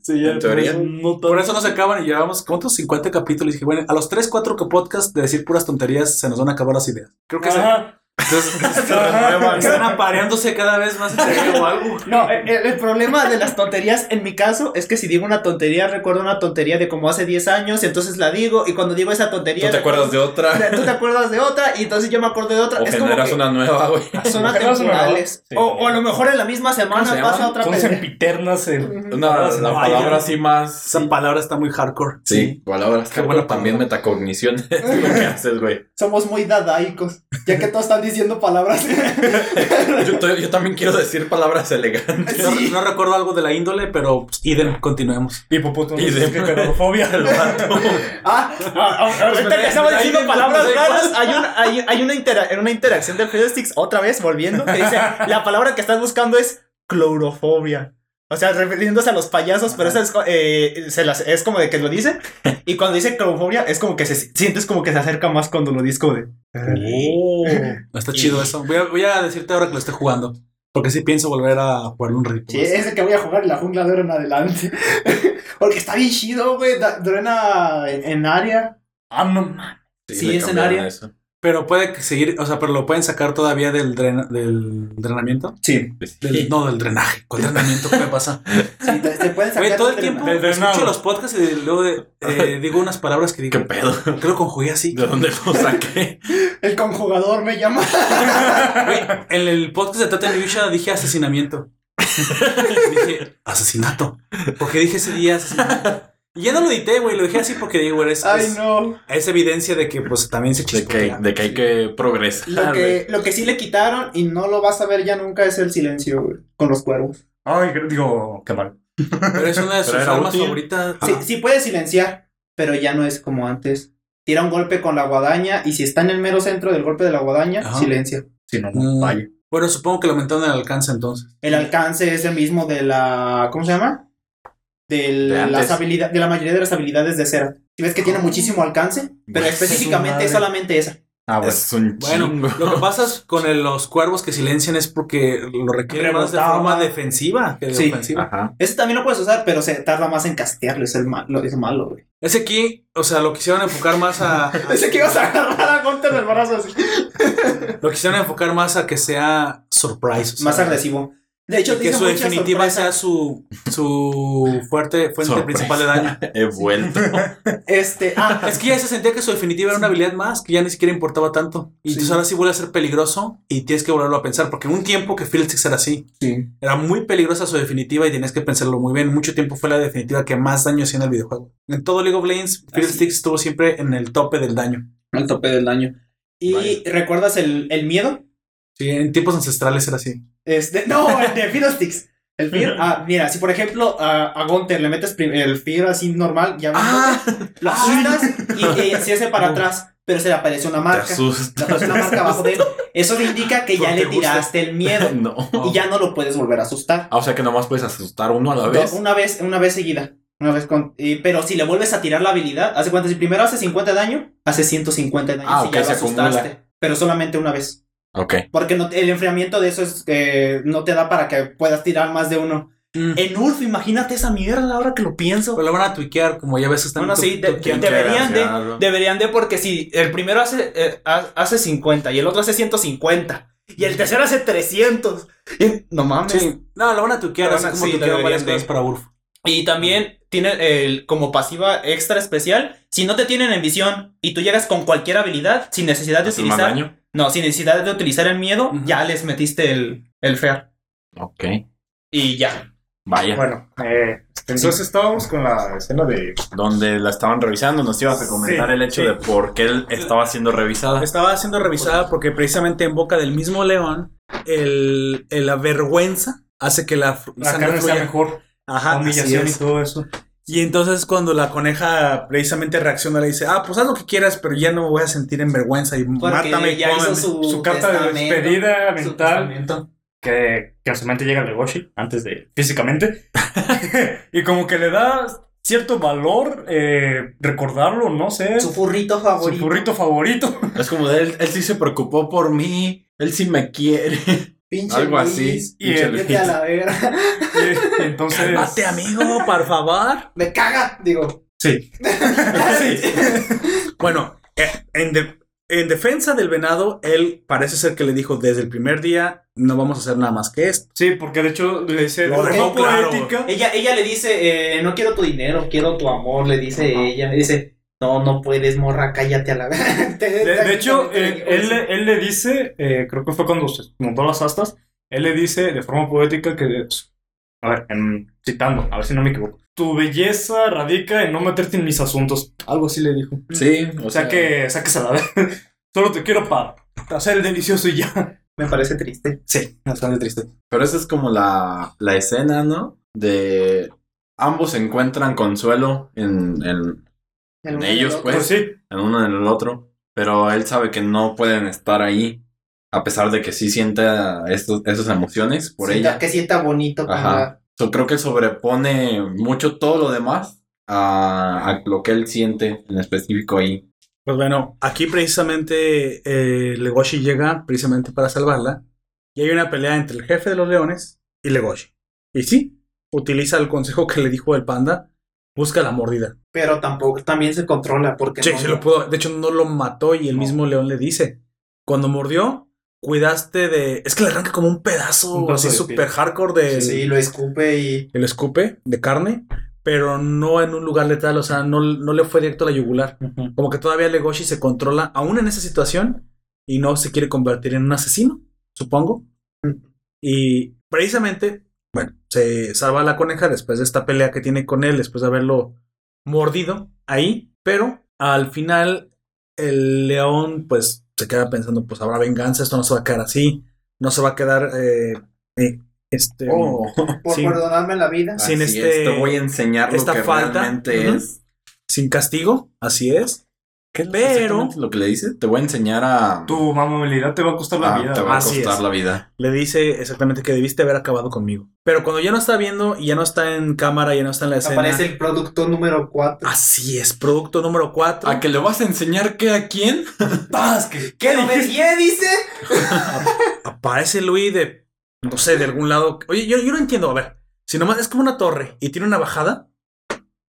[0.00, 0.72] Sí, ya, en teoría.
[0.72, 2.74] por eso no Por eso no se acaban y llevamos, ¿cuántos?
[2.74, 3.52] 50 capítulos.
[3.52, 6.48] Y dije, bueno, a los 3, 4 podcasts de decir puras tonterías se nos van
[6.48, 7.10] a acabar las ideas.
[7.26, 8.00] Creo que se, Ajá.
[8.16, 8.54] Entonces,
[9.58, 11.96] están apareándose cada vez más en serio o algo.
[12.06, 15.42] No, el, el problema de las tonterías en mi caso es que si digo una
[15.42, 18.94] tontería, recuerdo una tontería de como hace 10 años, y entonces la digo, y cuando
[18.94, 19.66] digo esa tontería.
[19.66, 20.70] ¿Tú te acuerdas de otra?
[20.70, 22.80] Tú te acuerdas de otra, y entonces yo me acuerdo de otra.
[22.80, 24.02] O es como generas que una nueva, güey.
[24.30, 25.44] son atemporales.
[25.48, 25.56] Sí.
[25.56, 27.92] O, o a lo mejor en la misma semana ¿Cómo se pasa otra Son pendeja.
[27.94, 28.68] sempiternas.
[28.68, 30.86] en- Una, palabras la palabra así más.
[30.86, 32.18] Esa palabra está muy hardcore.
[32.24, 33.10] Sí, palabras.
[33.10, 35.86] Qué bueno también metacognición es lo que haces, güey.
[35.96, 38.86] Somos muy dadaicos, ya que todos están diciendo palabras.
[40.40, 42.38] Yo, también quiero decir palabras elegantes.
[42.38, 45.46] No, no recuerdo algo de la índole, pero pues, idem, continuemos.
[45.50, 46.00] Hipopótamo.
[46.00, 47.08] Y de- Heterofobia.
[47.12, 47.64] El vato.
[48.26, 52.02] Ah, ah, ah, ahorita que estamos ahí diciendo me- palabras raras, hay una, hay, hay
[52.02, 55.80] una, intera- en una interacción de Fiddlesticks, otra vez volviendo, que dice, la palabra que
[55.80, 57.93] estás buscando es clorofobia.
[58.30, 61.68] O sea, refiriéndose a los payasos, pero esa es, eh, se las- es como de
[61.70, 62.18] que lo dice.
[62.64, 65.72] Y cuando dice clorofobia, es como que se sientes como que se acerca más cuando
[65.72, 66.26] lo dices como de.
[67.92, 68.64] Está chido eso.
[68.64, 70.34] Voy a, voy a decirte ahora que lo esté jugando.
[70.72, 72.46] Porque sí pienso volver a jugar un ritmo.
[72.48, 74.72] Sí, es el que voy a jugar en la jungla de oro en adelante.
[75.60, 76.72] Porque está bien chido, güey.
[77.02, 78.78] Drena en, en área.
[79.08, 79.76] Ah, no mames.
[80.08, 80.86] Sí, es en área.
[80.86, 81.12] eso.
[81.44, 85.54] Pero puede que seguir, o sea, pero lo pueden sacar todavía del, drena- del drenamiento.
[85.60, 85.90] Sí.
[85.98, 86.46] Del- Sí.
[86.48, 87.24] No, del drenaje.
[87.28, 87.90] ¿Cuál drenamiento?
[87.90, 88.40] ¿Qué me pasa?
[88.80, 92.58] Sí, te, te pueden sacar todo el tiempo del escucho los podcasts y luego eh,
[92.62, 93.58] digo unas palabras que digo.
[93.58, 93.94] ¿Qué pedo?
[94.04, 94.94] ¿Por qué lo conjugué así?
[94.94, 96.18] ¿De dónde lo saqué?
[96.62, 97.82] El conjugador me llama.
[99.28, 101.68] En el podcast de Tata Yusha dije asesinamiento.
[101.98, 104.16] dije asesinato.
[104.58, 106.13] Porque dije ese día asesinato.
[106.36, 107.16] Y ya no lo edité, güey.
[107.16, 108.98] Lo dejé así porque digo, güey, es, Ay, es, no.
[109.08, 111.18] es evidencia de que pues también se De que, chispotea.
[111.18, 112.48] de que hay que progresar.
[112.48, 115.44] Lo que, lo que sí le quitaron y no lo vas a ver ya nunca
[115.44, 117.26] es el silencio, güey, con los cuervos.
[117.44, 118.76] Ay, digo, qué mal.
[118.96, 120.40] Pero es una de sus Pero era armas útil.
[120.42, 120.96] favoritas.
[121.06, 123.92] Sí, sí puede silenciar, pero ya no es como antes.
[124.24, 127.04] Tira un golpe con la guadaña y si está en el mero centro del golpe
[127.04, 127.78] de la guadaña, Ajá.
[127.78, 128.24] silencia.
[128.46, 129.00] Si no, no, Mm.
[129.00, 129.28] vaya.
[129.50, 131.28] Bueno, supongo que lo aumentaron el alcance entonces.
[131.42, 133.50] El alcance es el mismo de la.
[133.52, 134.08] ¿Cómo se llama?
[134.88, 135.08] De,
[135.50, 137.54] las habilidades, de la mayoría de las habilidades de Cera.
[137.76, 140.98] Si ves que tiene muchísimo alcance, pero específicamente es solamente esa.
[141.26, 141.52] Ah, bueno.
[141.54, 145.40] Es un Bueno, lo que pasa es con el- los cuervos que silencian es porque
[145.54, 147.88] lo requieren más de forma defensiva que de Sí.
[147.90, 148.24] ofensiva.
[148.24, 148.54] Ajá.
[148.58, 150.84] Ese también lo puedes usar, pero se tarda más en castearlo.
[150.84, 152.04] Es el malo, es malo, güey.
[152.20, 154.52] Ese aquí, o sea, lo quisieron enfocar más a.
[154.70, 156.68] Ese que ibas a agarrar a Gunter del brazo así.
[157.80, 160.34] lo quisieron enfocar más a que sea surprise.
[160.34, 161.14] o sea, Más agresivo.
[161.46, 162.82] De hecho, y que su definitiva sorpresa.
[162.84, 165.44] sea su, su fuerte fuente Sorpresa.
[165.44, 166.18] principal de daño.
[166.34, 167.00] He vuelto.
[167.66, 170.54] Este, ah, Es que ya se sentía que su definitiva era una habilidad más, que
[170.54, 171.72] ya ni siquiera importaba tanto.
[171.82, 174.68] Y entonces ahora sí vuelve a ser peligroso y tienes que volverlo a pensar, porque
[174.68, 176.06] en un tiempo que Fiddlesticks era así.
[176.18, 176.46] sí.
[176.62, 179.12] Era muy peligrosa su definitiva y tenías que pensarlo muy bien.
[179.12, 181.52] Mucho tiempo fue la definitiva que más daño hacía en el videojuego.
[181.68, 184.90] En todo League of Legends, Fiddlesticks estuvo siempre en el tope del daño.
[185.12, 185.94] al tope del daño.
[186.40, 188.24] ¿Y recuerdas el, el miedo?
[188.78, 190.22] Sí, en tiempos ancestrales era así.
[190.44, 192.08] Este, no, el de Fiddlesticks.
[192.36, 196.10] El Fear, ah, mira, si por ejemplo a, a Gunter le metes el Fear así
[196.12, 197.16] normal, ya Ah,
[197.60, 198.22] lo asustas
[198.58, 201.14] y, y se hace para atrás, pero se le aparece una Te marca.
[201.16, 202.60] Le aparece una marca abajo de él.
[202.94, 204.20] Eso te indica que ya le te gusta.
[204.32, 205.48] tiraste el miedo No.
[205.70, 207.06] y ya no lo puedes volver a asustar.
[207.12, 208.92] Ah, o sea que nomás puedes asustar uno a la vez.
[208.94, 210.14] Una vez, una vez seguida.
[210.40, 213.44] Una vez con, pero si le vuelves a tirar la habilidad, hace cuenta, si primero
[213.44, 215.48] hace 50 de daño, hace 150 de daño.
[215.48, 216.38] Ah, si ok, ya lo asustaste.
[216.38, 216.64] acumula.
[216.80, 217.83] Pero solamente una vez.
[218.14, 218.34] Ok.
[218.52, 222.12] Porque no- el enfriamiento de eso es que no te da para que puedas tirar
[222.12, 222.70] más de uno.
[222.94, 223.14] Mm.
[223.16, 225.56] En Ulf, imagínate esa mierda ahora que lo pienso.
[225.56, 229.18] Pero lo van a tuiquear, como ya ves, están Bueno, sí, de- deberían de, deberían
[229.18, 233.48] de, porque si el primero hace, eh, ha- hace 50 y el otro hace 150
[233.76, 235.26] y el tercero hace 300.
[235.58, 236.32] y- no mames.
[236.32, 239.02] Sí, no, lo van a tuquear, así como sí, tuquearon varias cosas para Urf.
[239.44, 244.34] Y también tiene el, como pasiva extra especial, si no te tienen en visión y
[244.34, 246.96] tú llegas con cualquier habilidad sin necesidad de ¿Haces más utilizar, daño?
[247.14, 250.72] No, sin necesidad de utilizar el miedo, ya les metiste el, el fear
[251.18, 251.44] Ok.
[252.12, 252.70] y ya.
[253.06, 253.36] Vaya.
[253.36, 256.34] Bueno, eh, entonces estábamos con la escena de.
[256.56, 259.06] Donde la estaban revisando, nos ibas a comentar Sí, el hecho sí.
[259.08, 261.02] de por qué él estaba siendo revisada.
[261.02, 266.86] Estaba siendo revisada porque precisamente en boca del mismo león, el, el- la vergüenza hace
[266.86, 268.00] que la, La sangre carne está fluya.
[268.04, 268.40] mejor.
[268.66, 270.06] Ajá, humillación y todo eso.
[270.46, 274.38] Y entonces cuando la coneja precisamente reacciona, le dice, ah, pues haz lo que quieras,
[274.42, 277.16] pero ya no me voy a sentir en vergüenza y Porque mátame, ya hizo cómeme".
[277.16, 279.88] su, Su carta de despedida su mental
[280.20, 283.30] que, que a su mente llega el Legoshi antes de físicamente.
[284.32, 285.26] y como que le da
[285.62, 288.60] cierto valor eh, recordarlo, no sé.
[288.60, 289.64] Su furrito su favorito.
[289.64, 290.60] burrito favorito.
[290.78, 294.18] Es como de él, él sí se preocupó por mí, él sí me quiere.
[294.76, 295.76] Pinche Algo Luis, así.
[295.78, 296.10] Y el-.
[296.12, 297.12] Vete a la verga.
[297.98, 298.38] Y entonces.
[298.40, 300.18] Cálmate, amigo, por favor.
[300.34, 301.42] Me caga, digo.
[301.64, 301.90] Sí.
[303.98, 308.60] Bueno, eh, en, de- en defensa del venado, él parece ser que le dijo desde
[308.62, 310.90] el primer día, no vamos a hacer nada más que esto.
[310.94, 313.10] Sí, porque de hecho le dice Lo dejó claro.
[313.48, 317.30] Ella, ella le dice, eh, no quiero tu dinero, quiero tu amor, le dice ella.
[317.30, 320.16] Le dice, no, no puedes, morra, cállate a la verga.
[320.18, 323.82] De, de hecho, eh, él, le- él le dice, eh, creo que fue cuando se
[323.98, 324.76] montó las astas,
[325.10, 326.86] él le dice de forma poética que,
[327.62, 331.40] a ver, en- citando, a ver si no me equivoco, tu belleza radica en no
[331.40, 332.52] meterte en mis asuntos.
[332.66, 333.38] Algo así le dijo.
[333.50, 335.22] Sí, O sea que, saques a la vez.
[335.94, 336.74] Solo te quiero para
[337.10, 338.40] hacer el delicioso y ya.
[338.56, 339.40] Me parece triste.
[339.46, 340.42] Sí, bastante triste.
[340.68, 342.98] Pero esa es como la, la escena, ¿no?
[343.12, 343.90] De
[344.38, 347.04] ambos encuentran consuelo en, en,
[347.64, 348.22] en uno ellos, del otro.
[348.22, 348.36] pues.
[348.36, 348.54] Pues sí,
[348.90, 349.90] en uno en el otro.
[350.14, 352.40] Pero él sabe que no pueden estar ahí.
[352.92, 356.18] A pesar de que sí sienta estos, esas emociones por Sienta- ella.
[356.20, 357.04] Que sienta bonito.
[357.10, 357.60] Ajá.
[357.90, 363.58] creo que sobrepone mucho todo lo demás a, a lo que él siente en específico
[363.58, 363.90] ahí.
[364.24, 368.84] Pues bueno, aquí precisamente eh, Legoshi llega precisamente para salvarla.
[369.34, 371.88] Y hay una pelea entre el jefe de los leones y Legoshi.
[372.32, 372.80] Y sí,
[373.12, 375.10] utiliza el consejo que le dijo el panda.
[375.56, 376.36] Busca la mordida.
[376.52, 379.06] Pero tampoco, también se controla porque Sí, no- sí lo pudo.
[379.08, 380.40] De hecho, no lo mató y el No.
[380.40, 381.40] mismo león le dice:
[381.86, 382.68] Cuando mordió,
[383.00, 384.02] cuidaste de.
[384.04, 386.80] Es que le arranca como un pedazo, Un así súper hardcore de.
[386.80, 389.46] Sí, lo escupe y El escupe de carne,
[389.82, 392.76] pero no en un lugar letal, o sea, no, no le fue directo a la
[392.76, 393.18] yugular.
[393.54, 396.30] Como que todavía Legoshi se controla aún en esa situación
[396.66, 398.40] y no se quiere convertir en un asesino,
[398.72, 399.24] supongo.
[400.22, 401.64] Y precisamente,
[401.94, 405.22] bueno, se salva a la coneja después de esta pelea que tiene con él, después
[405.22, 405.74] de haberlo
[406.26, 409.10] mordido ahí, pero al final
[409.56, 413.20] el león pues se queda pensando, pues habrá venganza, esto no se va a quedar
[413.20, 413.64] así,
[414.00, 414.70] no se va a quedar...
[414.76, 415.14] eh,
[415.56, 415.78] eh,
[416.10, 416.84] este, Oh,
[417.24, 418.38] por sin- perdonarme la vida.
[418.38, 420.60] Sin así este- es, te voy a enseñar lo esta que falta.
[420.60, 421.42] realmente es.
[421.88, 423.43] sin castigo, así es.
[423.96, 425.34] ¿Qué Pero- exactamente lo que le dice?
[425.36, 426.44] Te voy a enseñar a...
[426.46, 428.12] Tu amabilidad te va a costar la Ah, vida.
[428.12, 428.80] te va a costar es.
[428.80, 429.32] la vida.
[429.38, 431.68] Le dice exactamente que debiste haber acabado conmigo.
[431.84, 434.46] Pero cuando ya no está viendo y ya no está en cámara, ya no está
[434.46, 434.74] en la escena.
[434.80, 436.48] Aparece el producto número 4.
[436.48, 438.28] Así es, producto número 4.
[438.28, 440.04] ¿A que le vas a enseñar qué a quién?
[440.50, 440.86] ¡Paz!
[440.86, 442.26] ¿Qué, ¿Qué bien, dice?
[443.64, 444.88] Aparece Luis de,
[445.22, 446.18] no sé, de algún lado.
[446.28, 447.10] Oye, yo, yo no entiendo.
[447.10, 449.68] A ver, si nomás es como una torre y tiene una bajada,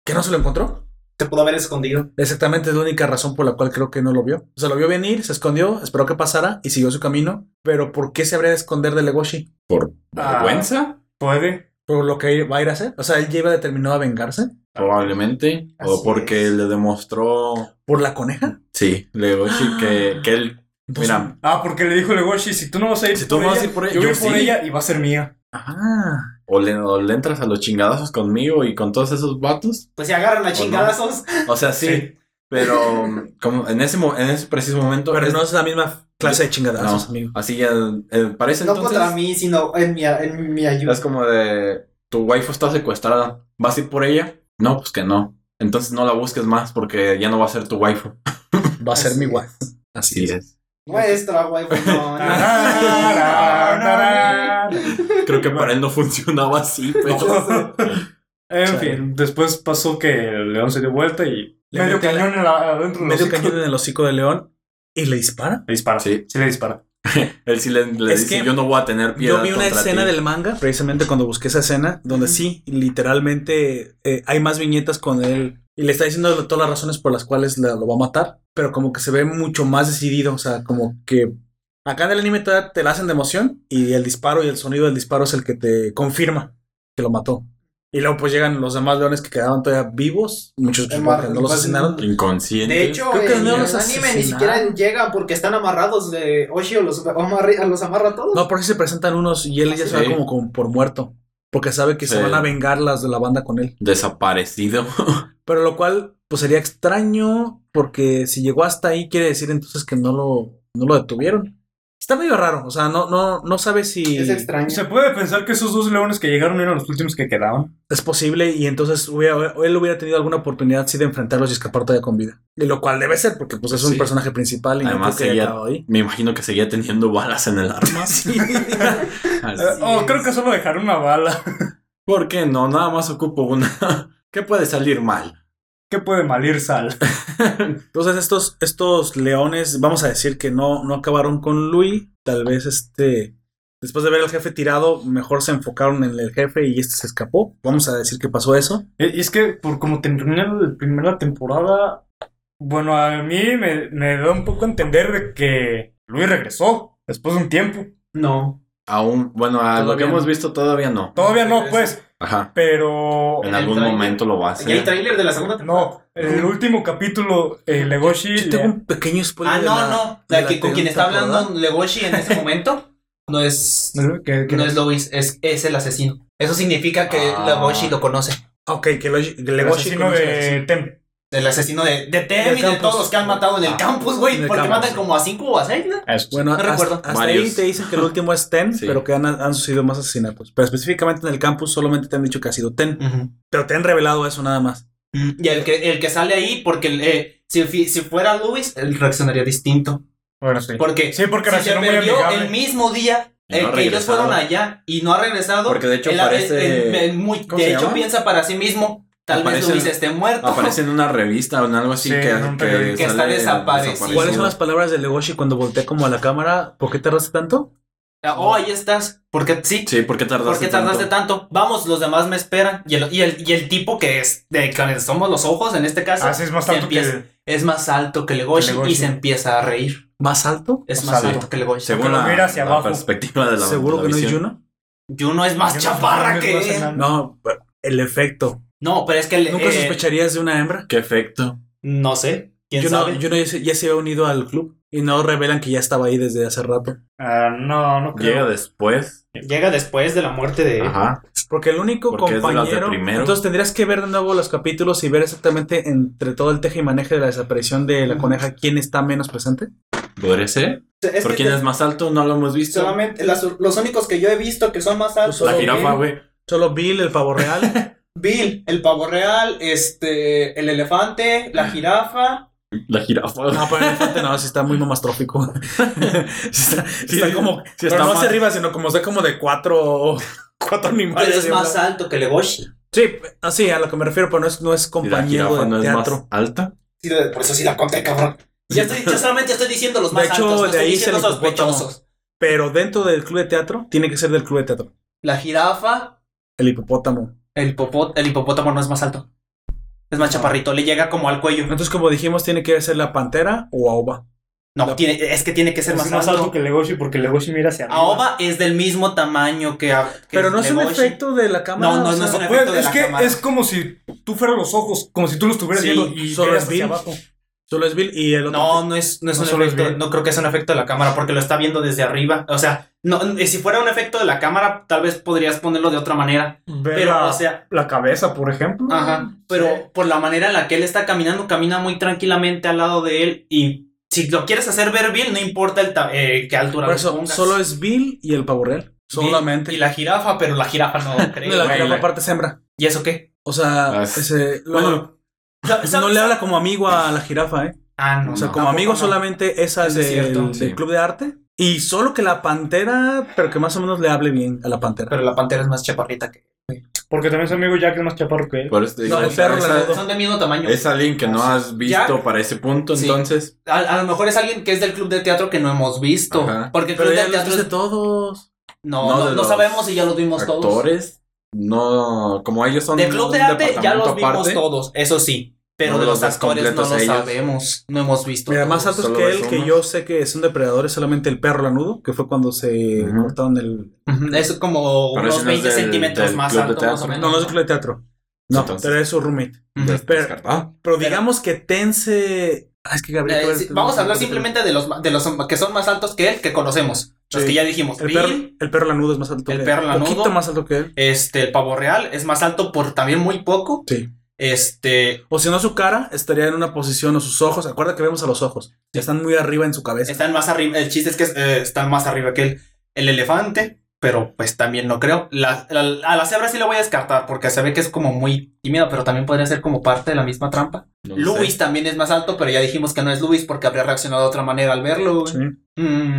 [0.05, 0.89] ¿que no se lo encontró?
[1.19, 2.11] Se pudo haber escondido.
[2.17, 4.49] Exactamente, es la única razón por la cual creo que no lo vio.
[4.57, 7.47] O sea, lo vio venir, se escondió, esperó que pasara y siguió su camino.
[7.63, 9.55] Pero ¿por qué se habría de esconder de Legoshi?
[9.69, 10.33] ¿Por Ah.
[10.43, 10.99] vergüenza?
[11.19, 11.73] puede?
[11.87, 12.95] ¿Por lo que va a ir a hacer?
[12.99, 14.49] O sea, él ya iba determinado a vengarse.
[14.73, 15.69] Probablemente.
[15.85, 16.51] o porque es.
[16.53, 17.55] le demostró...
[17.87, 18.61] ¿Por la coneja?
[18.73, 20.61] Sí, Legoshi que, que él...
[20.89, 23.37] Entonces- Mira, Ah, porque le dijo Legoshi, si tú no vas a ir Si tú
[23.37, 24.39] por no vas a ella, ir por ella, yo voy yo por sí.
[24.41, 25.37] ella y va a ser mía.
[25.53, 26.34] Ah.
[26.47, 29.89] O le, o le entras a los chingadazos conmigo y con todos esos vatos.
[29.95, 30.55] Pues se agarran a no?
[30.55, 31.25] chingadazos.
[31.49, 31.87] O sea, sí.
[31.89, 32.19] Sí.
[32.49, 35.13] Pero como en ese, mo- en ese preciso momento...
[35.13, 37.31] Pero es- no es la misma clase de no, chingadazos, amigo.
[37.35, 37.71] así ya...
[38.11, 38.99] eh, parece No entonces...
[38.99, 40.93] contra mí, sino en mi, en mi ayuda.
[40.93, 41.87] Es como de...
[42.11, 43.45] Tu waifu está secuestrada.
[43.59, 44.39] ¿Vas a ir por ella?
[44.59, 45.37] No, pues que no.
[45.59, 48.11] Entonces no la busques más porque ya no va a ser tu waifu.
[48.87, 49.49] Va a ser Así mi guay.
[49.95, 50.54] Así es.
[50.87, 52.19] No,
[54.71, 54.71] no.
[55.27, 57.75] Creo que para él no funcionaba así, pero...
[58.51, 58.79] En Chale.
[58.79, 62.73] fin, después pasó que el león se dio vuelta y Le medio cañón en la-
[62.75, 63.37] adentro del Medio hocico.
[63.43, 64.53] cañón en el hocico de león
[64.95, 65.65] y le dispara.
[65.67, 65.99] Le dispara.
[65.99, 66.27] Sí.
[66.29, 66.85] Sí, le dispara.
[67.47, 69.49] Él sí le, le Es dice, que yo no voy a tener piedad Yo vi
[69.51, 70.13] una contra escena ti".
[70.13, 75.25] del manga, precisamente cuando busqué esa escena, donde sí, literalmente eh, hay más viñetas con
[75.25, 77.99] él y le está diciendo todas las razones por las cuales la- lo va a
[78.07, 81.33] matar, pero como que se ve mucho más decidido, o sea, como que
[81.85, 84.57] acá en el anime todavía te la hacen de emoción y el disparo y el
[84.57, 86.55] sonido del disparo es el que te confirma
[86.97, 87.45] que lo mató.
[87.93, 91.53] Y luego pues llegan los demás leones que quedaban todavía vivos, muchos que no los
[91.53, 92.03] asesinaron.
[92.03, 92.75] Inconsciente.
[92.75, 96.11] De hecho, Creo que en no el los anime ni siquiera llegan porque están amarrados
[96.11, 98.35] de Oshio, los, amarra- los amarra a todos.
[98.35, 101.15] No, por eso se presentan unos y él ya se va como, como por muerto,
[101.55, 103.77] porque sabe que se van a vengar las de la banda con él.
[103.81, 104.85] Desaparecido.
[105.47, 109.97] Pero lo cual, pues sería extraño, porque si llegó hasta ahí, quiere decir entonces que
[109.97, 111.59] no lo, no lo detuvieron.
[112.01, 114.69] Está medio raro, o sea, no, no, no sabe si Es extraño.
[114.69, 117.79] Se puede pensar que esos dos leones que llegaron eran los últimos que quedaban.
[117.89, 121.85] es posible y entonces hubiera- él hubiera tenido alguna oportunidad sí de enfrentarlos y escapar
[121.87, 122.43] todavía con vida.
[122.57, 123.99] Y lo cual debe ser, porque pues es un Sí.
[123.99, 125.85] personaje principal y Además, no creo que haya seguía- acabado ahí.
[125.89, 128.07] Me imagino que seguía teniendo balas en el arma.
[128.07, 128.35] Sí.
[129.45, 129.63] Así.
[129.63, 130.07] Eh, oh, es.
[130.07, 131.43] creo que solo dejaron una bala.
[132.05, 132.69] ¿Por qué no?
[132.69, 133.71] Nada más ocupo una.
[134.31, 135.45] ¿Qué puede salir mal?
[135.91, 136.97] ¿Qué puede malir sal?
[137.59, 142.09] Entonces estos, estos leones, vamos a decir que no, no acabaron con Louis.
[142.25, 143.37] Tal vez este,
[143.81, 147.07] después de ver al jefe tirado, mejor se enfocaron en el jefe y este se
[147.07, 147.57] escapó.
[147.63, 148.87] Vamos a decir que pasó eso.
[148.99, 152.07] Y es que por como terminó la primera temporada,
[152.59, 157.35] bueno, a mí me, me da un poco a entender de que Luis regresó después
[157.37, 157.87] de un tiempo.
[158.13, 158.64] No.
[158.87, 161.13] Aún, bueno, a lo que hemos visto todavía no.
[161.15, 162.53] Todavía no, pues, Ajá.
[162.55, 163.43] pero...
[163.45, 164.85] En algún momento lo va a ¿Ya hay hacer.
[164.85, 165.87] tráiler de la segunda temporada?
[165.91, 168.29] No, en el último capítulo, eh, Legoshi...
[168.37, 169.55] Yo le- tengo un pequeño spoiler.
[169.57, 170.25] Ah, no, la- no.
[170.29, 171.39] La la que con quien está temporada.
[171.39, 172.91] hablando Legoshi en ese momento
[173.29, 173.93] no es,
[174.51, 176.27] no es Lois, es, es el asesino.
[176.39, 177.45] Eso significa que Ah.
[177.47, 178.33] Legoshi lo conoce.
[178.67, 180.61] Ah, Ok, que, que el Legoshi asesino conoce de.
[180.63, 180.99] Tem.
[181.35, 183.77] El asesino de, de Tem y de todos los que han matado en el Ah.
[183.77, 184.37] campus, güey.
[184.37, 184.97] el Porque campus, matan sí.
[184.97, 185.97] como a 5 o a 6, ¿no?
[186.33, 187.03] Bueno, No hasta, recuerdo.
[187.05, 188.87] hasta ahí te dicen que el último es Ten, Sí.
[188.87, 190.53] pero que han, han sucedido más asesinatos.
[190.53, 192.99] Pero específicamente en el campus solamente te han dicho que ha sido Ten.
[193.51, 194.87] Pero te han revelado eso nada más.
[195.13, 199.45] Y el que, el que sale ahí, porque eh, si, si fuera Luis, él reaccionaría
[199.45, 200.03] distinto.
[200.41, 200.75] Bueno, sí.
[200.77, 204.33] Porque Sí, porque si se perdió el mismo día eh, no ha que ellos fueron
[204.33, 205.69] allá y no ha regresado.
[205.69, 207.95] Porque de hecho él- parece- él- él muy- ¿Cómo de hecho llama?
[207.95, 210.47] piensa para sí mismo, tal Aparece- vez Luis esté muerto.
[210.47, 214.15] Aparece en una revista o en algo así Sí, que, en que, está desaparecido.
[214.15, 216.77] ¿Cuáles son las palabras de Legoshi cuando voltea como a la cámara?
[216.79, 217.73] ¿Por qué tardaste tanto?
[218.27, 219.21] Ah, Oh, ahí estás.
[219.31, 219.61] ¿Por qué?
[219.63, 219.85] Sí.
[219.87, 221.47] Sí, ¿por qué tardaste ¿Por qué tardaste tanto?
[221.51, 222.83] Vamos, los demás me esperan.
[222.87, 225.85] Y el, y el, y el tipo que es de que somos los ojos en
[225.85, 226.27] este caso.
[226.27, 227.35] Ah, sí, es más alto empieza- que.
[227.47, 228.93] Es más alto que Legoshi, Que Legoshi.
[228.93, 230.11] y se empieza a reír.
[230.19, 230.85] ¿Más alto?
[230.87, 231.35] Es Más más alto.
[231.37, 231.85] alto que Legoshi.
[231.85, 232.85] Según la, mira hacia la abajo.
[232.89, 234.33] perspectiva de la ¿Seguro de que no es.
[234.33, 234.63] Juno?
[235.19, 236.81] Juno es más chaparra que.
[236.97, 237.39] No,
[237.83, 238.63] el efecto.
[238.81, 240.87] No, pero es que el- ¿Nunca eh, sospecharías de una hembra?
[240.89, 241.59] ¿Qué efecto?
[241.83, 242.53] No sé.
[242.71, 243.19] ¿Quién Yo no, sabe?
[243.19, 245.79] yo no ya se, ya se había unido al club y no revelan que ya
[245.79, 246.97] estaba ahí desde hace rato.
[247.19, 248.33] Ah, no, no creo.
[248.35, 249.27] Llega después.
[249.35, 250.81] Llega después de la muerte de.
[250.83, 251.23] Ajá.
[251.49, 252.89] Porque el único Porque es de de compañero.
[252.89, 253.21] primero.
[253.21, 256.81] Entonces tendrías que ver de nuevo los capítulos y ver exactamente entre todo el teje
[256.81, 259.69] y maneje de la desaparición de la coneja quién está menos presente.
[260.21, 260.85] ¿Podría ser?
[261.03, 262.11] Es ¿Por quién te- es más alto?
[262.11, 262.81] No lo hemos visto.
[262.81, 265.43] Solamente las- los únicos que yo he visto que son más altos.
[265.43, 265.97] La Solo jirafa, Bill.
[265.97, 266.15] güey.
[266.49, 267.61] Solo Bill, el pavo real.
[268.19, 272.51] Bill, el pavo real, este, el elefante, la jirafa.
[272.89, 273.43] La jirafa.
[273.53, 275.53] no, pero el elefante no, sí está muy mamastrófico.
[276.53, 277.59] Sí está, sí está como.
[277.65, 280.17] sí pero está no más- hacia arriba, sino como está como de cuatro.
[280.59, 281.29] Cuatro animales.
[281.29, 282.67] Pero es más alto que Legoshi.
[282.93, 285.57] Sí, así a lo que me refiero, pero no es, no es ¿Y la compañero
[285.57, 286.17] de no es teatro.
[286.19, 286.75] más alta?
[287.03, 288.37] Sí, de- por eso sí la conté, cabrón.
[288.69, 290.95] Ya estoy, yo solamente estoy diciendo los De más hecho, altos, no de estoy ahí
[290.95, 291.33] es hipopótamo.
[291.33, 292.07] sospechosos.
[292.39, 294.93] Pero dentro del club de teatro, tiene que ser del club de teatro.
[295.23, 296.21] La jirafa,
[296.57, 297.35] El hipopótamo.
[297.55, 299.31] El, popó- el hipopótamo no es más alto.
[300.11, 301.63] Es más chaparrito, le llega como al cuello.
[301.63, 304.27] Entonces, como dijimos, tiene que ser la pantera o Aoba.
[304.77, 304.97] No, No.
[304.97, 306.41] tiene, es que tiene que ser Es más, más alto.
[306.41, 308.01] alto que Legoshi porque Legoshi mira hacia arriba.
[308.01, 311.63] Aoba es del mismo tamaño que, a- que Pero no es un efecto de la
[311.63, 311.93] cámara.
[311.97, 313.25] No, no, no es un Pues, efecto de es la que cámara.
[313.27, 316.35] es como si tú fueras los ojos, como si tú lo estuvieras Sí, viendo y
[316.35, 317.15] solo hacia abajo.
[317.75, 318.59] Solo es Bill y el otro.
[318.59, 320.73] No, no es, no es No un es efecto, no creo que sea un efecto
[320.73, 322.45] de la cámara porque lo está viendo desde arriba.
[322.49, 325.91] O sea, no, eh, si fuera un efecto de la cámara, tal vez podrías ponerlo
[325.91, 326.63] de otra manera.
[326.67, 328.87] Ver Pero, la, o sea, la cabeza, por ejemplo.
[328.91, 329.31] ajá.
[329.49, 333.03] Pero por la manera en la que él está caminando, camina muy tranquilamente al lado
[333.03, 336.87] de él y si lo quieres hacer ver bien, no importa el eh, qué altura
[336.87, 337.35] Por eso, pongas.
[337.35, 338.93] solo es Bill y el pavo real.
[339.09, 339.73] Solamente.
[339.75, 341.51] Y la jirafa, pero la jirafa no creo.
[341.51, 342.61] No, la jirafa aparte es hembra.
[342.79, 343.35] ¿Y eso qué?
[343.43, 345.14] O sea, Ah, es- ese, lo- Bueno,
[345.67, 347.75] ¿Sabes- no le habla como amigo a la jirafa, ¿eh?
[347.97, 348.33] Ah, no.
[348.33, 348.99] O sea, no, como amigo no.
[348.99, 350.73] solamente es al es del, cierto, del sí.
[350.75, 351.35] club de arte.
[351.57, 354.81] Y solo que la pantera, pero que más o menos le hable bien a la
[354.81, 355.09] pantera.
[355.09, 356.45] Pero la pantera es más chaparrita que.
[357.09, 358.69] Porque también su amigo Jack es más chaparro que él.
[358.69, 359.95] por eso te digo, No, el perro esa-.
[359.95, 360.69] Son de mismo tamaño.
[360.69, 362.23] es alguien que no has visto Jack.
[362.25, 363.05] para ese punto, Sí.
[363.05, 363.59] entonces.
[363.67, 366.01] A, a lo mejor es alguien que es del club de teatro que no hemos
[366.01, 366.43] visto.
[366.43, 366.71] Ajá.
[366.73, 368.51] Porque el Pero club ya de teatro es- todos.
[368.83, 370.65] No, No, no, de sabemos si ya los vimos todos.
[370.65, 371.23] Actores,
[371.55, 372.43] no.
[372.45, 372.97] Como ellos son.
[372.97, 375.54] Del club de arte ya los vimos aparte, todos, eso sí.
[375.77, 377.07] Pero No de los los actores no lo ellos.
[377.07, 377.85] sabemos.
[377.89, 378.53] No hemos visto.
[378.53, 378.77] Mira, todos.
[378.77, 382.01] más altos solo que él, que yo sé que son depredadores, solamente el perro lanudo,
[382.01, 383.93] que fue cuando se cortaron el.
[384.35, 387.09] Es como Pero unos ese no es 20 del- centímetros del más alto, más o
[387.09, 387.23] menos.
[387.23, 388.05] No, no es el club de teatro.
[388.49, 389.53] No, Entonces- pero es su roommate.
[390.07, 392.71] Pero- digamos que Tense.
[392.85, 393.49] Ah, es que Gabriel.
[393.51, 396.29] Eh, sí, vamos a hablar simplemente de los, de los que son más altos que
[396.29, 397.15] él, que conocemos.
[397.33, 397.99] Los que ya dijimos.
[398.01, 399.89] El Bill, perro, el perro lanudo es más alto El que perro él.
[399.89, 400.09] lanudo.
[400.11, 400.93] poquito más alto que él.
[400.95, 403.83] este, el pavo real es más alto por también muy poco.
[403.89, 404.11] Sí.
[404.39, 407.67] Este, O si no, su cara estaría en una posición o sus ojos.
[407.67, 408.73] Acuerda que vemos a los ojos.
[408.93, 410.13] Ya están muy arriba en su cabeza.
[410.13, 410.79] están más arriba.
[410.79, 412.61] El chiste es que eh, están más arriba que el,
[412.95, 413.81] el elefante.
[414.01, 415.29] Pero pues también no creo.
[415.31, 417.89] La, la- a la cebra sí la voy a descartar porque se ve que es
[417.89, 420.89] como muy tímido, pero también podría ser como parte de la misma trampa.
[421.05, 421.59] No Luis sé.
[421.59, 424.29] también es más alto, pero ya dijimos que no es Luis porque habría reaccionado de
[424.29, 425.27] otra manera al verlo.
[425.27, 425.39] Sí.
[425.77, 426.19] Mm,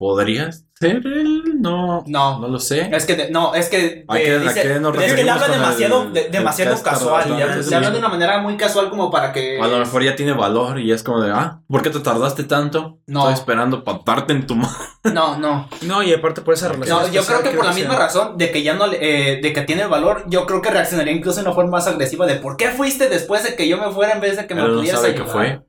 [0.00, 1.42] ¿Podría ser él?
[1.60, 2.02] No.
[2.06, 2.88] no, No lo sé.
[2.90, 5.06] es que de- no, es que ¿A eh, qué- a dice- qué nos es que
[5.08, 7.22] le referimos habla con demasiado, el- de- demasiado casual.
[7.24, 9.60] Claro, Le habla, es le habla el de una manera muy casual como para que.
[9.60, 12.44] A lo mejor ya tiene valor y es como de, ah, ¿por qué te tardaste
[12.44, 12.98] tanto?
[13.06, 13.20] No.
[13.28, 14.72] Estoy esperando para darte en tu mano.
[15.04, 15.68] No, no.
[15.82, 16.98] No, y aparte por esa relación.
[16.98, 19.40] No, yo creo que por la sea- misma razón de que ya no le, eh,
[19.42, 22.36] de que tiene valor, yo creo que reaccionaría incluso de una forma más agresiva de
[22.36, 24.74] ¿por qué fuiste después de que yo me fuera en vez de que me no
[24.76, 25.26] pudieras sabe ayudar?
[25.26, 25.62] que fue.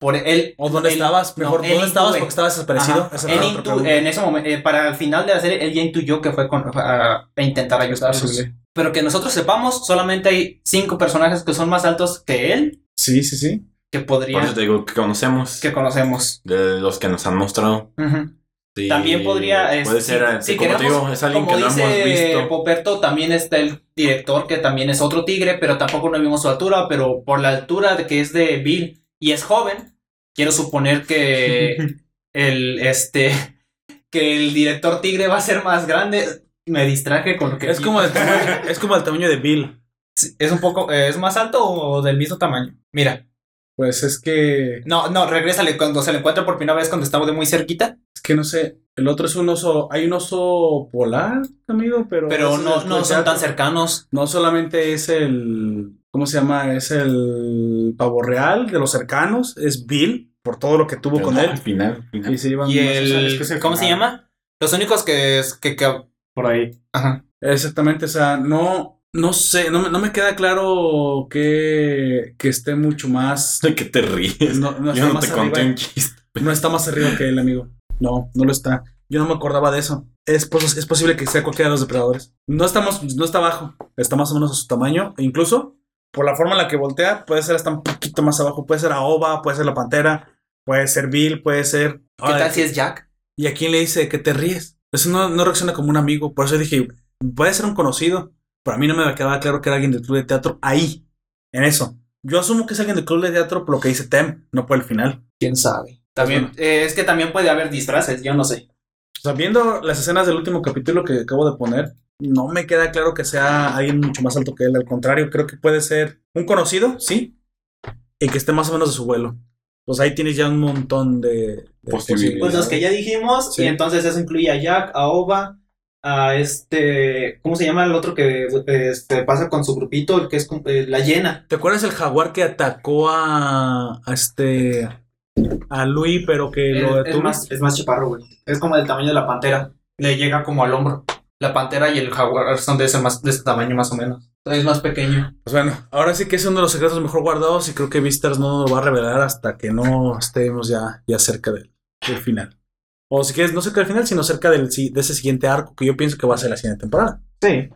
[0.00, 0.54] Por él.
[0.58, 3.10] O dónde él- estabas, no, mejor, él ¿dónde estabas porque estabas desaparecido?
[3.12, 5.82] Esa Él intu- en ese momento, eh, para el final de la serie, él ya
[5.82, 8.20] intuyó que fue con, a, a intentar ayudarlos.
[8.20, 8.54] posible.
[8.74, 13.22] Pero que nosotros sepamos, solamente hay cinco personajes que son más altos que él, Sí,
[13.22, 13.62] sí, sí.
[13.92, 16.40] que Por podrían, eso te digo que conocemos que conocemos.
[16.44, 17.92] de los que nos han mostrado.
[18.76, 19.66] Sí, También podría.
[19.84, 22.04] Puede este, ser, si- si como te queremos- digo, es alguien como que no hemos
[22.04, 22.48] visto.
[22.48, 26.48] Poperto, también está el director que también es otro tigre, pero tampoco no vimos su
[26.48, 29.96] altura, pero por la altura de que es de Bill y es joven,
[30.34, 31.78] quiero suponer que
[32.34, 33.32] el este
[34.10, 36.44] que el director tigre va a ser más grande.
[36.66, 39.82] Me distraje con lo que Es como, el tamaño, es como el tamaño de Bill.
[40.38, 42.78] es un poco es más alto o del mismo tamaño.
[42.92, 43.26] Mira,
[43.76, 44.82] Pues es que.
[44.84, 47.96] no, no, regrésale cuando se le encuentra por primera vez cuando estaba de muy cerquita,
[48.14, 48.78] Es que no sé.
[48.94, 49.88] El otro es un oso.
[49.90, 52.28] Hay un oso polar, amigo, pero.
[52.28, 54.06] pero no no son tan cercanos.
[54.10, 55.94] No solamente es el.
[56.14, 56.72] ¿Cómo se llama?
[56.74, 59.56] Es el pavo real de los cercanos.
[59.56, 61.58] Es Bill, por todo lo que tuvo con él.
[61.58, 62.32] final, al final.
[62.32, 64.30] Y se llevan Y más- el es que es ¿cómo se llama?
[64.60, 66.02] Los únicos que, que, que
[66.32, 66.70] Por ahí.
[66.92, 67.24] ajá.
[67.40, 72.76] Exactamente, o sea, no, no sé, no, me- no me queda claro que, que esté
[72.76, 73.58] mucho más.
[73.62, 74.56] ¿De qué te ríes?
[74.60, 75.70] No, no Yo está no más te conté arriba.
[75.70, 76.22] un chiste.
[76.40, 77.66] No está más arriba que él, amigo.
[77.98, 78.84] No, no lo está.
[79.08, 80.06] Yo no me acordaba de eso.
[80.26, 82.32] Es, es posible que sea cualquiera de los depredadores.
[82.46, 83.74] No estamos, no está abajo.
[83.96, 85.12] Está más o menos a su tamaño.
[85.18, 85.76] E incluso,
[86.14, 88.64] por la forma en la que voltea, puede ser hasta un poquito más abajo.
[88.64, 90.30] Puede ser Aoba, puede ser la pantera,
[90.64, 92.00] puede ser Bill, puede ser.
[92.16, 93.10] ¿Qué tal si es Jack?
[93.36, 94.78] ¿Y a quién le dice que te ríes?
[94.92, 96.32] Eso no, no reacciona como un amigo.
[96.32, 96.86] Por eso dije,
[97.34, 98.32] puede ser un conocido.
[98.62, 101.06] Pero a mí no me quedaba claro que era alguien del club de teatro ahí.
[101.52, 101.98] En eso.
[102.22, 104.66] Yo asumo que es alguien del club de teatro por lo que dice Tem, no
[104.66, 105.22] por el final.
[105.38, 106.00] ¿Quién sabe?
[106.14, 108.68] También, eh, es que también puede haber disfraces, yo no sé.
[109.18, 112.90] O sea, viendo las escenas del último capítulo que acabo de poner, no me queda
[112.90, 114.76] claro que sea alguien mucho más alto que él.
[114.76, 117.38] Al contrario, creo que puede ser un conocido, sí,
[118.20, 119.36] y que esté más o menos de su vuelo.
[119.86, 122.40] Pues ahí tienes ya un montón de, de Posibilidades.
[122.40, 123.62] Pues los que ya dijimos, Sí.
[123.64, 125.58] y entonces eso incluye a Jack, a Ova,
[126.02, 130.36] a este, ¿cómo se llama el otro que este, pasa con su grupito, el que
[130.36, 131.44] es con- eh, la llena?
[131.48, 134.88] ¿Te acuerdas el jaguar que atacó a, a este
[135.68, 137.22] a Louis, pero que lo Es, es detuvo?
[137.22, 138.22] más, es más chaparro, güey.
[138.46, 139.72] Es como del tamaño de la pantera.
[139.98, 141.04] Le llega como al hombro.
[141.44, 144.30] La pantera y el jaguar son de ese, más, de ese tamaño más o menos.
[144.46, 145.36] Es más pequeño.
[145.44, 148.00] Pues bueno, ahora sí que es uno de los secretos mejor guardados y creo que
[148.00, 151.70] Vistars no lo va a revelar hasta que no estemos ya, ya cerca del,
[152.06, 152.58] del final.
[153.10, 155.74] O si quieres, no cerca del final, sino cerca del, si- de ese siguiente arco
[155.74, 157.20] que yo pienso que va a ser la siguiente temporada.
[157.42, 157.68] Sí.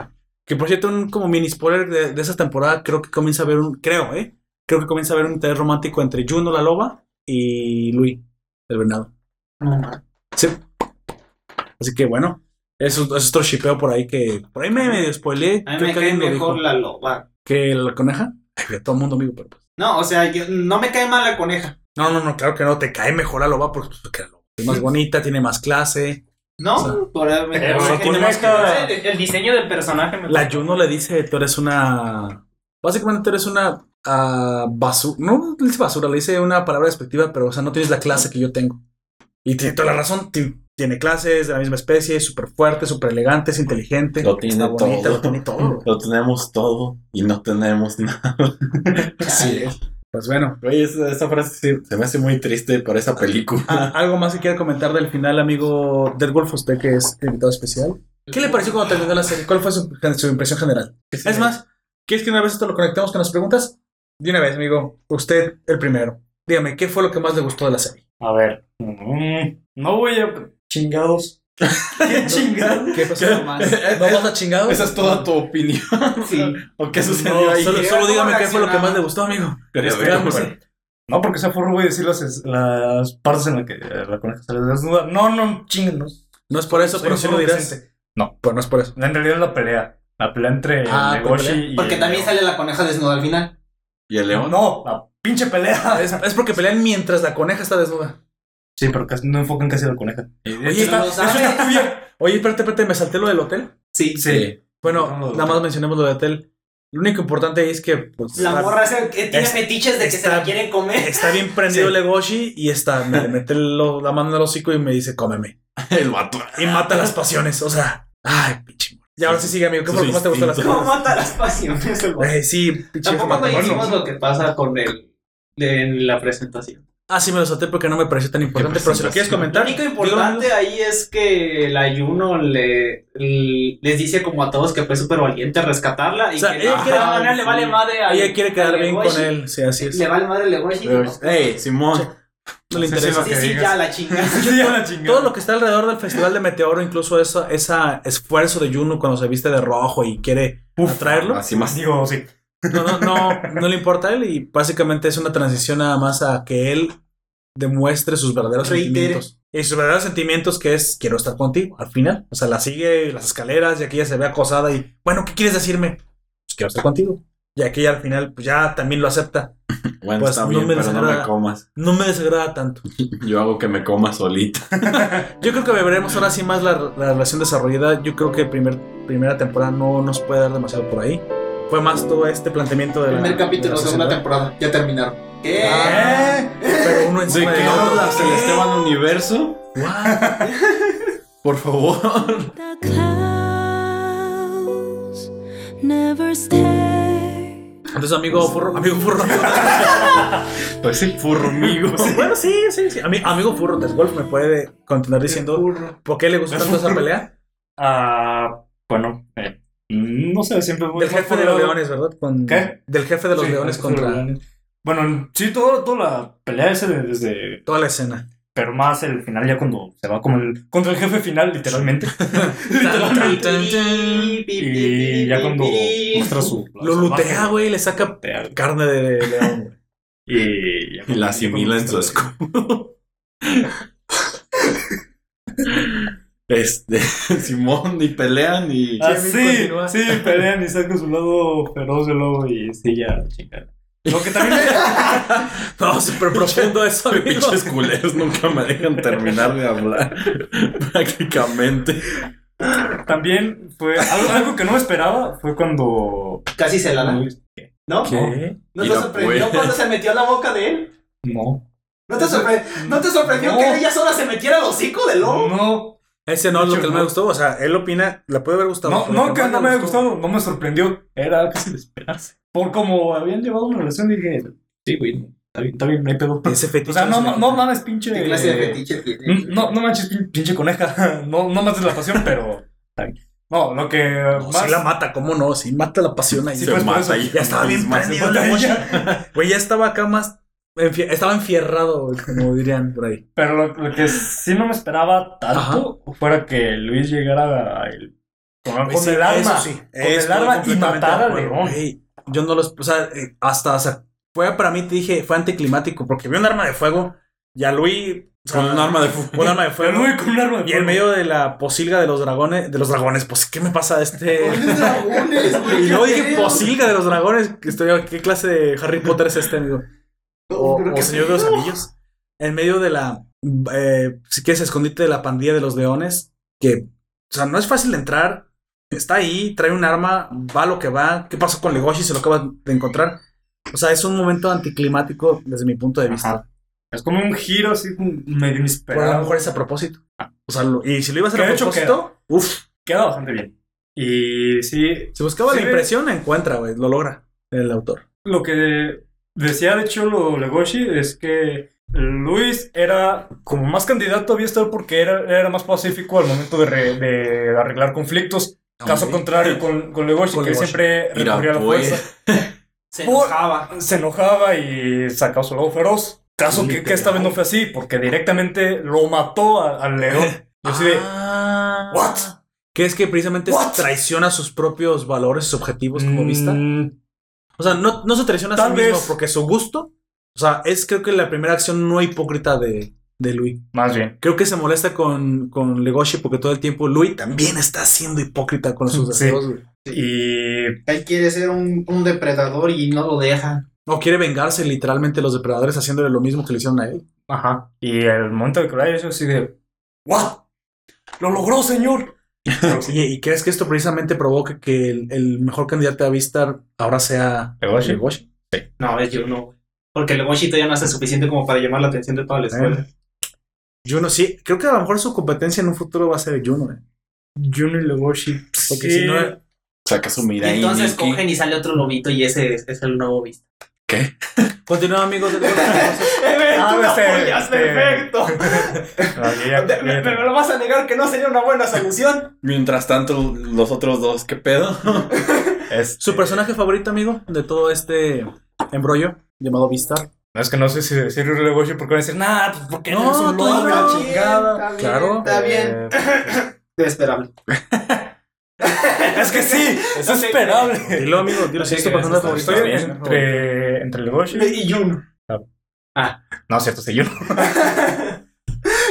[0.46, 3.46] Que por cierto, un como mini spoiler de, de esa temporada, creo que comienza a
[3.46, 4.34] haber un, creo, ¿eh?
[4.66, 8.18] Creo que comienza a haber un interés romántico entre Juno la loba y Louis,
[8.68, 9.12] el venado.
[10.36, 10.48] Sí.
[11.80, 12.42] Así que bueno,
[12.78, 15.64] eso es otro shipeo por ahí que, por ahí me medio spoileé.
[15.66, 16.56] A mí me que cae mejor dijo.
[16.62, 17.30] la loba.
[17.44, 18.32] ¿Que la coneja?
[18.56, 19.62] Ay, todo el mundo amigo, pero pues.
[19.78, 21.78] No, o sea, yo- no me cae mal la coneja.
[21.96, 24.42] No, no, no, claro que no, te cae mejor la loba porque, porque la loba
[24.58, 26.24] es más bonita, tiene más clase.
[26.60, 28.40] No, O sea, por pero por- tiene más
[28.88, 32.44] el, el diseño del personaje me La Juno le dice, tú eres una...
[32.82, 33.84] Básicamente tú eres una
[34.68, 35.16] basura.
[35.20, 38.00] No le dice basura, le dice una palabra despectiva, pero o sea, no tienes la
[38.00, 38.80] clase que yo tengo.
[39.44, 42.86] Y tiene toda la razón, ti- tiene clases de la misma especie, es súper fuerte,
[42.86, 44.22] súper elegante, es inteligente.
[44.22, 45.12] Lo tiene está bonita, todo.
[45.14, 45.82] lo tiene todo.
[45.84, 48.36] Lo tenemos todo y no tenemos nada.
[49.18, 49.80] Así es.
[50.10, 53.62] Pues bueno, Oye, esa, esa frase sí- se me hace muy triste para esa película.
[53.66, 57.50] Ah, ¿algo más que quiera comentar del final, amigo Dead Wolf, usted que es invitado
[57.50, 58.00] especial?
[58.24, 59.46] ¿Qué le pareció cuando terminó la serie?
[59.46, 60.96] ¿Cuál fue su, su impresión general?
[61.10, 61.66] Es más,
[62.06, 63.78] ¿quieres que una vez esto lo conectemos con las preguntas?
[64.20, 66.20] De una vez, amigo, usted el primero.
[66.46, 68.06] Dígame, ¿qué fue lo que más le gustó de la serie?
[68.20, 68.64] A ver.
[68.78, 70.50] mm, no voy a.
[70.70, 71.42] Chingados.
[71.58, 72.94] ¿Qué chingados?
[72.94, 73.26] ¿Qué pasó?
[73.98, 74.72] ¿Vamos a chingados?
[74.72, 75.80] Esa es toda tu opinión.
[76.28, 76.40] Sí.
[76.76, 77.64] ¿O qué sucedió No, ahí?
[77.64, 79.56] solo, solo ¿Cómo dígame qué fue lo que más le gustó, amigo.
[79.72, 80.60] Pero, Este,
[81.08, 84.20] No, porque esa forma voy a decir las, las partes en las que eh, la
[84.20, 85.06] coneja sale desnuda.
[85.06, 86.28] No, no, chingados.
[86.48, 87.84] No es por eso, Soy pero sí lo dirás.
[88.16, 88.38] No.
[88.40, 88.94] Pero no es por eso.
[88.96, 89.98] En realidad es la pelea.
[90.18, 91.64] La pelea entre Ah, Legoshi pelea.
[91.72, 91.76] y.
[91.76, 92.36] Porque el también león.
[92.36, 93.58] sale la coneja desnuda al final.
[94.08, 94.50] ¿Y el león?
[94.50, 95.98] No, la pinche pelea.
[96.02, 98.20] Es, es porque pelean mientras la coneja está desnuda.
[98.78, 100.28] Sí, pero casi no enfocan casi a la coneja.
[100.46, 101.34] Oye, está, lo eso sabes.
[101.42, 101.90] está muy bien.
[102.18, 103.70] Oye, espérate, espérate, me salté lo del hotel.
[103.92, 104.16] Sí.
[104.16, 104.60] Sí.
[104.80, 106.52] Bueno, No, no, nada más mencionemos lo del hotel.
[106.92, 110.04] Lo único importante es que pues, La está, morra esa que tiene es- fetiches de
[110.04, 110.96] que se la quieren comer.
[111.08, 111.92] está bien prendido Sí.
[111.92, 115.16] Legoshi y está, me le mete lo- la mano en el hocico y me dice,
[115.16, 115.60] cómeme.
[115.90, 116.38] El vato.
[116.58, 117.60] Y mata las pasiones.
[117.62, 118.98] O sea, ay, pinche.
[119.16, 119.84] Y ahora sí sigue, amigo.
[119.84, 120.78] ¿Qué fue lo que más te gustó de la instinto.
[120.78, 122.04] ¿Cómo mata las pasiones?
[122.04, 122.14] el?
[122.24, 125.10] Eh, sí, pinche Tampoco no hicimos lo que pasa con el
[125.56, 126.87] de en la presentación.
[127.10, 128.80] Ah, sí, me lo salté porque no me pareció tan importante.
[128.84, 129.62] Pero si lo quieres Lo comentar.
[129.64, 134.74] único dígalo, importante ahí es que la Yuno le, le- les dice como a todos
[134.74, 137.44] que fue súper valiente rescatarla y O sea, que ella de quiere- alguna manera le
[137.44, 139.48] vale madre a Ella quiere quedar bien con él.
[139.48, 139.96] Sí, así es.
[139.96, 140.86] Le vale madre Legoshi.
[140.86, 141.10] ¿no?
[141.22, 141.98] Ey, Simón.
[142.70, 143.24] No le Sí, interesa.
[143.24, 144.28] sí, Sí, sí, ya la chingada.
[144.44, 145.06] Ya la chingada.
[145.06, 149.16] Todo lo que está alrededor del Festival de Meteoro, incluso esa esfuerzo de Juno cuando
[149.16, 151.74] se viste de rojo y quiere atraerlo, Así más.
[151.74, 152.24] Digo, sí.
[152.72, 156.22] No, no, no, no le importa a él y básicamente es una transición nada más
[156.22, 156.92] a que él
[157.56, 159.38] demuestre sus verdaderos sentimientos.
[159.50, 162.26] Y sus verdaderos sentimientos que es quiero estar contigo al final.
[162.30, 165.32] O sea, la sigue las escaleras y aquí ella se ve acosada y bueno, ¿qué
[165.34, 165.96] quieres decirme?
[165.96, 167.22] Pues quiero estar contigo.
[167.54, 169.54] Y aquí al final pues ya también lo acepta.
[170.00, 171.18] Bueno, Pues está no bien, me pero no desagrada.
[171.22, 171.70] me comas.
[171.74, 172.82] No me desagrada tanto.
[173.26, 174.60] Yo hago que me coma solita.
[175.42, 178.00] Yo creo que veremos ahora sí más la, la relación desarrollada.
[178.02, 181.20] Yo creo que primer, primera temporada no nos puede dar demasiado por ahí.
[181.70, 183.20] Fue más todo este planteamiento de la.
[183.20, 184.54] Primer de capítulo, la segunda temporada.
[184.58, 185.14] Ya terminaron.
[185.42, 185.62] ¿Qué?
[185.70, 188.20] Ah, Pero uno ¿De qué del hablas?
[188.20, 189.56] ¿El Esteban Universo?
[189.76, 190.48] What?
[191.42, 192.00] Por favor.
[197.86, 199.24] Entonces, amigo furro, amigo furro.
[200.82, 201.16] Pues sí.
[201.18, 201.90] Furmigo.
[202.14, 203.00] bueno, sí, sí, sí.
[203.00, 205.60] Ami- amigo furro, Wolf me puede continuar diciendo
[206.04, 207.34] por qué le gustó tanto esa pelea.
[207.80, 209.57] Ah, bueno, eh,
[209.90, 212.10] no sé, siempre fue Del jefe de los leones, ¿verdad?
[212.20, 212.80] Con- ¿Qué?
[212.86, 214.40] Del jefe de los Sí, leones contra leones.
[214.84, 217.58] Bueno, sí, todo, toda la pelea ese de- desde.
[217.64, 218.28] toda la escena.
[218.54, 222.06] Pero más el final, ya cuando se va como el, contra el jefe final, literalmente.
[222.70, 224.44] literalmente.
[224.46, 225.64] Y ya cuando
[226.16, 226.68] muestra su.
[226.74, 229.78] Lo lutea, güey, le saca lutea, carne de león, güey.
[230.30, 232.96] Y, ya Y la asimila en su escudo.
[236.48, 236.98] Este,
[237.40, 238.98] Simón, y pelean y.
[239.02, 243.66] Ah, Sí, sí, pelean y sacan su lado feroz de lobo y sí, ya, chingada.
[244.04, 244.60] Lo que también.
[245.80, 247.24] No, súper profundo eso, amigo.
[247.26, 250.14] Pinches culeros nunca me dejan terminar de hablar.
[250.92, 252.00] Prácticamente.
[253.06, 253.98] también fue.
[253.98, 256.42] Algo, algo que no esperaba fue cuando.
[256.56, 257.20] Casi se la da.
[257.86, 258.02] ¿No?
[258.04, 258.56] ¿Qué?
[258.74, 259.54] ¿No te sorprendió pues.
[259.56, 260.92] cuando se metió a la boca de él?
[261.24, 261.64] No.
[262.08, 263.58] ¿No te, sorpre- ¿no te sorprendió No.
[263.58, 265.48] que ella sola se metiera al hocico del lobo?
[265.48, 265.97] No,
[266.28, 267.04] Ese no es lo que me no.
[267.04, 267.26] gustó.
[267.26, 269.06] O sea, él opina, le puede haber gustado.
[269.10, 271.04] no, no, que no me había gustó- gustado, no me sorprendió.
[271.14, 272.34] Era casi de esperarse.
[272.52, 274.42] Por como habían llevado una relación, dije,
[274.86, 276.42] sí, güey, está bien, está bien, no hay pedo.
[276.50, 276.90] Ese fetiche.
[276.90, 278.12] O sea, no, no, no mames, pinche.
[278.12, 279.34] ¿Qué clase de fetiche tiene?
[279.34, 281.22] Mm, No, no manches, pin- pinche coneja.
[281.26, 282.62] No, no mates la pasión, pero.
[282.90, 283.18] está bien.
[283.50, 284.02] No, lo que.
[284.40, 284.62] No, más...
[284.64, 285.54] sí la mata, ¿cómo no?
[285.54, 286.56] Sí, mata la pasión ahí.
[286.56, 287.16] Sí, Se pues, por mata eso.
[287.16, 289.26] y ya estaba bien prendido la.
[289.34, 290.38] Güey, ya estaba acá más.
[290.78, 293.28] Enfie- Estaba enfierrado, como dirían por ahí.
[293.34, 298.16] Pero lo, lo que sí no me esperaba tanto fuera que Luis llegara a el,
[298.64, 299.40] con, con Pues sí, el arma.
[299.40, 302.02] eso sí, con estoy el arma y completamente matar de al león.
[302.26, 302.74] Yo no los.
[302.78, 303.74] O sea, eh, hasta.
[303.74, 304.04] O sea,
[304.34, 307.16] fue para mí, te dije, fue anticlimático, porque vi un arma de fuego.
[307.54, 308.24] Y a Luis.
[308.52, 309.42] Con un arma de fuego.
[309.42, 309.98] Un arma de fuego.
[309.98, 310.86] Luis con un arma de Y en fuego.
[310.86, 314.02] medio de la posilga de los dragones, de los dragones, pues, ¿qué me pasa a
[314.02, 314.40] este?
[314.76, 319.26] dragones, y luego dije posilga de los dragones, que estoy, ¿qué clase de Harry Potter
[319.26, 319.82] es este, amigo?
[320.50, 321.44] O, o Señor de los.
[321.44, 321.94] Anillos.
[322.40, 323.24] En medio de la,
[323.72, 327.66] eh, si quieres, escondite de la pandilla de los leones, que, o sea, no es
[327.66, 328.46] fácil de entrar,
[328.90, 332.02] está ahí, trae un arma, va lo que va, ¿qué pasó con Legoshi?
[332.04, 333.20] Se lo acaba de encontrar.
[333.72, 336.30] O sea, es un momento anticlimático desde mi punto de vista.
[336.30, 336.48] Ajá.
[336.90, 339.18] Es como un giro así medio Pero a lo inesperado.
[339.20, 340.00] mejor es a propósito.
[340.46, 342.60] O sea, lo- y si lo iba a hacer a propósito, uff.
[342.86, 343.60] Queda bastante bien.
[343.94, 348.08] Y sí, Si buscaba Sí, la impresión, encuentra, güey, lo logra el autor.
[348.24, 349.04] lo que
[349.46, 355.00] decía de hecho lo Legoshi es que Luis era como más candidato a estar porque
[355.00, 358.58] era, era más pacífico al momento de, re- de arreglar conflictos.
[358.78, 360.66] Caso contrario con, con Legoshi, Con que Legoshi.
[360.66, 361.88] siempre Mira, recurría a la pues.
[361.88, 362.14] fuerza.
[362.92, 363.70] Se Por- enojaba.
[363.80, 366.22] Se enojaba y sacaba su lado feroz.
[366.36, 370.24] Caso que, que esta vez no fue así, porque directamente lo mató al león.
[370.64, 371.90] Yo así de, Ah.
[371.94, 372.16] ¿what?
[372.74, 373.72] Que es que precisamente What?
[373.74, 376.54] traiciona sus propios valores, sus objetivos como vista.
[377.58, 379.92] O sea, no, no se traiciona a sí mismo porque su gusto.
[380.36, 383.60] O sea, es creo que la primera acción no hipócrita de, de Louis.
[383.72, 384.16] Más bien.
[384.20, 388.20] Creo que se molesta con, con Legoshi porque todo el tiempo Louis también está siendo
[388.20, 389.24] hipócrita con sus Sí.
[389.24, 389.46] deseos.
[389.46, 389.60] güey.
[389.86, 393.64] Y Él quiere ser un, un depredador y no lo deja.
[393.86, 397.02] O quiere vengarse literalmente los depredadores haciéndole lo mismo que le hicieron a él.
[397.26, 397.70] Ajá.
[397.80, 399.58] Y el momento de que yo así de.
[400.06, 400.38] ¿What?
[401.20, 402.14] ¡Lo logró, señor!
[402.92, 407.00] ¿Y, y crees que esto precisamente provoque que el, el mejor candidato a Vistar ahora
[407.00, 407.88] sea Legoshi.
[407.92, 408.32] Legoshi?
[408.78, 409.54] No, es Juno.
[409.92, 412.46] Porque el Legoshi ya no hace suficiente como para llamar la atención de toda la
[412.46, 412.86] escuela.
[413.86, 416.42] Juno, sí, creo que a lo mejor su competencia en un futuro va a ser
[416.44, 416.72] Juno.
[416.72, 416.78] eh.
[417.54, 418.32] Juno y Legoshi.
[418.68, 419.00] Porque Sí.
[419.00, 419.14] si no,
[419.86, 422.98] Saca su Y mira entonces cogen y sale otro lobito y ese es, es el
[422.98, 423.46] nuevo visto.
[424.68, 425.32] continúa amigos.
[425.40, 425.48] de-
[426.60, 428.26] Ah, este- este- perfecto.
[429.20, 432.38] Ah, ya, ¿Me, me- lo vas a negar que no sería una buena solución?
[432.42, 434.76] Mientras tanto, los otros dos, ¿qué pedo?
[435.70, 438.24] Este- ¿Su personaje favorito, amigo, de todo este
[438.72, 440.10] embrollo llamado Vistar?
[440.34, 442.90] No, es que no sé si decir Legoshi porque van a decir, nah, pues porque
[442.92, 444.76] No, no, es un Está chingada.
[444.76, 445.18] Claro.
[445.18, 445.88] Está bien.
[445.92, 447.30] Eh, Esperable.
[449.20, 450.78] es que sí, es esperable.
[451.00, 452.52] Dilo, amigo, dilo si es tu personaje favorito.
[452.52, 454.38] Estoy entre, entre Legoshi.
[454.38, 455.02] Y Juno.
[456.48, 457.04] No, cierto, sí, yo.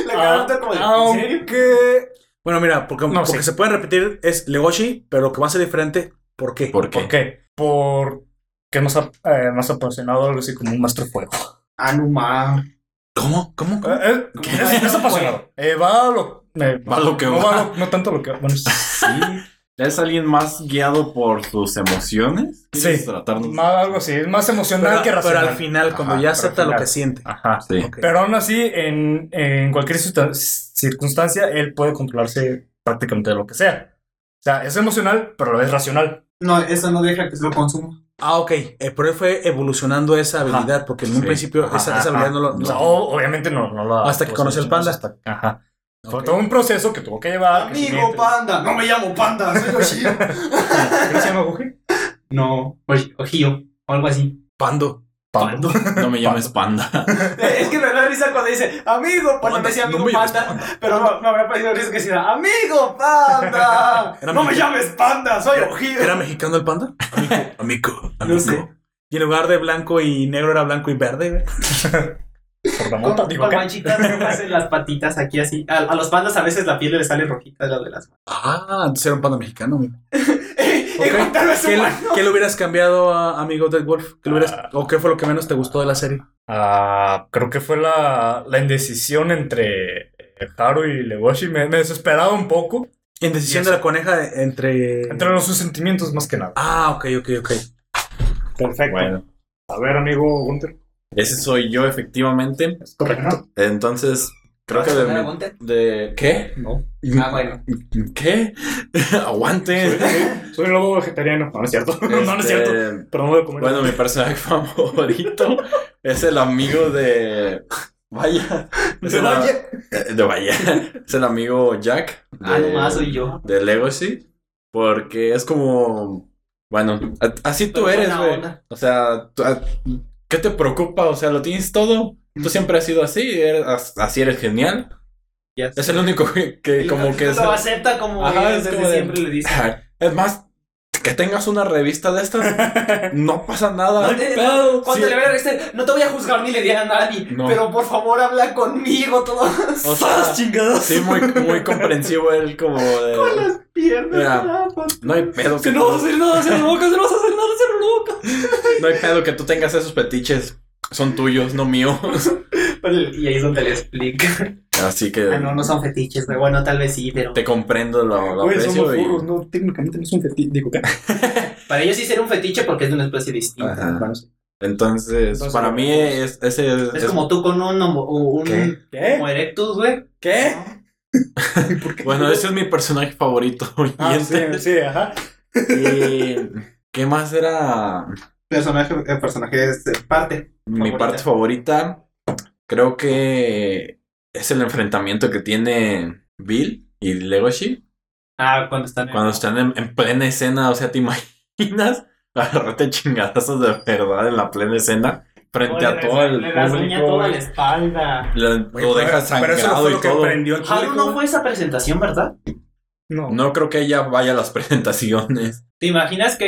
[0.05, 1.37] La cara como de, Ah, ¿en serio?
[1.39, 2.09] Aunque.
[2.43, 3.43] Bueno, mira, porque, No, porque sí.
[3.43, 6.13] se pueden repetir es Legoshi, pero que va a ser diferente.
[6.35, 6.67] ¿Por qué?
[6.67, 6.99] ¿Por qué?
[6.99, 7.39] ¿Por qué?
[7.55, 11.31] Porque nos ha, eh, nos ha apasionado algo así como un maestro fuego.
[11.77, 12.63] Anuma.
[13.15, 13.53] ¿Cómo?
[13.55, 13.81] ¿Cómo?
[13.81, 13.95] ¿Cómo?
[13.95, 14.29] Eh, eh,
[14.61, 15.51] es, es apasionado.
[15.57, 16.45] Eh, va a lo.
[16.55, 17.63] eh, Va a lo que no, va.
[17.65, 18.31] lo- no tanto lo que.
[18.31, 19.05] Bueno, sí.
[19.77, 22.67] ¿Es alguien más guiado por sus emociones?
[22.71, 23.05] ¿Quieres Sí.
[23.05, 23.49] tratarnos?
[23.49, 24.11] Más, algo así.
[24.11, 25.47] Es más emocional Pero, que pero racional.
[25.49, 27.21] al final, cuando Ajá, ya pero acepta lo que siente.
[27.23, 27.61] Ajá.
[27.61, 27.77] Sí.
[27.83, 27.97] Ok.
[28.01, 33.53] Pero aún así, en, en cualquier circun- circunstancia, él puede controlarse prácticamente de lo que
[33.53, 33.93] sea.
[34.39, 36.23] O sea, es emocional, pero a la vez racional.
[36.39, 38.01] No, eso no deja que se lo consuma.
[38.19, 38.51] Ah, ok.
[38.51, 41.25] Eh, pero él fue evolucionando esa habilidad, porque en un Sí.
[41.27, 42.09] principio Ajá, esa, esa ajá.
[42.09, 42.49] habilidad no lo.
[42.55, 42.79] O no-
[43.15, 44.09] obviamente no, no la.
[44.09, 44.89] Hasta que conoció el panda.
[44.89, 45.61] hasta- Ajá.
[46.09, 47.63] Fue todo un proceso que tuvo que llevar.
[47.63, 48.61] Amigo panda.
[48.61, 50.17] No me llamo panda, soy Yoshio.
[50.17, 51.63] ¿Qué se llama Goji?
[52.29, 54.43] no, Oji- Ojio o algo así.
[54.57, 55.03] Pando.
[55.31, 55.69] Pando.
[55.97, 56.89] No me llames panda.
[57.37, 60.57] Es que me da risa cuando dice amigo, porque Panda, decía no amigo me panda,
[60.79, 64.17] pero no, me habría parecido risa que decía amigo panda.
[64.21, 65.99] Era no me llames panda, soy Ojio.
[65.99, 66.93] ¿Era mexicano el panda?
[67.11, 68.67] Amigo, amigo, No sé.
[69.09, 71.45] Y en lugar de blanco y negro era blanco y verde,
[72.89, 73.55] Con, mota, digo con que.
[73.55, 75.65] manchitas rojas en las patitas aquí así.
[75.69, 78.07] A, a los pandas a veces la piel les sale rojita de la de las
[78.09, 78.19] manos.
[78.27, 79.99] Ah, entonces era un panda mexicano, Juan
[81.33, 81.59] Carlos
[82.15, 84.13] ¿Qué, le hubieras cambiado a amigo Dead Wolf?
[84.23, 86.21] ¿Qué le hubieras- ¿O qué fue lo que menos te gustó de la serie?
[86.47, 91.47] Ah, creo que fue la, la indecisión entre eh, Haru y Legoshi.
[91.49, 92.87] Me, me desesperaba un poco.
[93.19, 95.01] Indecisión de la coneja de- entre.
[95.03, 96.53] Entre los sus sentimientos, más que nada.
[96.55, 97.51] Ah, ok, ok, ok.
[98.57, 98.91] Perfecto.
[98.91, 99.23] Bueno,
[99.69, 100.75] A ver, amigo Gunter.
[101.17, 102.77] Ese soy yo efectivamente.
[102.81, 103.49] ¿Es correcto?
[103.55, 104.31] Entonces,
[104.65, 104.91] creo que
[105.59, 106.53] de, ¿qué?
[106.57, 106.85] No.
[107.21, 107.63] Ah, bueno.
[108.15, 108.53] ¿Qué?
[109.25, 109.97] Aguante.
[110.53, 111.51] Soy un lobo vegetariano.
[111.53, 111.97] No, no es cierto.
[112.01, 113.07] no, no es Este, cierto.
[113.11, 113.61] Pero no voy a comer.
[113.61, 115.57] Bueno, mi personaje favorito
[116.03, 117.63] es el amigo de.
[118.09, 118.69] Vaya.
[119.01, 119.67] Es De Vaya.
[120.15, 120.53] De Vaya.
[121.05, 122.27] Es el amigo Jack.
[122.31, 123.41] De, Ah, nomás soy yo.
[123.43, 124.31] De Legacy.
[124.71, 126.29] Porque es como.
[126.69, 126.99] Bueno,
[127.43, 128.41] así tú Pero eres, güey.
[128.69, 129.43] O sea, tú-
[130.27, 131.05] ¿qué te preocupa?
[131.07, 132.15] O sea, lo tienes todo.
[132.35, 133.39] Tú siempre has sido así.
[133.41, 134.89] eres- as- así eres genial.
[135.55, 137.29] Ya Es el único que, que como lo- que.
[137.29, 139.49] es- lo acepta como Ajá, es desde como de- siempre le dice.
[139.99, 140.45] Es más,
[141.01, 142.55] que tengas una revista de estas,
[143.13, 144.11] no pasa nada.
[144.11, 145.09] No te- Pero, Cuando sí.
[145.13, 147.47] le vea este, no te voy a juzgar ni le diga a nadie, No.
[147.47, 149.41] pero por favor habla conmigo todo.
[149.85, 150.83] O sea, chingados.
[150.83, 153.17] Sí, muy, muy comprensivo él como de...
[153.35, 154.17] las piernas.
[154.17, 154.67] Mira.
[155.01, 157.11] No hay pedo Que que, no vas a tú, hacer nada, hacer loca, no vas
[157.11, 158.13] a hacer nada, hacer loca.
[158.81, 160.57] no hay pedo que tú tengas esos petiches.
[160.89, 161.99] Son tuyos, no míos.
[163.13, 164.55] Y ahí es donde le explica.
[164.83, 167.33] Así que Ah, no, no son fetiches, pero bueno, tal vez sí, pero.
[167.33, 168.99] te comprendo, lo, lo Güey, aprecio somos y...
[169.03, 170.49] furros, no, técnicamente no es un fetiche.
[170.51, 170.71] Digo.
[171.67, 173.73] Para ellos sí sería un fetiche porque es de una especie distinta.
[173.73, 173.89] Ajá.
[173.89, 174.29] Entonces,
[175.39, 176.13] Entonces, para mí vemos.
[176.31, 178.77] es, ese es, Es es- como tú con un, un ¿Qué?
[178.91, 179.13] ¿Qué?
[179.15, 180.05] Homo erectus, güey.
[180.19, 180.55] ¿Qué?
[182.03, 183.65] Bueno, ese es mi personaje favorito.
[183.97, 185.13] Ah, sí, sí, ajá.
[185.69, 186.35] y-
[186.91, 188.07] ¿Qué más era?
[188.47, 190.53] Personaje, eh, personaje es eh, parte.
[190.65, 190.97] Mi Favorita.
[190.97, 192.05] parte favorita,
[192.65, 193.96] creo que
[194.37, 197.83] es el enfrentamiento que tiene Bill y Legoshi
[198.39, 200.69] Ah, cuando están en- cuando están en, en plena escena.
[200.69, 206.21] O sea, ¿te imaginas agarrarte chingadazos de verdad en la plena escena frente a todo
[206.23, 207.07] el le rasguña público?
[207.17, 208.31] toda la espalda.
[208.35, 210.21] Lo Pero eso no sangrado fue y lo que todo.
[210.21, 212.35] prendió Haru no fue esa presentación, ¿verdad?
[213.09, 213.31] No.
[213.31, 215.65] No creo que ella vaya a las presentaciones.
[215.79, 216.45] ¿Te imaginas que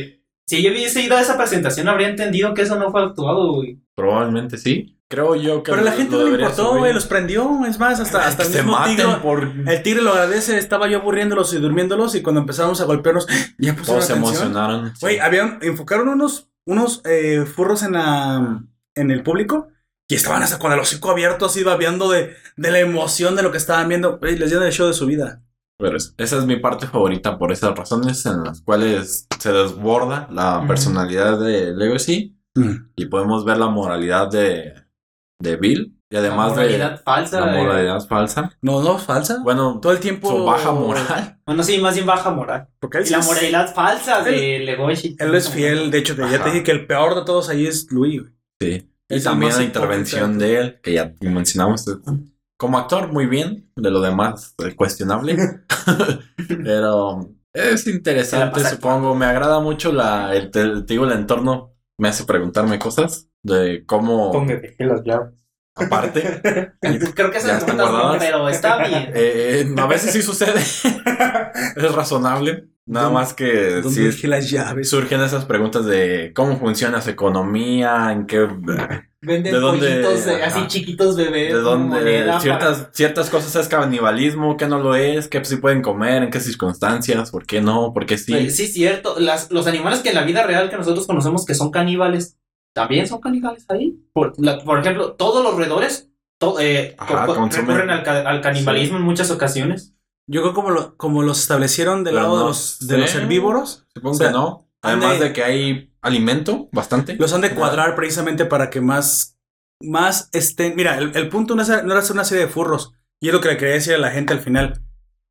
[0.00, 3.52] eh, si yo hubiese ido a esa presentación habría entendido que eso no fue actuado,
[3.54, 3.80] güey?
[3.94, 4.97] Probablemente sí.
[5.10, 6.92] Creo yo que Pero a la lo- gente lo no le importó, güey.
[6.92, 7.64] Los prendió.
[7.66, 9.04] Es más, hasta, hasta el mismo tigre.
[9.22, 9.42] por...
[9.66, 10.58] El tigre lo agradece.
[10.58, 12.14] Estaba yo aburriéndolos y durmiéndolos.
[12.14, 13.26] Y cuando empezamos a golpearnos,
[13.58, 14.88] ya pusieron Todos se emocionaron.
[14.94, 14.98] sí.
[15.00, 18.62] Güey, habían, enfocaron unos, unos eh, furros en, la,
[18.94, 19.68] en el público
[20.10, 23.50] y estaban hasta con el hocico abierto, así babeando de, de la emoción de lo
[23.50, 24.18] que estaban viendo.
[24.22, 25.42] Les dieron el show de su vida.
[25.78, 30.28] Pero es- esa es mi parte favorita por esas razones en las cuales se desborda
[30.30, 32.34] la personalidad de Legacy
[32.96, 34.74] y podemos ver la moralidad de,
[35.40, 37.40] de Bill y además la moralidad de falsa.
[37.40, 37.62] la eh.
[37.62, 38.56] moralidad falsa.
[38.62, 39.40] No, no, falsa.
[39.42, 40.30] Bueno, Todo el tiempo.
[40.30, 41.38] su baja moral.
[41.46, 42.68] Bueno, sí, más bien baja moral.
[42.80, 45.16] Porque él, Y la moralidad falsa de Legoshi.
[45.18, 45.90] él es fiel.
[45.90, 48.20] De hecho, te- ya te dije que el peor de todos ahí es Luis.
[48.22, 48.32] güey.
[48.60, 48.90] Sí.
[49.10, 51.84] Y Es el también la intervención de él, que ya mencionamos.
[52.58, 53.70] Como actor, muy bien.
[53.76, 55.36] De lo demás, eh, cuestionable.
[56.48, 59.14] Pero es interesante, supongo.
[59.14, 61.74] Me agrada mucho la, el, te digo, el entorno.
[61.98, 65.34] Me hace preguntarme cosas de cómo, ¿Dónde dejé las llaves?
[65.74, 66.22] aparte,
[67.14, 68.16] Creo que preguntas no, guardadas.
[68.24, 69.10] pero está bien.
[69.14, 70.60] eh, a veces sí sucede.
[71.76, 72.64] es razonable.
[72.86, 74.88] Nada ¿Dónde- más que ¿Dónde sí dejé las llaves?
[74.88, 78.48] surgen esas preguntas de cómo funciona su economía, en qué
[79.20, 79.86] Venden ¿De dónde?
[79.88, 80.46] pollitos de- Ajá.
[80.46, 81.52] así chiquitos bebés.
[81.52, 85.82] de dónde moneda ciertas, ciertas cosas es canibalismo, qué no lo es, qué sí pueden
[85.82, 88.32] comer, en qué circunstancias, por qué no, por qué sí.
[88.32, 89.16] para- Sí, cierto.
[89.18, 92.38] Las, los animales que en la vida real que nosotros conocemos que son caníbales,
[92.72, 93.98] ¿también son caníbales ahí?
[94.12, 98.40] Por, la- por ejemplo, todos los roedores to- eh, Ajá, co- recurren al, ca- al
[98.40, 99.94] canibalismo en muchas ocasiones.
[100.26, 103.14] Yo creo como, lo- como los establecieron del Pero lado de, no los, de los
[103.14, 104.68] herbívoros, Supongo o sea, que no.
[104.82, 105.32] Además de- de...
[105.32, 107.16] que hay alimento bastante.
[107.16, 109.36] los han de cuadrar precisamente para que más,
[109.82, 110.76] más estén.
[110.76, 112.92] Mira, el, el punto no, es, no era hacer una serie de furros.
[113.20, 114.80] Y es lo que le quería decir a la gente al final.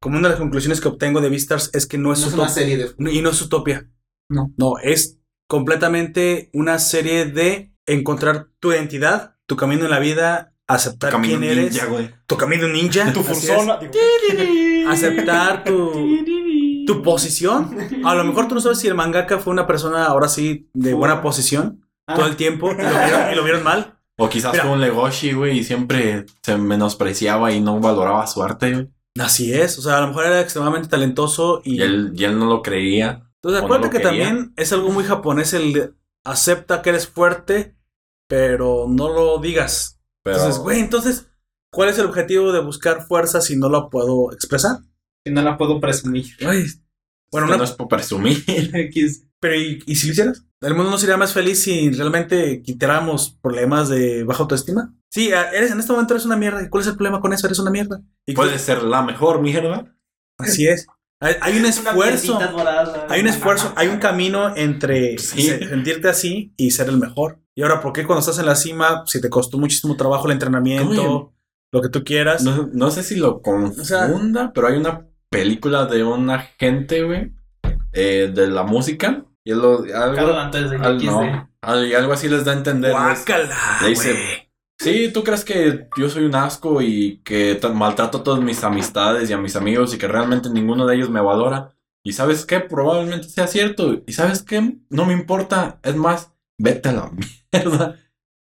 [0.01, 2.26] Como una de las conclusiones que obtengo de Vistars es que no No es, es
[2.27, 2.43] utopia.
[2.43, 2.91] una serie de...
[2.97, 3.89] No, y no es utopia.
[4.30, 4.51] No.
[4.57, 5.18] No, es
[5.48, 11.74] completamente una serie de encontrar tu identidad, tu camino en la vida, aceptar quién eres,
[11.74, 13.22] ninja, tu camino ninja, Tu
[14.90, 16.26] aceptar tu,
[16.86, 17.76] tu posición.
[18.03, 20.94] A lo mejor tú no sabes si el mangaka fue una persona ahora sí de
[20.94, 23.94] buena posición todo el tiempo y lo vieron, y lo vieron mal.
[24.18, 24.64] O quizás Mira.
[24.64, 28.90] fue un Legoshi, güey, y siempre se menospreciaba y no valoraba su arte, güey.
[29.19, 32.38] Así es, o sea, a lo mejor era extremadamente talentoso y, Y él, y él
[32.38, 33.27] no lo creía.
[33.41, 34.26] Entonces acuérdate que quería.
[34.26, 35.93] también es algo muy japonés el de
[36.23, 37.76] acepta que eres fuerte,
[38.27, 39.99] pero no lo digas.
[40.23, 41.27] Pero Entonces, güey, entonces,
[41.72, 44.80] ¿cuál es el objetivo de buscar fuerza si no lo puedo expresar?
[45.26, 46.26] Si no la puedo presumir.
[47.31, 48.43] Bueno, no es por presumir.
[49.39, 50.43] pero ¿y, y si lo hicieras?
[50.61, 54.95] ¿El mundo no sería más feliz si realmente quitáramos problemas de baja autoestima?
[55.09, 56.64] Sí, eres, en este momento eres una mierda.
[56.64, 57.45] ¿Y cuál es el problema con eso?
[57.45, 58.01] Eres una mierda.
[58.26, 59.95] ¿Y qué- Puede ser la mejor mierda.
[60.39, 60.88] Así es.
[61.19, 62.39] Hay, hay un esfuerzo.
[63.10, 65.41] Hay un esfuerzo, hay un camino entre Sí.
[65.48, 67.39] sentirte así y ser el mejor.
[67.56, 70.34] Y ahora, ¿por qué cuando estás en la cima, si te costó muchísimo trabajo el
[70.34, 71.34] entrenamiento,
[71.72, 72.44] lo que tú quieras?
[72.44, 77.34] No, no sé si lo confunda, pero hay una película de un agente, güey,
[77.94, 79.23] eh, de la música.
[79.44, 82.52] Y él lo, algo, Carlos antes de al- no, al- y algo así les da
[82.52, 82.91] a entender.
[82.91, 84.47] Guácala, Le dice-.
[84.80, 89.30] Sí, ¿tú crees que yo soy un asco y que maltrato a todas mis amistades
[89.30, 91.76] y a mis amigos y que realmente ninguno de ellos me valora?
[92.04, 94.02] Y sabes qué, probablemente sea cierto.
[94.06, 95.80] Y sabes qué, no me importa.
[95.84, 97.12] Es más, vete a la
[97.52, 97.99] mierda.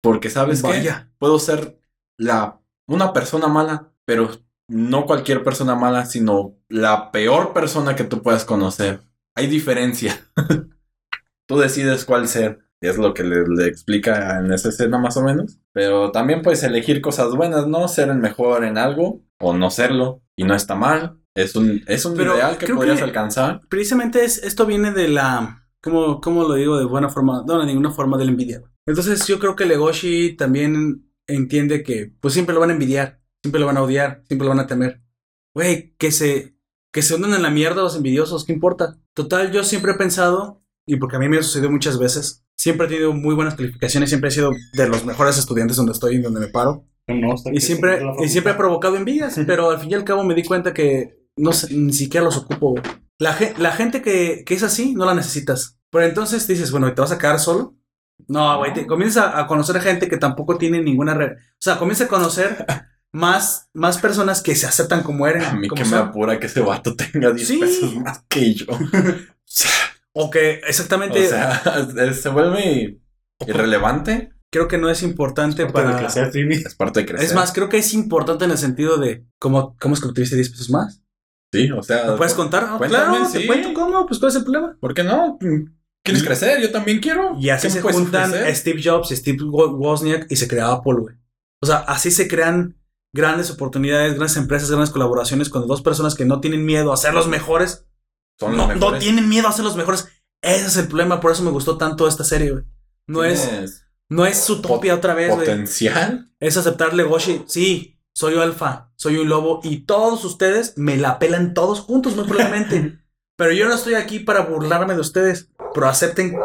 [0.01, 1.11] Porque sabes qué, Vaya.
[1.17, 1.79] puedo ser
[2.17, 4.29] la una persona mala, pero
[4.67, 9.01] no cualquier persona mala, sino la peor persona que tú puedas conocer.
[9.35, 10.27] Hay diferencia.
[11.47, 12.64] tú decides cuál ser.
[12.85, 15.59] Es lo que le, le explica en esa escena más o menos.
[15.73, 17.87] Pero también puedes elegir cosas buenas, ¿no?
[17.87, 20.21] Ser el mejor en algo o no serlo.
[20.37, 21.17] Y no está mal.
[21.33, 23.61] Es un, es un Pero ideal que podrías que- alcanzar.
[23.69, 25.63] Precisamente es, esto viene de la.
[25.81, 27.43] ¿cómo, ¿Cómo lo digo de buena forma?
[27.47, 28.61] No, de ninguna forma de la envidia.
[28.87, 33.59] Entonces, yo creo que Legoshi también entiende que, pues siempre lo van a envidiar, siempre
[33.59, 35.01] lo van a odiar, siempre lo van a temer.
[35.55, 36.55] Güey, que se,
[36.93, 38.97] que se hunden en la mierda los envidiosos, ¿qué importa?
[39.13, 42.87] Total, yo siempre he pensado, y porque a mí me ha sucedido muchas veces, siempre
[42.87, 46.21] he tenido muy buenas calificaciones, siempre he sido de los mejores estudiantes donde estoy y
[46.21, 46.85] donde me paro.
[47.07, 50.33] No, Y siempre, y siempre he provocado envidias, pero al fin y al cabo me
[50.35, 52.75] di cuenta que no sé, ni siquiera los ocupo.
[53.19, 55.77] La, ge- la gente que, que es así, no la necesitas.
[55.91, 57.75] Pero entonces dices, bueno, ¿y ¿te vas a quedar solo?
[58.27, 61.13] No, güey, te comienzas a, a conocer a gente que tampoco tiene ninguna...
[61.13, 62.65] re- O sea, comienzas a conocer
[63.11, 65.45] más, más personas que se aceptan como eres.
[65.45, 67.57] A mí que me apura que ese vato tenga 10 Sí.
[67.57, 68.65] pesos más que yo.
[70.15, 71.25] O que exactamente...
[71.25, 72.99] O sea, se vuelve
[73.45, 74.31] irrelevante.
[74.51, 75.97] creo que no es importante Parte de para...
[75.99, 76.55] crecer, Timmy.
[76.55, 77.25] Es parte de crecer.
[77.27, 79.25] Es más, creo que es importante en el sentido de...
[79.39, 81.01] ¿Cómo, cómo es que obtuviste 10 pesos más?
[81.53, 82.11] sí, o sea.
[82.11, 82.77] ¿Me puedes contar?
[82.77, 84.77] Cuéntame, claro, te cuento cómo, pues ¿cuál es el problema?
[84.79, 85.37] ¿Por qué no?
[86.03, 86.61] ¿Quieres Y- crecer?
[86.61, 87.37] Yo también quiero.
[87.39, 88.55] Y así ¿Qué me se juntan ofrecer?
[88.55, 91.15] Steve Jobs y Steve Wo- Wozniak y se crea Apple, güey.
[91.63, 92.77] O sea, así se crean
[93.13, 97.13] grandes oportunidades, grandes empresas, grandes colaboraciones cuando dos personas que no tienen miedo a ser
[97.13, 97.84] los mejores,
[98.39, 99.03] Son no, los no mejores.
[99.03, 100.07] tienen miedo a ser los mejores.
[100.41, 102.63] Ese es el problema, por eso me gustó tanto esta serie, güey.
[103.07, 105.47] No es, no es utopia otra vez, güey.
[105.47, 106.31] Potencial.
[106.39, 107.43] Es aceptarle Goshi.
[107.47, 112.25] Sí, soy alfa, soy un lobo y todos ustedes me la pelan todos juntos, muy
[112.25, 112.99] probablemente.
[113.35, 116.37] pero yo no estoy aquí para burlarme de ustedes, pero acepten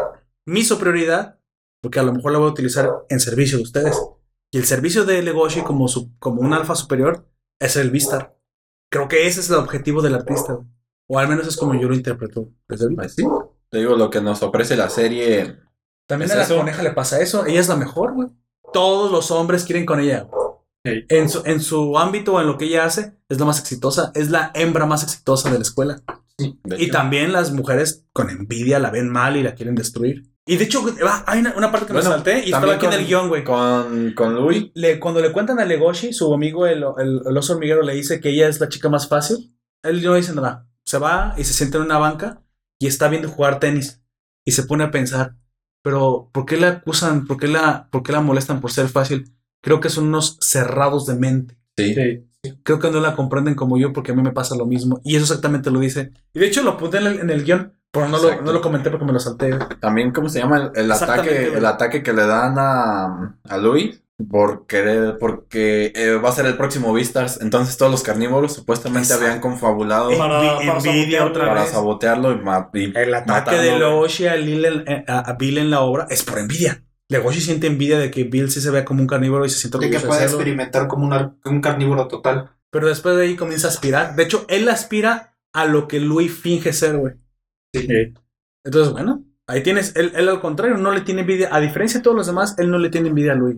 [0.46, 1.40] mi superioridad
[1.80, 3.98] porque a lo mejor la voy a utilizar en servicio de ustedes.
[4.52, 7.26] Y el servicio de Legoshi como, su, como un alfa superior
[7.58, 8.36] es el Vistar.
[8.90, 10.58] Creo que ese es el objetivo del artista.
[11.12, 12.48] O al menos es como yo lo interpreto.
[12.68, 13.24] desde el- Pues sí.
[13.68, 15.56] Te digo, lo que nos ofrece la serie.
[16.06, 16.56] También ¿Es a la eso?
[16.56, 17.46] coneja le pasa eso.
[17.46, 18.28] Ella es la mejor, güey.
[18.72, 20.28] Todos los hombres quieren con ella.
[20.84, 24.12] En su, en su ámbito o en lo que ella hace, es la más exitosa.
[24.14, 26.00] Es la hembra más exitosa de la escuela.
[26.38, 26.92] de Y hecho.
[26.92, 30.22] también las mujeres con envidia la ven mal y la quieren destruir.
[30.46, 30.82] Y de hecho,
[31.26, 33.44] hay una, una parte que me salté y estaba aquí en el guion, güey.
[33.44, 34.70] Con, con Louis.
[34.74, 38.20] Le- cuando le cuentan a Legoshi, su amigo el, el, el oso hormiguero le dice
[38.20, 39.54] que ella es la chica más fácil.
[39.82, 40.66] Él no dice nada.
[40.86, 42.42] Se va y se sienta en una banca
[42.78, 44.02] y está viendo jugar tenis.
[44.44, 45.36] Y se pone a pensar,
[45.82, 47.26] pero ¿por qué la acusan?
[47.26, 49.32] ¿Por qué la, por qué la molestan por ser fácil?
[49.62, 51.58] Creo que son unos cerrados de mente.
[51.76, 51.94] Sí.
[51.94, 52.26] Sí.
[52.62, 55.00] Creo que no la comprenden como yo porque a mí me pasa lo mismo.
[55.04, 56.12] Y eso exactamente lo dice.
[56.32, 58.62] Y de hecho lo apunté en el, en el guion, pero no lo, no lo
[58.62, 59.58] comenté porque me lo salté.
[59.78, 60.72] También, ¿cómo se llama?
[60.74, 66.14] El, el ataque, el ataque que le dan a, a Louis por querer, porque eh,
[66.14, 67.40] va a ser el próximo Beastars.
[67.40, 69.24] Entonces todos los carnívoros supuestamente Exacto.
[69.26, 71.26] habían confabulado Para- para envidia sabotearlo.
[71.30, 71.70] otra para vez.
[71.70, 73.62] sabotearlo y, ma- y El ataque matarlo.
[73.62, 76.82] de Legoshi a, Lil en- eh, a, a Bill en la obra es por envidia.
[77.08, 79.78] Legoshi siente envidia de que Bill sí se vea como un carnívoro y se siente
[79.78, 80.36] De que orgulloso de pueda serlo.
[80.36, 82.50] experimentar como un, ar- un carnívoro total.
[82.70, 84.14] Pero después de ahí comienza a aspirar.
[84.14, 87.14] De hecho, él aspira a lo que Louis finge ser, güey.
[87.74, 87.86] Sí.
[88.64, 91.48] Entonces, bueno, Ahí tienes, él, él al contrario, no le tiene envidia.
[91.50, 93.56] A diferencia de todos los demás, él no le tiene envidia a Luis.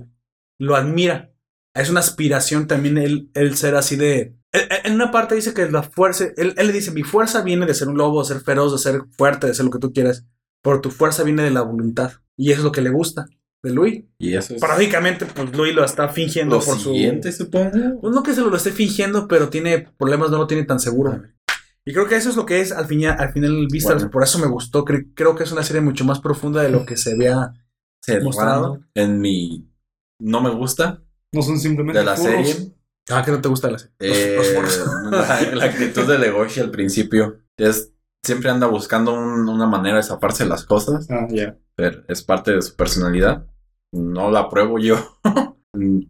[0.63, 1.31] Lo admira.
[1.75, 4.37] Es una aspiración también él, él ser así de.
[4.53, 6.27] él- en una parte dice que la fuerza.
[6.37, 8.79] Él, él le dice: Mi fuerza viene de ser un lobo, de ser feroz, de
[8.79, 10.25] ser fuerte, de ser lo que tú quieras.
[10.63, 12.13] Pero tu fuerza viene de la voluntad.
[12.37, 13.27] Y eso es lo que le gusta
[13.63, 14.05] de Luis.
[14.19, 17.73] Y eso es Paradójicamente, pues Luis lo está fingiendo lo por siguiente, supongo.
[17.73, 18.01] su.
[18.01, 21.23] Pues no que se lo, esté fingiendo, pero tiene problemas, no lo tiene tan seguro.
[21.85, 23.95] Y creo que eso es lo que es al, fin, al final vista.
[23.95, 24.11] Bueno.
[24.11, 24.85] Por eso me gustó.
[24.85, 27.53] Cre- creo que es una serie mucho más profunda de lo que se vea.
[28.23, 28.81] Mostrado.
[28.95, 29.69] en mi
[30.23, 32.55] no me gusta No son simplemente de la serie.
[33.11, 33.95] Ah, que no te gusta la serie.
[34.01, 34.39] Eh,
[35.11, 37.93] la, la actitud de Legoshi al principio es
[38.25, 41.57] siempre anda buscando un- una manera de zafarse las cosas, Ah, ya.
[41.75, 43.47] pero es parte de su personalidad.
[43.93, 45.19] No la apruebo yo.
[45.75, 46.03] Mm,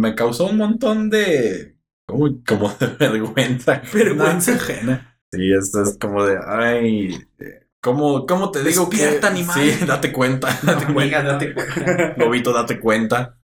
[0.00, 1.76] Me causó un montón de
[2.08, 3.80] como, como de vergüenza.
[3.94, 5.16] Vergüenza ajena.
[5.32, 7.16] Sí, esto es como de ay,
[7.80, 9.54] ¿cómo, cómo te digo que Despierta, animal.
[9.60, 11.18] Sí, date cuenta, date cuenta.
[11.18, 12.14] Amiga, date cuenta.
[12.16, 13.35] Lobito, date cuenta.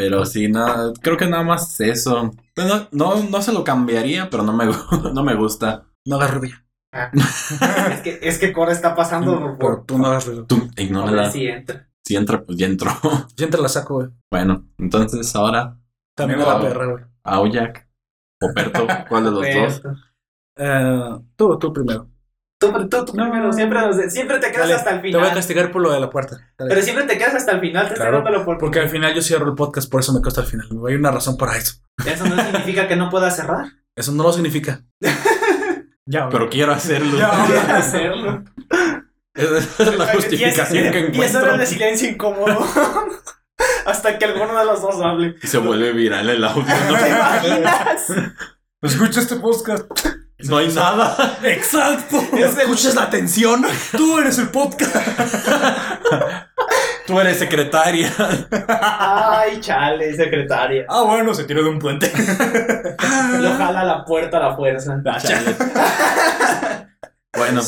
[0.00, 2.32] Pero sí, nada, creo que nada más eso.
[2.56, 4.64] No, no, no se lo cambiaría, pero no me,
[5.14, 5.84] no me gusta.
[6.06, 6.56] No hagas ruido.
[7.92, 9.84] es, que, es que Cora está pasando Pero por.
[9.84, 10.46] tú no hagas ruido.
[10.46, 11.30] Tú, ignórala.
[11.30, 11.90] si entra.
[12.02, 12.90] Si entra, pues ya entró.
[13.36, 14.08] Yo te la saco, güey.
[14.30, 15.78] Bueno, entonces ahora,
[16.16, 17.04] También a la perra, güey.
[17.22, 17.86] Aoyak,
[18.40, 19.96] Poperto, ¿cuál de los dos?
[20.56, 22.08] Eh, tú, tú primero.
[22.60, 23.80] Tú, tú, tú primero, siempre,
[24.38, 25.34] te quedas Dale, hasta el Te voy a final.
[25.34, 26.36] castigar por lo de la puerta.
[26.58, 26.68] Dale.
[26.68, 29.14] Pero siempre te quedas hasta el final, te Claro, estoy dando la Porque al final
[29.14, 30.68] yo cierro el podcast, por eso me cuesta al final.
[30.86, 31.76] Hay una razón para eso.
[32.04, 33.64] Eso no significa que no puedas cerrar.
[33.96, 34.82] Eso no lo significa.
[36.06, 37.18] Ya, Pero quiero hacerlo.
[37.46, 38.42] Puedes hacerlo.
[39.32, 41.58] Esa es la justificación que Diez horas encuentro.
[41.58, 42.66] de silencio incómodo.
[43.86, 45.36] Hasta que alguno de los dos hable.
[45.40, 46.64] Y se vuelve viral el audio.
[46.64, 48.06] ¿No te imaginas?
[48.82, 49.88] Escucha este podcast.
[50.48, 51.38] No, hay nada.
[51.42, 52.18] ¡Exacto!
[52.36, 53.64] Es el- ¿Escuchas la tensión?
[53.92, 54.94] Tú eres el podcast.
[57.06, 58.12] Tú eres secretaria.
[58.68, 60.84] Ay, chale, secretaria.
[60.88, 62.10] Ah, bueno, se tiró de un puente.
[63.38, 64.96] Lo jala a la puerta a la fuerza.
[67.36, 67.60] Bueno,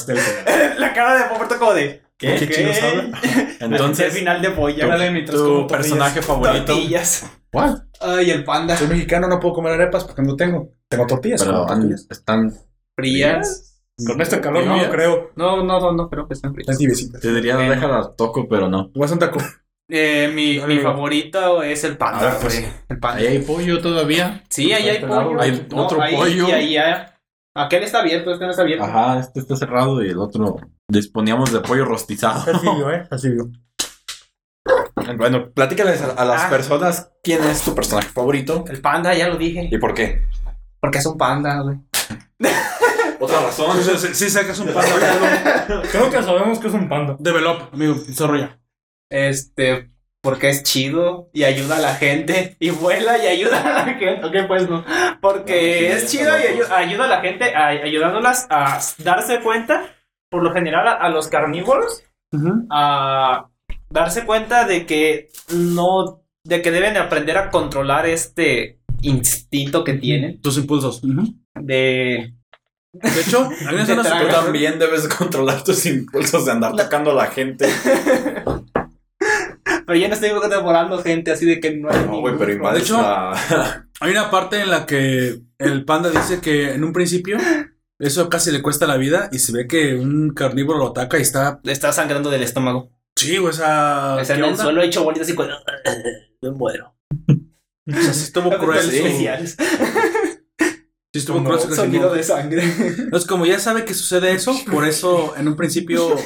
[0.78, 2.03] La cara de Poperto como de.
[2.19, 2.36] ¿Qué?
[2.36, 3.19] ¿Qué chingos habla?
[3.59, 4.97] El entonces, final de polla.
[5.24, 6.65] Tu personaje favorito.
[6.66, 7.27] Tortillas.
[7.53, 7.78] ¿What?
[8.01, 8.77] Ay, el panda.
[8.77, 10.70] Soy mexicano, no puedo comer arepas porque no tengo.
[10.93, 11.43] Tengo tortillas.
[11.44, 12.06] Pero tortillas.
[12.10, 12.55] están,
[12.97, 13.69] Frías.
[14.06, 15.31] Con este calor no lo creo.
[15.36, 16.78] No, no, no, no creo que estén Están frías.
[16.78, 17.20] tibiecitas.
[17.20, 17.70] te diría, Bueno.
[17.73, 18.90] déjala toco, pero no.
[18.94, 19.39] Voy a un taco.
[19.90, 22.64] Eh, mi, mi favorito es el panda, ver, pues.
[22.89, 23.20] El panda.
[23.20, 24.43] Ahí hay pollo todavía.
[24.48, 25.39] Sí, ahí hay pollo.
[25.40, 26.48] Hay otro ahí- pollo.
[26.48, 27.06] Y ahí hay...
[27.55, 28.85] Aquel está abierto, este no está abierto.
[28.85, 30.59] Ajá, este está cerrado y el otro
[30.89, 32.44] disponíamos de pollo rostizado.
[32.47, 33.06] Perfilio, ¿eh?
[33.10, 33.51] Perfilio.
[35.19, 36.51] Bueno, platícales a, a las Ah.
[36.51, 39.69] personas quién es tu personaje favorito El panda, ya lo dije.
[39.70, 40.23] y por qué.
[40.82, 41.76] Porque es un panda, güey.
[43.20, 43.80] Otra razón.
[43.82, 45.82] Sí, sí sacas un panda.
[45.92, 47.16] Creo que sabemos que es un panda.
[47.20, 47.94] Develop, amigo.
[47.94, 48.59] Desarrolla.
[49.09, 49.90] Este,
[50.22, 54.24] porque es chido y ayuda a la gente y vuela y ayuda a la gente.
[54.24, 54.84] Ok, pues no.
[55.20, 59.94] Porque No, sí, es chido y ayuda a la gente a- ayudándolas a darse cuenta,
[60.30, 62.02] por lo general a, a los carnívoros,
[62.70, 63.48] a
[63.90, 70.40] darse cuenta de que no, de que deben aprender a controlar este instinto que tienen
[70.40, 71.02] Tus impulsos.
[71.02, 72.34] de...
[72.92, 74.44] De hecho, hay una escena Te Tú súper- tragas.
[74.44, 77.66] también debes controlar tus impulsos de andar tocando a la gente.
[79.86, 82.78] Pero yo no estoy controlando gente así de que no hay No, güey, pero De
[82.78, 86.92] es hecho, la- Hay una parte en la que el panda dice que en un
[86.92, 87.36] principio
[87.98, 91.22] eso casi le cuesta la vida y se ve que un carnívoro lo ataca y
[91.22, 91.60] está.
[91.64, 92.90] Está sangrando del estómago.
[93.16, 94.20] Sí, güey, esa.
[94.20, 95.48] Está ¿qué en el suelo hecho bolitas y con...
[96.42, 96.94] Me muero.
[97.88, 98.78] O sea, sí estuvo cruel.
[98.88, 99.56] Especiales.
[101.14, 102.62] Sí estuvo Como cruel su Sonido de sangre.
[102.64, 106.16] Entonces, como ya sabe que sucede eso, por eso en un principio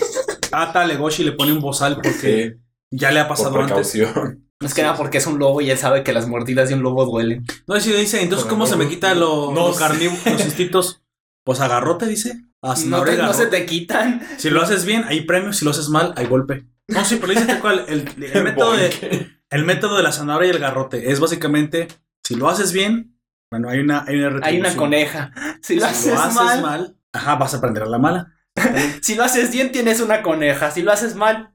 [0.53, 2.61] ata a Legoshi y le pone un bozal porque Sí,
[2.93, 3.91] ya le ha por pasado antes.
[3.91, 4.43] precaución.
[4.61, 6.83] Es que nada, porque es un lobo y él sabe que las mordidas de un
[6.83, 7.45] lobo duelen.
[7.67, 9.79] No, y si dice, entonces, ¿cómo se me quita lo, No lo sé.
[9.81, 11.03] carnívoro, los instintos?
[11.45, 12.41] Pues agarrote, dice.
[12.63, 14.27] A No, te- no se te quitan.
[14.39, 15.53] Si lo haces bien, hay premio.
[15.53, 16.65] Si lo haces mal, hay golpe.
[16.89, 17.85] No, sí, pero dice tal cual.
[17.89, 21.89] El, el método de, el método de la zanahoria y el garrote es básicamente,
[22.25, 23.19] si lo haces bien,
[23.51, 25.33] bueno, hay una, hay una Hay una coneja.
[25.63, 28.33] Si Si lo haces, mal, ajá, vas a aprender a la mala.
[29.03, 30.71] si lo haces bien, tienes una coneja.
[30.71, 31.55] Si lo haces mal,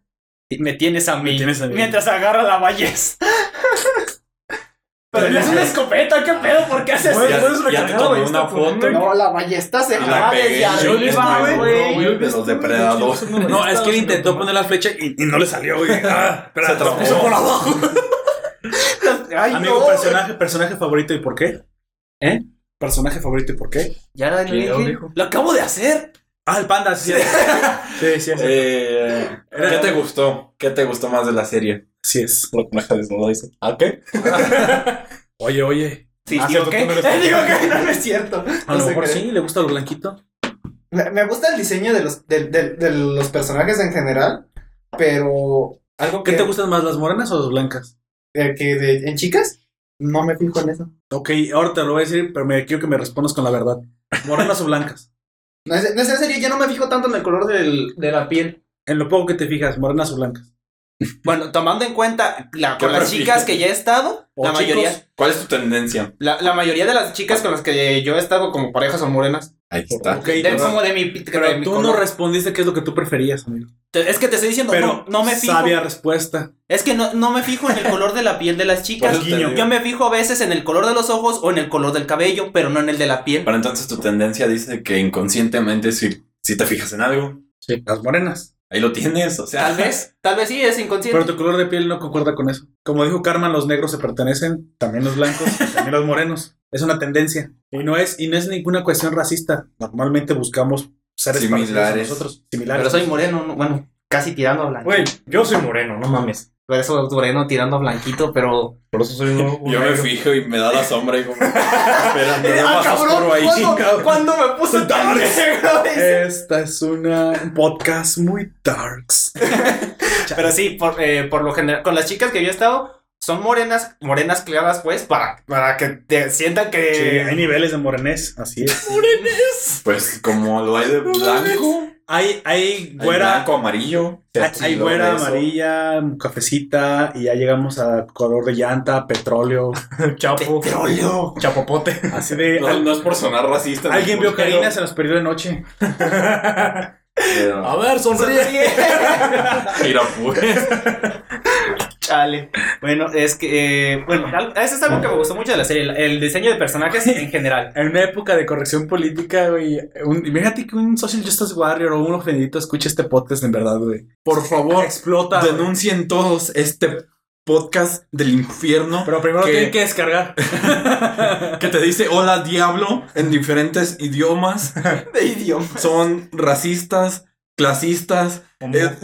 [0.60, 1.32] me tienes a mí.
[1.32, 1.76] Me tienes a mí.
[1.76, 3.26] Mientras agarra la ballesta.
[5.12, 6.68] Pero es una escopeta, ¿qué pedo?
[6.70, 7.20] ¿Por qué haces eso?
[7.20, 8.90] puedes recargar la una foto.
[8.92, 10.34] No, la ballesta se Y la
[10.82, 12.18] Yo arriba, güey, güey.
[12.18, 13.30] de los depredadores.
[13.30, 15.92] No, es que él intentó poner la flecha y, no le salió, güey.
[16.06, 16.98] Ah, espera, Se atrapó.
[16.98, 17.80] puso por abajo.
[19.38, 21.62] Amigo, personaje, personaje favorito y por qué?
[22.22, 22.40] ¿Eh?
[22.78, 23.94] Personaje favorito y por qué?
[24.14, 24.98] Ya lo ¿Quién lo dije.
[25.14, 26.14] Lo acabo de hacer.
[26.46, 27.14] Ah, el panda, sí.
[28.00, 28.32] sí, sí, sí.
[28.40, 30.56] Eh, ¿Qué te gustó?
[30.58, 31.91] ¿Qué te gustó más de la serie?
[32.04, 32.50] Sí es.
[32.54, 33.52] Lo que me deja desnudo dice.
[33.62, 34.02] ¿Ah, qué?
[35.40, 36.08] Oye, oye.
[36.26, 36.88] Sí, Ah, digo eres-
[37.24, 38.44] digo que no, no es cierto.
[38.68, 40.24] A lo mejor sí, le gusta lo blanquito.
[40.92, 44.48] Me, me gusta el diseño de los, de, de- de los personajes en general,
[44.98, 47.98] pero algo que, ¿Qué te gustan más, las morenas o las blancas?
[48.34, 49.62] eh, que de- en chicas,
[50.00, 50.90] no me fijo en eso.
[51.12, 53.50] Ok, ahora te lo voy a decir, pero me quiero que me respondas con la
[53.52, 53.78] verdad.
[54.26, 55.08] ¿Morenas o blancas?
[55.64, 57.94] No es, no es en serio, yo no me fijo tanto en el color del-
[57.96, 58.64] de la piel.
[58.88, 60.51] En lo poco que te fijas, morenas o blancas.
[61.24, 63.28] Bueno, tomando en cuenta la, ¿Qué con las prefieres?
[63.28, 64.62] chicas que ya he estado, O la chicos.
[64.68, 66.14] mayoría, ¿Cuál es tu tendencia?
[66.20, 69.12] la, la mayoría de las chicas con las que yo he estado como pareja son
[69.12, 69.56] morenas.
[69.70, 70.18] Ahí está.
[70.18, 71.94] Ok, De- como de mi, de pero mi tú color.
[71.96, 73.70] no respondiste qué es lo que tú preferías, amigo.
[73.92, 75.54] Te- Es que te estoy diciendo, Pero no, no me fijo.
[75.54, 76.52] sabia respuesta.
[76.68, 79.18] Es que no, no me fijo en el color de la piel de las chicas.
[79.26, 81.94] Yo me fijo a veces en el color de los ojos o en el color
[81.94, 83.44] del cabello, pero no en el de la piel.
[83.46, 88.02] Pero entonces tu tendencia dice que inconscientemente si, si te fijas en algo, Sí, las
[88.04, 88.56] morenas.
[88.72, 89.68] Ahí lo tienes, o sea.
[89.68, 91.12] Tal vez, tal vez sí, es inconsciente.
[91.20, 92.66] Pero tu color de piel no concuerda con eso.
[92.84, 96.58] Como dijo Carmen, los negros se pertenecen, también los blancos, y también los morenos.
[96.72, 97.52] Es una tendencia.
[97.70, 99.68] Y no es, y no es ninguna cuestión racista.
[99.78, 102.10] Normalmente buscamos seres parecidos a Similares.
[102.10, 102.46] nosotros.
[102.50, 102.80] Similares.
[102.88, 104.86] Pero soy moreno, no- bueno, casi tirando a blanco.
[104.86, 106.54] Güey, yo soy moreno, no mames.
[106.72, 108.78] Por eso moreno tirando a blanquito, pero.
[108.90, 111.36] Por eso soy un, Yo me fijo y me da la sombra y como.
[111.42, 113.46] Espera, me veo más oscuro ahí.
[114.02, 115.84] ¿Cuándo me puse tan negro?
[115.84, 119.34] Esta es una, un podcast muy darks.
[120.34, 123.44] Pero sí, por, eh, por lo general, con las chicas que yo he estado, son
[123.44, 126.96] morenas, morenas claras, pues, para, para que te sientan que.
[126.96, 128.88] Sí, hay niveles de morenés, así es.
[129.84, 131.92] Pues como lo hay de blanco.
[132.14, 134.22] Hay, hay Hay güera, blanco, amarillo.
[134.36, 139.72] hay, hay güera, amarilla, cafecita, y ya llegamos a color de llanta, petróleo.
[140.18, 140.60] Chapo.
[140.60, 141.34] Petróleo.
[141.40, 142.02] Chapopote.
[142.14, 142.60] Así de.
[142.60, 143.94] No, no es por sonar racista.
[143.94, 145.64] Alguien vio Karina, se nos perdió de noche.
[147.16, 148.42] Pero- A ver, sonríe.
[149.84, 150.40] Mira, pues.
[152.00, 152.50] Chale.
[152.82, 153.94] Bueno, es que.
[153.94, 156.20] eh, bueno, al- eso es algo que me gustó mucho de la serie, el, el
[156.20, 157.72] diseño de personajes en general.
[157.76, 159.80] En una época de corrección política, güey.
[160.26, 164.06] Imagínate que un Social Justice Warrior o un ofendidito escuche este podcast en verdad, güey.
[164.24, 165.42] Por favor, Explota.
[165.42, 166.98] denuncien todos este
[167.46, 170.36] podcast del infierno Pero primero que- tienen que descargar.
[171.60, 174.74] que te dice hola diablo en diferentes idiomas.
[175.14, 175.68] De idioma.
[175.78, 177.26] Son racistas,
[177.58, 178.42] clasistas.
[178.60, 178.96] eh,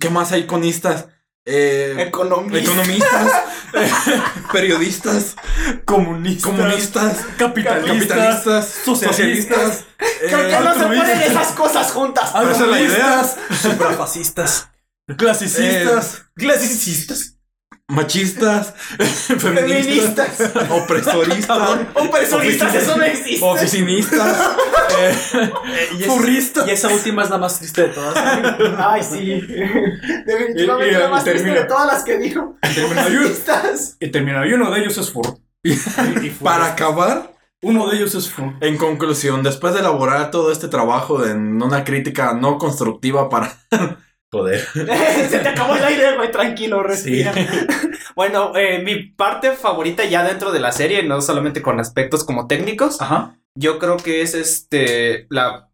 [0.00, 1.06] ¿Qué más hay conistas?
[1.48, 3.32] Eh, economistas,
[3.72, 3.88] eh,
[4.52, 5.36] periodistas,
[5.84, 6.48] Comunista.
[6.50, 8.08] comunistas, Capitalistas.
[8.08, 9.84] capitalistas, socialistas.
[9.96, 12.30] Que eh, no se ponen esas cosas juntas.
[12.30, 13.24] esa es la idea.
[13.62, 14.70] Suprafascistas.
[15.16, 16.24] Clasicistas.
[16.34, 17.35] Clasicistas.
[17.88, 18.74] Machistas,
[19.38, 20.70] feministas, Feministas.
[20.70, 23.46] opresoristas, Opresoristas, eso no existe.
[23.46, 24.36] oficinistas,
[24.98, 25.14] eh,
[25.96, 26.66] Y, es- Furristas.
[26.66, 28.16] y esa última es la más triste de todas.
[28.78, 29.40] Ay, sí.
[30.26, 32.56] Definitivamente Y- y- la más y triste de todas las que dijo.
[34.00, 34.44] Y termina.
[34.48, 35.38] Y uno de ellos es fur.
[36.42, 37.34] para acabar.
[37.62, 38.52] Uno de ellos es fur.
[38.60, 43.56] En conclusión, después de elaborar todo este trabajo en una crítica no constructiva para...
[44.32, 44.60] Joder.
[45.30, 47.32] Se te acabó el aire, güey, tranquilo, respira.
[48.16, 52.46] bueno, eh, mi parte favorita ya dentro de la serie, no solamente con aspectos como
[52.46, 53.38] técnicos, Ajá.
[53.54, 55.70] yo creo que es este la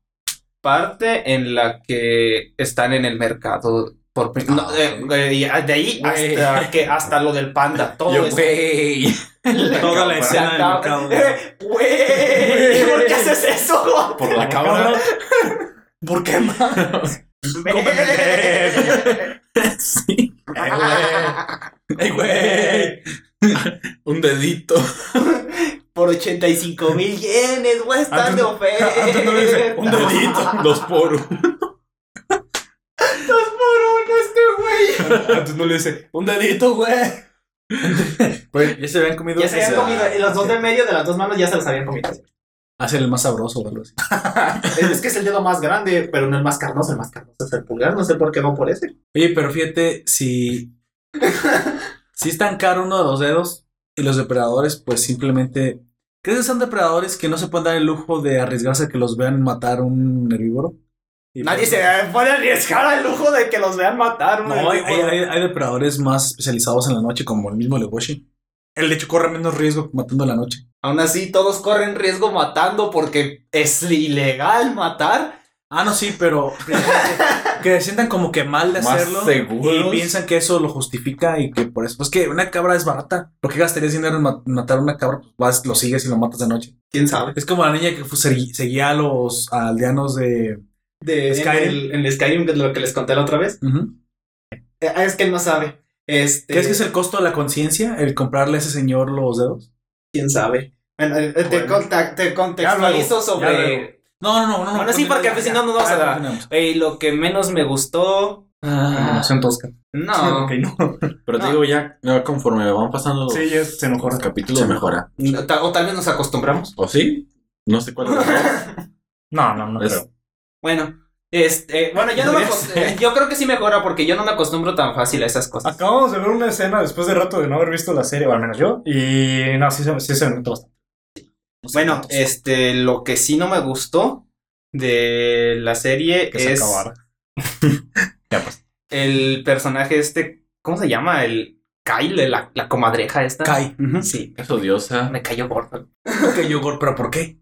[0.60, 3.94] parte en la que están en el mercado.
[4.12, 8.26] Por, no, eh, eh, y de ahí hasta, que, hasta lo del panda, todo Yo,
[8.26, 8.36] eso.
[8.36, 9.14] güey.
[9.80, 11.08] Toda la escena del mercado.
[11.08, 14.14] Güey, ¿por qué haces eso?
[14.18, 14.92] Por la cámara.
[16.06, 17.24] ¿Por qué más?
[19.78, 20.34] Sí.
[21.98, 23.02] ¡Ey, güey!
[24.04, 24.74] Un dedito.
[25.92, 28.90] Por 85 mil yenes, güey, están de oferta.
[29.76, 30.52] Un dedito.
[30.62, 31.26] Dos por uno.
[33.26, 35.38] Dos por uno este güey.
[35.38, 36.94] Antes no le dice, un dedito, güey.
[38.50, 39.40] Pues ya se habían comido.
[39.40, 41.56] Ya se habían comido, y los dos del medio de las dos manos ya se
[41.56, 42.10] los habían comido.
[42.78, 43.94] Hacer el más sabroso o algo así.
[44.90, 47.44] Es que es el dedo más grande, pero no el más carnoso, el más carnoso
[47.46, 48.96] es el pulgar, no sé por qué no por ese.
[49.14, 50.72] Oye, pero fíjate, si.
[52.14, 53.66] si es tan caro uno de los dedos
[53.96, 55.80] y los depredadores, pues simplemente.
[56.24, 58.96] ¿Crees que son depredadores que no se pueden dar el lujo de arriesgarse a que
[58.98, 60.74] los vean matar un herbívoro?
[61.34, 64.46] Y Nadie pues- se puede arriesgar al lujo de que los vean matar.
[64.46, 68.31] No, hay, hay, hay- hay depredadores más especializados en la noche, como el mismo Legoshi.
[68.74, 70.66] El de hecho corre menos riesgo matando en la noche.
[70.82, 75.40] Aún así, todos corren riesgo matando porque es ilegal matar.
[75.74, 76.52] Ah, no, sí, pero
[77.62, 79.86] que se sientan como que mal de hacerlo seguros.
[79.86, 81.96] y piensan que eso lo justifica y que por eso.
[81.96, 83.32] Pues que una cabra es barata.
[83.40, 85.20] ¿Por qué gastarías dinero en ma- matar a una cabra?
[85.20, 86.76] Pues vas, lo sigues y lo matas de noche.
[86.90, 87.32] ¿Quién sabe?
[87.36, 90.58] Es como la niña que fue- segui- seguía a los aldeanos de,
[91.00, 91.62] de Skyrim.
[91.62, 93.58] En, el, en el Skyrim, que lo que les conté la otra vez.
[94.80, 95.81] Eh, es que él no sabe.
[96.12, 99.38] Este, ¿Crees que es el costo de la conciencia el comprarle a ese señor los
[99.38, 99.72] dedos?
[100.12, 100.74] ¿Quién sabe?
[100.98, 101.66] Bueno, eh, te, Bueno.
[101.74, 103.66] conta- te contextualizo Ya luego, ya sobre...
[103.78, 103.92] luego.
[104.20, 104.76] No, no, no, no.
[104.76, 106.22] Bueno, sí, porque pues, si no, no vamos a dar.
[106.50, 108.46] Ey, lo que menos me gustó...
[108.62, 109.68] Ah, Animación tosca.
[109.92, 110.44] No.
[110.44, 110.76] Ok, no.
[111.26, 111.50] Pero te No.
[111.50, 114.18] digo, ya, ya conforme van pasando los, Sí, ya se los mejora.
[114.18, 115.10] capítulos, Se mejora.
[115.62, 116.72] O tal vez nos acostumbramos.
[116.76, 117.28] ¿O sí?
[117.66, 118.22] No sé cuál es la
[119.32, 120.12] No, no, no Es- creo.
[120.62, 121.01] Bueno,
[121.32, 122.96] este, bueno, yo no me ser.
[122.98, 125.74] yo creo que sí mejora porque yo no me acostumbro tan fácil a esas cosas.
[125.74, 128.32] Acabamos de ver una escena después de rato de no haber visto la serie, o
[128.32, 128.82] al menos yo.
[128.84, 130.72] Y no, sí, se- sí se me notó bastante.
[131.72, 134.26] Bueno, este, lo que sí no me gustó
[134.72, 136.94] de la serie Que se es acabara.
[138.30, 138.66] ya pues.
[138.90, 141.24] el personaje este, ¿cómo se llama?
[141.24, 143.44] El Kyle, la, la comadreja esta.
[143.44, 143.76] Kai.
[144.02, 145.08] Sí, Es odiosa.
[145.10, 145.88] me cayó gordo.
[146.04, 147.38] Ok, yogur, pero ¿por qué?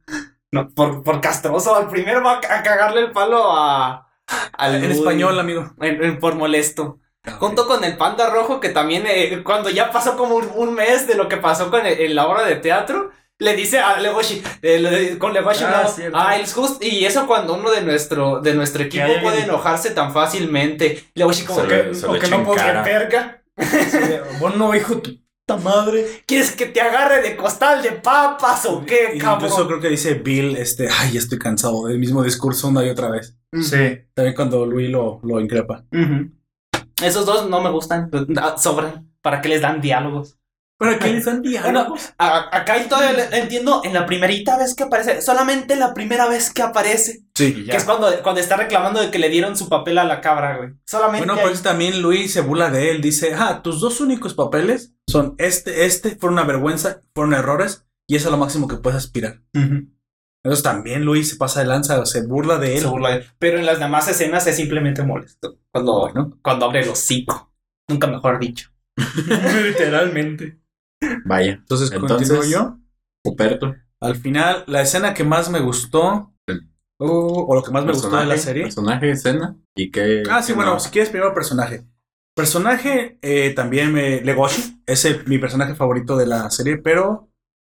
[0.53, 4.09] No, por, por castroso, al primero va a cagarle el palo a...
[4.55, 4.95] al En Woody.
[4.99, 5.73] español, amigo.
[5.81, 6.99] En- en- por molesto.
[7.39, 11.07] Junto con el panda rojo, que también eh, cuando ya pasó como un, un mes
[11.07, 14.43] de lo que pasó con el- en la obra de teatro, le dice a Legoshi,
[14.63, 18.41] eh, le- con Legoshi, Ah, no, ah, it's just-" y eso cuando uno de nuestro,
[18.41, 21.05] de nuestro equipo puede enojarse tan fácilmente.
[21.15, 22.83] Legoshi como Se que, le- se o le que no creer.
[22.85, 23.43] verga,
[24.41, 25.11] Bueno, hijo tu
[25.57, 26.23] madre.
[26.27, 29.47] ¿quieres que te agarre de costal de papas o qué, cabrón?
[29.47, 33.11] Incluso creo que dice Bill, este, ay, estoy cansado del mismo discurso una y otra
[33.11, 33.37] vez.
[33.63, 33.99] Sí.
[34.15, 35.85] También cuando Luis lo, lo increpa.
[37.03, 39.11] Esos dos no me gustan, ah, sobran.
[39.23, 40.37] ¿Para qué les dan diálogos?
[40.79, 44.85] ¿Pero qué le dan Bueno, a- acá todavía le- entiendo en la primerita vez que
[44.85, 47.21] aparece, solamente la primera vez que aparece.
[47.35, 47.67] Sí.
[47.67, 50.57] Que es cuando, cuando está reclamando de que le dieron su papel a la cabra,
[50.57, 50.71] güey.
[50.87, 51.27] Solamente.
[51.27, 51.47] Bueno, ahí.
[51.49, 53.03] pues también Luis se burla de él.
[53.03, 58.17] Dice, ah, tus dos únicos papeles son este, este, fueron una vergüenza, fueron errores, y
[58.17, 59.41] eso es lo máximo que puedes aspirar.
[59.55, 62.81] Entonces también Luis se pasa de lanza, se burla de él.
[62.83, 65.59] Se burla de- Pero en las demás escenas es simplemente molesto.
[65.71, 66.39] Cuando, Bueno.
[66.43, 67.53] cuando abre el hocico.
[67.89, 68.71] Nunca mejor dicho.
[69.65, 70.59] Literalmente.
[71.25, 71.53] Vaya.
[71.53, 72.79] Entonces, Entonces- continúo yo.
[73.25, 73.75] Ruperto.
[74.01, 76.33] Al final, la escena que más me gustó,
[76.99, 78.63] o, o lo que más me gustó de la serie.
[78.65, 79.57] Personaje, escena.
[79.77, 80.23] Y que.
[80.31, 80.81] Ah, sí, bueno, no.
[80.81, 81.85] si quieres primero personaje.
[82.41, 84.21] Personaje eh, también me.
[84.23, 87.29] Legoshi, es el- mi personaje favorito de la serie, pero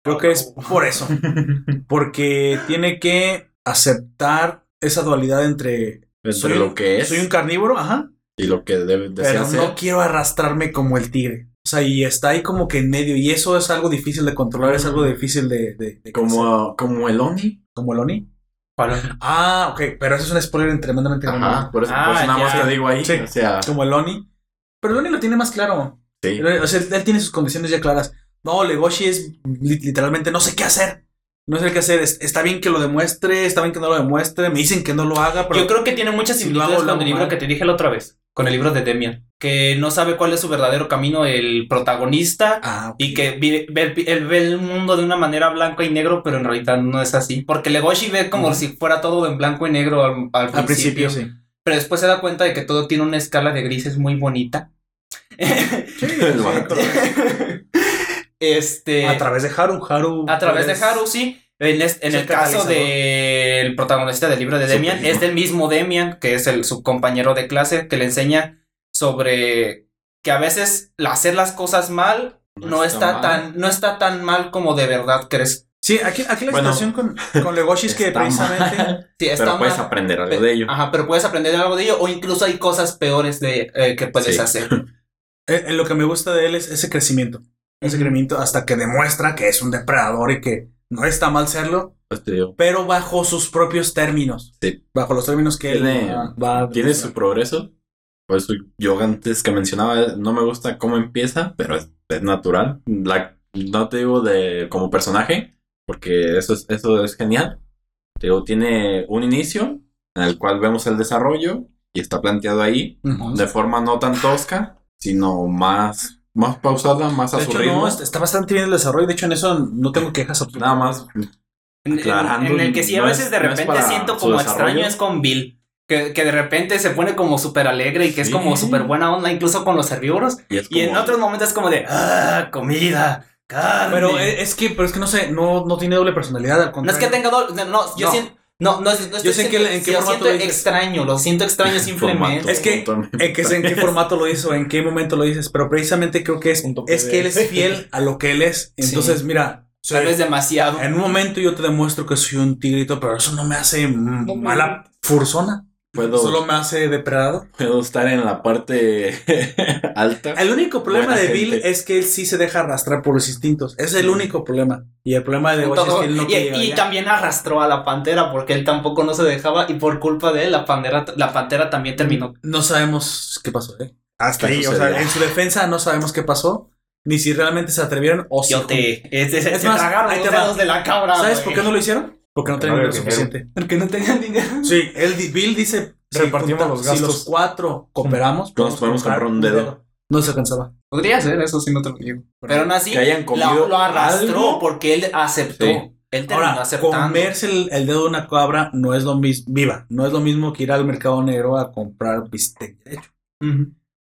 [0.04, 1.06] creo que es por eso.
[1.88, 6.08] Porque tiene que aceptar esa dualidad entre.
[6.24, 8.10] Entre soy lo que es Soy un carnívoro, ajá.
[8.36, 9.60] y lo que debe desea Pero ser.
[9.60, 11.48] no quiero arrastrarme como el tigre.
[11.64, 13.16] O sea, y está ahí como que en medio.
[13.16, 15.74] Y eso es algo difícil de controlar, es algo difícil de.
[15.74, 16.12] de- de.
[16.12, 17.64] Como, como el Oni.
[17.74, 18.28] como el Oni.
[19.20, 21.70] Ah, ok, pero eso es un spoiler tremendamente grande.
[21.70, 23.04] Por eso, Ah, por eso nada más te digo ahí.
[23.04, 23.12] Sí.
[23.22, 24.28] O sea, Como el Oni.
[24.82, 25.98] Pero el Oni lo tiene más claro.
[26.22, 26.40] sí.
[26.42, 28.12] O sea, él, él tiene sus condiciones ya claras.
[28.42, 31.04] No, Legoshi es li- literalmente no sé qué hacer.
[31.46, 32.00] No sé qué hacer.
[32.00, 34.48] Es- está bien que lo demuestre, está bien que no lo demuestre.
[34.50, 37.04] Me dicen que no lo haga, pero Yo creo que tiene muchas similitudes con el
[37.06, 37.28] libro mal.
[37.28, 38.18] que te dije la otra vez.
[38.34, 39.24] Con el libro de Demian.
[39.38, 42.60] Que no sabe cuál es su verdadero camino el protagonista.
[42.64, 42.94] Ah.
[42.98, 46.38] Y que vive- ve él ve el mundo de una manera blanco y negro, pero
[46.38, 47.42] en realidad no es así.
[47.42, 51.08] Porque Legoshi ve como si fuera todo en blanco y negro al, al al principio.
[51.08, 51.30] principio sí.
[51.64, 54.71] Pero después se da cuenta de que todo tiene una escala de grises muy bonita.
[58.40, 59.06] Este.
[59.06, 60.26] A través de Haru, Haru.
[60.28, 61.38] a través de es- Haru, sí.
[61.60, 65.32] En, es- en Es el el caso del protagonista del libro de Demian, es del
[65.32, 68.58] mismo Demian, que es el, su compañero de clase, que le enseña
[68.92, 69.86] sobre
[70.24, 74.74] que a veces hacer las cosas mal no, está, tan no está tan mal como
[74.74, 75.68] de verdad crees.
[75.80, 78.76] Sí, aquí, aquí la Bueno, situación con, con Legoshi es que Está precisamente.
[78.76, 80.66] mal, Sí, está Pero puedes mal, aprender algo de ello.
[80.68, 84.08] Ajá, pero puedes aprender algo de ello o incluso hay cosas peores de eh, que
[84.08, 84.40] puedes Sí.
[84.40, 84.68] hacer.
[85.48, 87.40] Eh, eh, lo que me gusta de él es ese crecimiento.
[87.80, 88.04] Ese Ujú.
[88.04, 92.22] crecimiento hasta que demuestra que es un depredador y que no está mal serlo, Pues
[92.56, 94.54] pero bajo sus propios términos.
[94.60, 94.84] Sí.
[94.94, 97.72] Bajo los términos que él Tiene- va- va a tiene su progreso.
[98.28, 102.82] Por eso yo antes que mencionaba, no me gusta cómo empieza, pero es, es natural.
[102.86, 107.60] La- no te digo de como personaje, porque eso es, eso es genial.
[108.20, 109.80] Te digo, tiene un inicio
[110.14, 111.64] en el cual vemos el desarrollo
[111.94, 113.34] y está planteado ahí Ujú.
[113.34, 117.80] de forma no tan tosca, sino más, más pausada, más a De su hecho, ritmo.
[117.80, 119.06] no, está bastante bien el desarrollo.
[119.08, 121.06] De hecho, en eso no tengo quejas Nada más.
[121.14, 121.28] En,
[121.84, 124.86] en- Aclarando, en el que sí a no veces es- de repente siento como extraño
[124.86, 125.58] es con Bill.
[125.88, 129.12] Que, que de repente se pone como súper alegre y que es como súper buena
[129.14, 130.36] onda, incluso con los herbívoros.
[130.48, 133.92] Y, en otros momentos es como de, ah, comida, carne.
[133.92, 136.58] Pero es, que, pero es que no sé, no, no tiene doble personalidad.
[136.60, 137.00] Al no es contrario.
[137.08, 138.12] que tenga doble, no, no, yo No.
[138.12, 140.24] siento, no, no, no estoy Yo sé en qué- diciendo- en qué yo formato siento
[140.26, 140.48] lo dices.
[140.48, 142.40] extraño, lo siento extraño simplemente.
[142.42, 142.48] Formato.
[142.50, 142.74] Es que,
[143.26, 146.40] en qué, en qué formato lo hizo, en qué momento lo dices, pero precisamente creo
[146.40, 148.72] que es, es que él es fiel a lo que él es.
[148.78, 148.88] Sí.
[148.88, 150.80] Entonces, mira, soy- Tal vez demasiado.
[150.80, 153.88] en un momento yo te demuestro que soy un tigrito, pero eso no me hace
[153.88, 155.66] mala fursona.
[155.92, 157.46] Puedo, Solo me hace depredado.
[157.58, 159.14] puedo estar en la parte
[159.94, 160.32] alta.
[160.32, 161.68] El único problema Buena de Bill gente.
[161.70, 163.74] es que él sí se deja arrastrar por los instintos.
[163.78, 164.86] Es el único problema.
[165.04, 167.84] Y el problema de Legoshi es que él no y, y también arrastró a la
[167.84, 171.30] pantera porque él tampoco no se dejaba y por culpa de él la pantera, la
[171.32, 172.32] pantera también terminó.
[172.42, 173.94] No sabemos qué pasó, ¿eh?
[174.18, 174.88] Hasta ¿Qué ahí, o sucedió?
[174.94, 176.70] sea, en su defensa no sabemos qué pasó,
[177.04, 178.52] ni si realmente se atrevieron o si...
[178.54, 179.02] Yo te.
[179.14, 181.16] Es, es- Es se más, tragaron los dedos de la cabra.
[181.16, 181.44] ¿Sabes güey.
[181.44, 182.16] por qué no lo hicieron?
[182.34, 183.48] Porque no tenían No dinero suficiente.
[183.54, 184.64] Porque no tenían dinero.
[184.64, 185.94] Sí, él, di- Bill dice...
[186.10, 187.06] si Repartimos junta- los Si gastos.
[187.08, 189.84] los cuatro cooperamos, Nos podemos comprar un dedo.
[190.10, 190.72] No se alcanzaba.
[190.90, 192.22] Podría ser, eso sí no te lo digo.
[192.40, 194.58] Pero aún así, Que hayan comido lo, lo arrastró algo.
[194.60, 195.64] porque él aceptó.
[195.64, 195.72] Sí.
[196.10, 197.06] Él terminó Ahora, aceptando.
[197.06, 200.20] comerse el, el dedo de una cabra no es lo mismo, viva, no es lo
[200.20, 203.10] mismo que ir al mercado negro a comprar bistec derecho.
[203.40, 203.72] Ujú.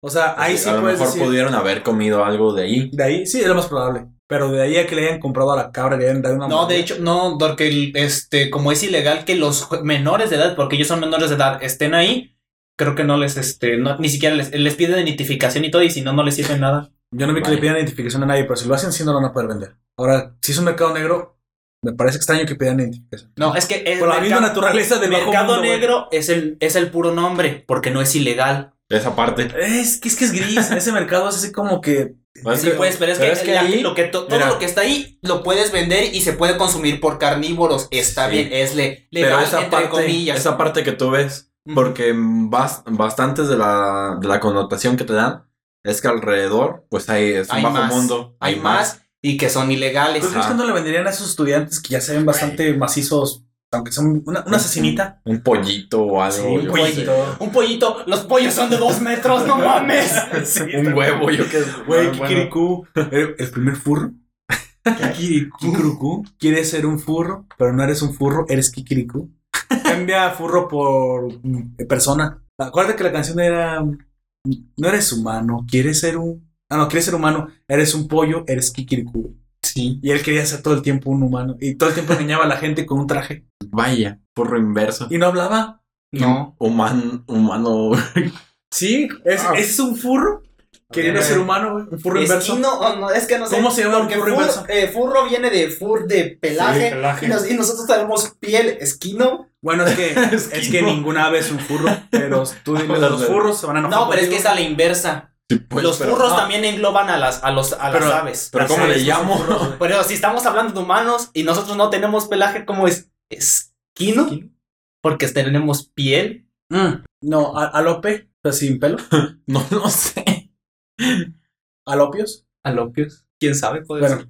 [0.07, 1.27] O sea, ahí sí a lo puedes mejor decir...
[1.27, 2.91] pudieron haber comido algo de ahí.
[2.93, 4.07] De ahí sí es lo más probable.
[4.29, 6.47] Pero de ahí a que le hayan comprado a la cabra, le hayan dado una
[6.47, 10.77] No, de hecho, no, porque este, como es ilegal que los menores de edad, porque
[10.77, 12.37] ellos son menores de edad, estén ahí,
[12.79, 15.91] creo que no les, este, no, ni siquiera les, les piden identificación y todo, y
[15.91, 16.93] si no, no les sirve nada.
[17.11, 17.57] Yo no vi que Vale.
[17.57, 19.49] le pidan identificación a nadie, pero si lo hacen, sí no lo van a poder
[19.49, 19.75] vender.
[19.97, 21.41] Ahora, si es un mercado negro,
[21.83, 23.33] me parece extraño que pidan identificación.
[23.37, 26.57] No, es que el Por la misma naturaleza del bajo mercado mundo, negro es el,
[26.61, 28.73] es el puro nombre, porque no es ilegal.
[28.89, 29.49] Esa parte.
[29.59, 30.71] Es que es que es gris.
[30.71, 32.15] Ese mercado es así como que.
[32.43, 34.37] Pues Sí, pues, pero es pero que, es que la- ahí- lo que to- todo
[34.37, 34.49] mira.
[34.51, 37.89] lo que está ahí lo puedes vender y se puede consumir por carnívoros.
[37.91, 38.33] Está Sí.
[38.33, 40.37] bien, es le, Pero legal, esa entre parte, comillas.
[40.39, 45.15] esa parte que tú ves, porque bas- bastantes de la, de la connotación que te
[45.15, 45.45] dan
[45.83, 47.95] es que alrededor, pues hay es un Hay bajo más.
[47.95, 48.37] mundo.
[48.39, 50.21] Hay más y que son ilegales.
[50.23, 50.55] ¿Tú crees Ajá.
[50.55, 54.23] que no le venderían a esos estudiantes que ya se ven bastante macizos, aunque son
[54.27, 55.21] una, una asesinita?
[55.25, 56.37] Un pollito o algo.
[56.37, 57.37] Sí, un pollito.
[57.41, 60.13] Un pollito, los pollos son de dos metros, no mames.
[60.79, 62.23] Un huevo, yo qué Güey, Ah, bueno.
[62.29, 62.87] Kikiriku.
[63.11, 64.13] El, el primer furro.
[64.85, 66.25] Kikiriku.
[66.39, 69.31] Quieres ser un furro, pero no eres un furro, eres Kikiriku.
[69.83, 72.43] Cambia furro por mm, persona.
[72.59, 73.83] Acuérdate que la canción era.
[73.83, 73.99] mm,
[74.77, 76.47] No eres humano, quieres ser un.
[76.71, 79.37] Ah, no, quieres ser humano, eres un pollo, eres Kikiriku.
[79.77, 80.01] Sí.
[80.03, 81.57] Y él quería ser todo el tiempo un humano.
[81.61, 83.45] Y todo el tiempo engañaba a la gente con un traje.
[83.69, 85.07] Vaya, porro inverso.
[85.11, 85.83] Y no hablaba.
[86.13, 86.57] No.
[86.59, 87.91] Human, humano.
[88.73, 89.53] Sí, es, Ah.
[89.57, 90.43] es un furro.
[90.93, 91.85] Queriendo ser humano, güey.
[91.91, 92.53] Un furro inverso.
[92.53, 93.57] Esquino, oh, no, es que no sé.
[93.57, 94.65] ¿Cómo se llama un porque furro inverso?
[94.69, 96.89] eh, furro viene de fur de pelaje.
[96.89, 97.27] Sí, pelaje.
[97.27, 99.49] Y, nos- y nosotros tenemos piel esquino.
[99.61, 100.15] Bueno, es que,
[100.53, 103.77] es que ninguna ave es un furro, pero tú diles a los furros se van
[103.77, 103.99] a enojar.
[103.99, 105.33] No, pero es que es a la inversa.
[105.49, 106.37] Sí, pues, los pero- furros no.
[106.37, 108.49] también engloban a las, a los, a Pero- las aves.
[108.53, 109.77] Pero Las ¿cómo aves le no llamo?
[109.79, 113.11] Pero si estamos hablando de humanos y nosotros no tenemos pelaje, ¿cómo es?
[113.31, 114.29] ¿Esquino?
[115.03, 116.49] Porque tenemos piel.
[116.71, 118.97] Mm, no, a- alope, sin pelo.
[119.47, 120.51] No lo sé.
[121.87, 122.45] Alopios.
[122.65, 123.25] Alopios.
[123.39, 123.83] ¿Quién sabe?
[123.83, 124.29] Puede Bueno, ser.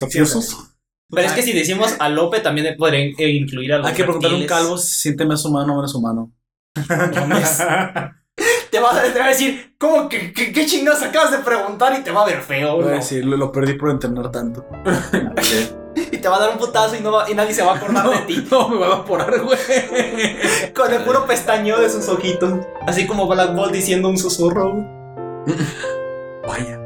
[0.00, 0.72] topiosos.
[1.08, 4.38] Pero es que si decimos alope, también podría eh, incluir a los Hay que preguntarle
[4.38, 6.32] a un calvo si se siente más humano o menos humano.
[8.70, 11.98] Te va, a, te va a decir, ¿cómo que qué, qué chingados acabas de preguntar?
[11.98, 12.80] Y te va a ver feo.
[12.82, 12.86] ¿no?
[12.88, 14.66] decir, lo, lo perdí por entrenar tanto.
[16.12, 17.76] Y te va a dar un putazo y, no va- y nadie se va a
[17.76, 18.46] acordar de ti.
[18.50, 19.58] no, me va a evaporar, güey.
[20.74, 22.66] Con el puro pestañeo de sus ojitos.
[22.86, 24.74] Así como Black Ball diciendo un susurro.
[26.46, 26.78] Vaya.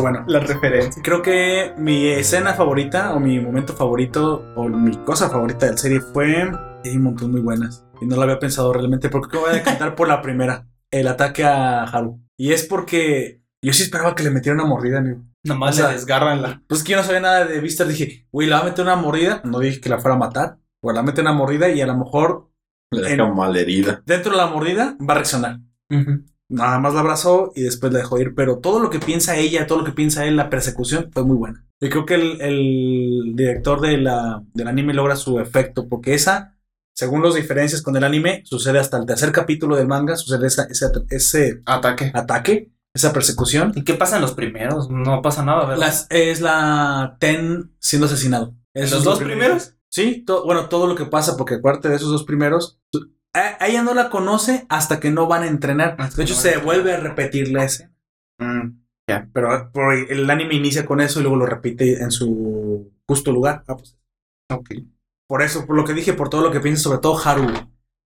[0.00, 1.02] Pero bueno, La referencia.
[1.02, 5.78] creo que mi escena favorita o mi momento favorito o mi cosa favorita de la
[5.78, 6.50] serie fue...
[6.84, 7.84] Hay un montón muy buenas.
[8.00, 10.68] Y no lo había pensado realmente porque voy a decantar por la primera.
[10.90, 12.20] El ataque a Haru.
[12.38, 15.24] Y es porque yo sí esperaba que le metiera una mordida, amigo.
[15.44, 16.62] Nomás O sea, le desgarran la.
[16.68, 17.86] Pues que yo no sabía nada de Vistar.
[17.88, 19.40] Dije, güey, le va a meter una mordida.
[19.44, 20.58] No dije que la fuera a matar.
[20.82, 22.50] O le va a meter una mordida y a lo mejor
[22.92, 24.02] Le deja En- mal herida.
[24.06, 25.58] dentro de la mordida va a reaccionar.
[26.48, 28.34] Nada más la abrazó y después la dejó ir.
[28.34, 31.36] Pero todo lo que piensa ella, todo lo que piensa él, la persecución fue muy
[31.36, 31.64] buena.
[31.80, 35.88] Y creo que el, el director de la, del anime logra su efecto.
[35.88, 36.56] Porque esa,
[36.94, 40.16] según las diferencias con el anime, sucede hasta el tercer capítulo del manga.
[40.16, 42.12] Sucede esa- ese, ese Ataque.
[42.14, 43.72] ataque, esa persecución.
[43.74, 44.88] ¿Y qué pasa en los primeros?
[44.88, 45.78] No pasa nada, ¿verdad?
[45.80, 48.54] Las, es la Ten siendo asesinado.
[48.72, 49.40] ¿En Eso los dos primero.
[49.40, 49.72] primeros?
[49.88, 52.78] Sí, to- bueno, todo lo que pasa, porque aparte de esos dos primeros,
[53.36, 55.96] a, a ella no la conoce hasta que no van a entrenar.
[55.98, 57.92] Hasta De hecho, no se a vuelve a repetir la escena.
[58.38, 58.80] Mm.
[59.32, 63.62] Pero por- el anime inicia con eso y luego lo repite en su justo lugar.
[63.68, 63.96] Ah, pues,
[64.50, 64.70] Ok.
[65.28, 67.46] por eso, por lo que dije, por todo lo que piensa, sobre todo Haru.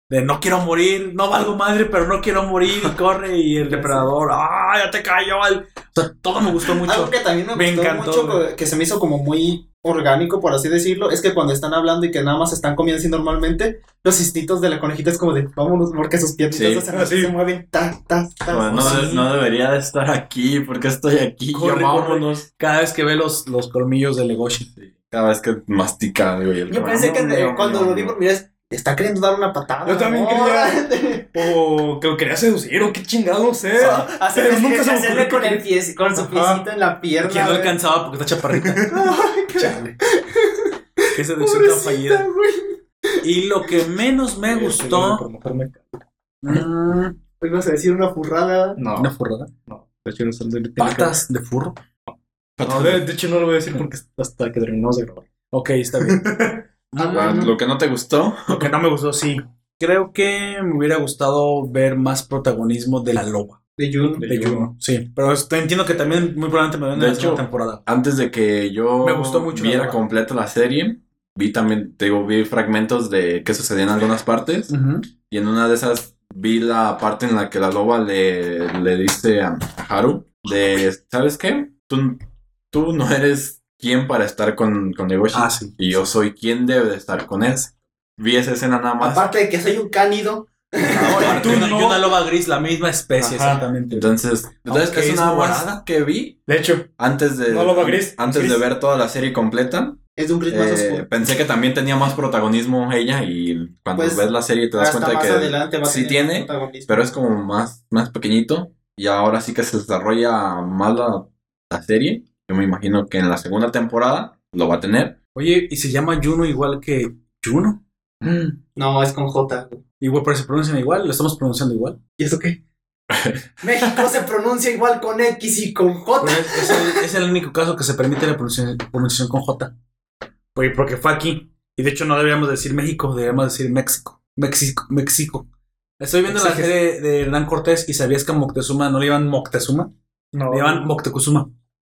[0.09, 3.69] De no quiero morir, no valgo madre, pero no quiero morir, y corre, y el
[3.71, 5.43] depredador, ¡ah, ya te cayó!
[5.49, 5.59] el-".
[5.95, 6.91] O sea, todo me gustó mucho.
[6.91, 10.39] Algo que también me, Me gustó encantó, mucho, que se me hizo como muy orgánico,
[10.39, 13.09] por así decirlo, es que cuando están hablando y que nada más están comiendo así
[13.09, 16.91] normalmente, los instintos de la conejita es como de, vámonos, porque sus piernitas Sí.
[16.95, 18.55] así, se mueven, ta, ta, ta.
[18.55, 19.11] Bueno, no, sí.
[19.13, 20.59] no debería de estar aquí.
[20.61, 21.51] porque estoy aquí?
[21.51, 22.53] Corre, vámonos.
[22.57, 24.73] Cada vez que ve los, los colmillos de Legoshi.
[25.09, 26.61] Cada vez que mastica, güey.
[26.61, 29.53] el Yo pensé que no, no, cuando no, lo vez, te está queriendo dar una
[29.53, 29.87] patada.
[29.87, 31.27] Yo también quería.
[31.55, 33.71] O que lo quería seducir, o qué chingado, no sé.
[34.19, 36.99] Hacerle, Pero nunca se me hacerle ocurrió con, el pie, con su piecito en la
[36.99, 37.29] pierna.
[37.29, 38.75] Que no alcanzaba porque está chaparrita.
[39.59, 39.97] Chale.
[41.15, 42.27] Qué seducción tan fallida.
[43.23, 45.17] Y lo que menos me gustó.
[45.41, 45.53] Por
[46.41, 48.75] mm, Ibas a decir una furrada.
[48.77, 49.47] No, Una furrada.
[50.05, 50.31] de hecho no
[50.75, 51.73] Patas de furro.
[52.57, 55.25] No, de, de hecho no lo voy a decir porque hasta que terminamos de grabar.
[55.49, 56.21] Ok, está bien.
[56.97, 58.35] Ah, Lo que no te gustó.
[58.47, 59.37] Lo que no me gustó, sí.
[59.79, 63.61] Creo que me hubiera gustado ver más protagonismo de la loba.
[63.77, 64.19] De Jun.
[64.19, 64.49] De De Juno.
[64.55, 64.75] Juno.
[64.79, 67.83] Sí, pero esto- entiendo que también muy probablemente me ven en la hecho, segunda temporada.
[67.85, 69.93] Antes de que yo Me gustó mucho la viera loba.
[69.97, 70.99] completa la serie,
[71.35, 74.71] vi también, te digo, vi fragmentos de qué sucedía en algunas partes.
[75.29, 78.97] Y en una de esas vi la parte en la que la loba le, le
[78.97, 79.57] dice a
[79.89, 81.71] Haru de, ¿sabes qué?
[81.87, 82.17] Tú,
[82.69, 85.35] tú no eres quien para estar con, con Legoshi.
[85.37, 85.73] Ah, sí.
[85.77, 87.55] Y yo soy quien debe de estar con él.
[88.17, 89.11] Vi esa escena nada más.
[89.11, 90.47] Aparte de que soy un cánido.
[90.73, 91.67] Ahora, tú Tú no.
[91.67, 91.81] no.
[91.81, 93.47] Y una loba gris, la misma especie, Ajá.
[93.47, 93.95] exactamente.
[93.95, 95.83] Entonces, entonces eso es más morada.
[95.85, 98.53] que vi De hecho, antes de, No, loba gris, antes gris.
[98.53, 99.95] de ver toda la serie completa.
[100.15, 101.09] Es de un gris más eh, oscuro.
[101.09, 104.91] pensé que también tenía más protagonismo ella y cuando Pues, ves la serie te das
[104.91, 109.41] cuenta más de que sí tiene, más pero es como más, más pequeñito y ahora
[109.41, 111.25] sí que se desarrolla más la,
[111.69, 112.25] la serie.
[112.51, 115.21] Yo me imagino que en la segunda temporada lo va a tener.
[115.33, 117.85] Oye, ¿y se llama Juno igual que Juno?
[118.75, 119.69] No, es con J.
[120.01, 122.01] Igual, pero se pronuncian igual, lo estamos pronunciando igual.
[122.17, 122.65] ¿Y eso qué?
[123.63, 126.29] México se pronuncia igual con X y con J.
[126.29, 129.73] Es, es el, es el único caso que se permite la pronunciación, pronunciación con J.
[130.57, 131.55] Oye, porque fue aquí.
[131.77, 134.21] Y de hecho no deberíamos decir México, deberíamos decir México.
[134.35, 135.47] México, México.
[135.97, 139.29] Estoy viendo la serie de Hernán Cortés y sabías que a Moctezuma no le llaman
[139.29, 139.93] Moctezuma,
[140.33, 140.51] no.
[140.51, 141.49] le llaman Moctezuma.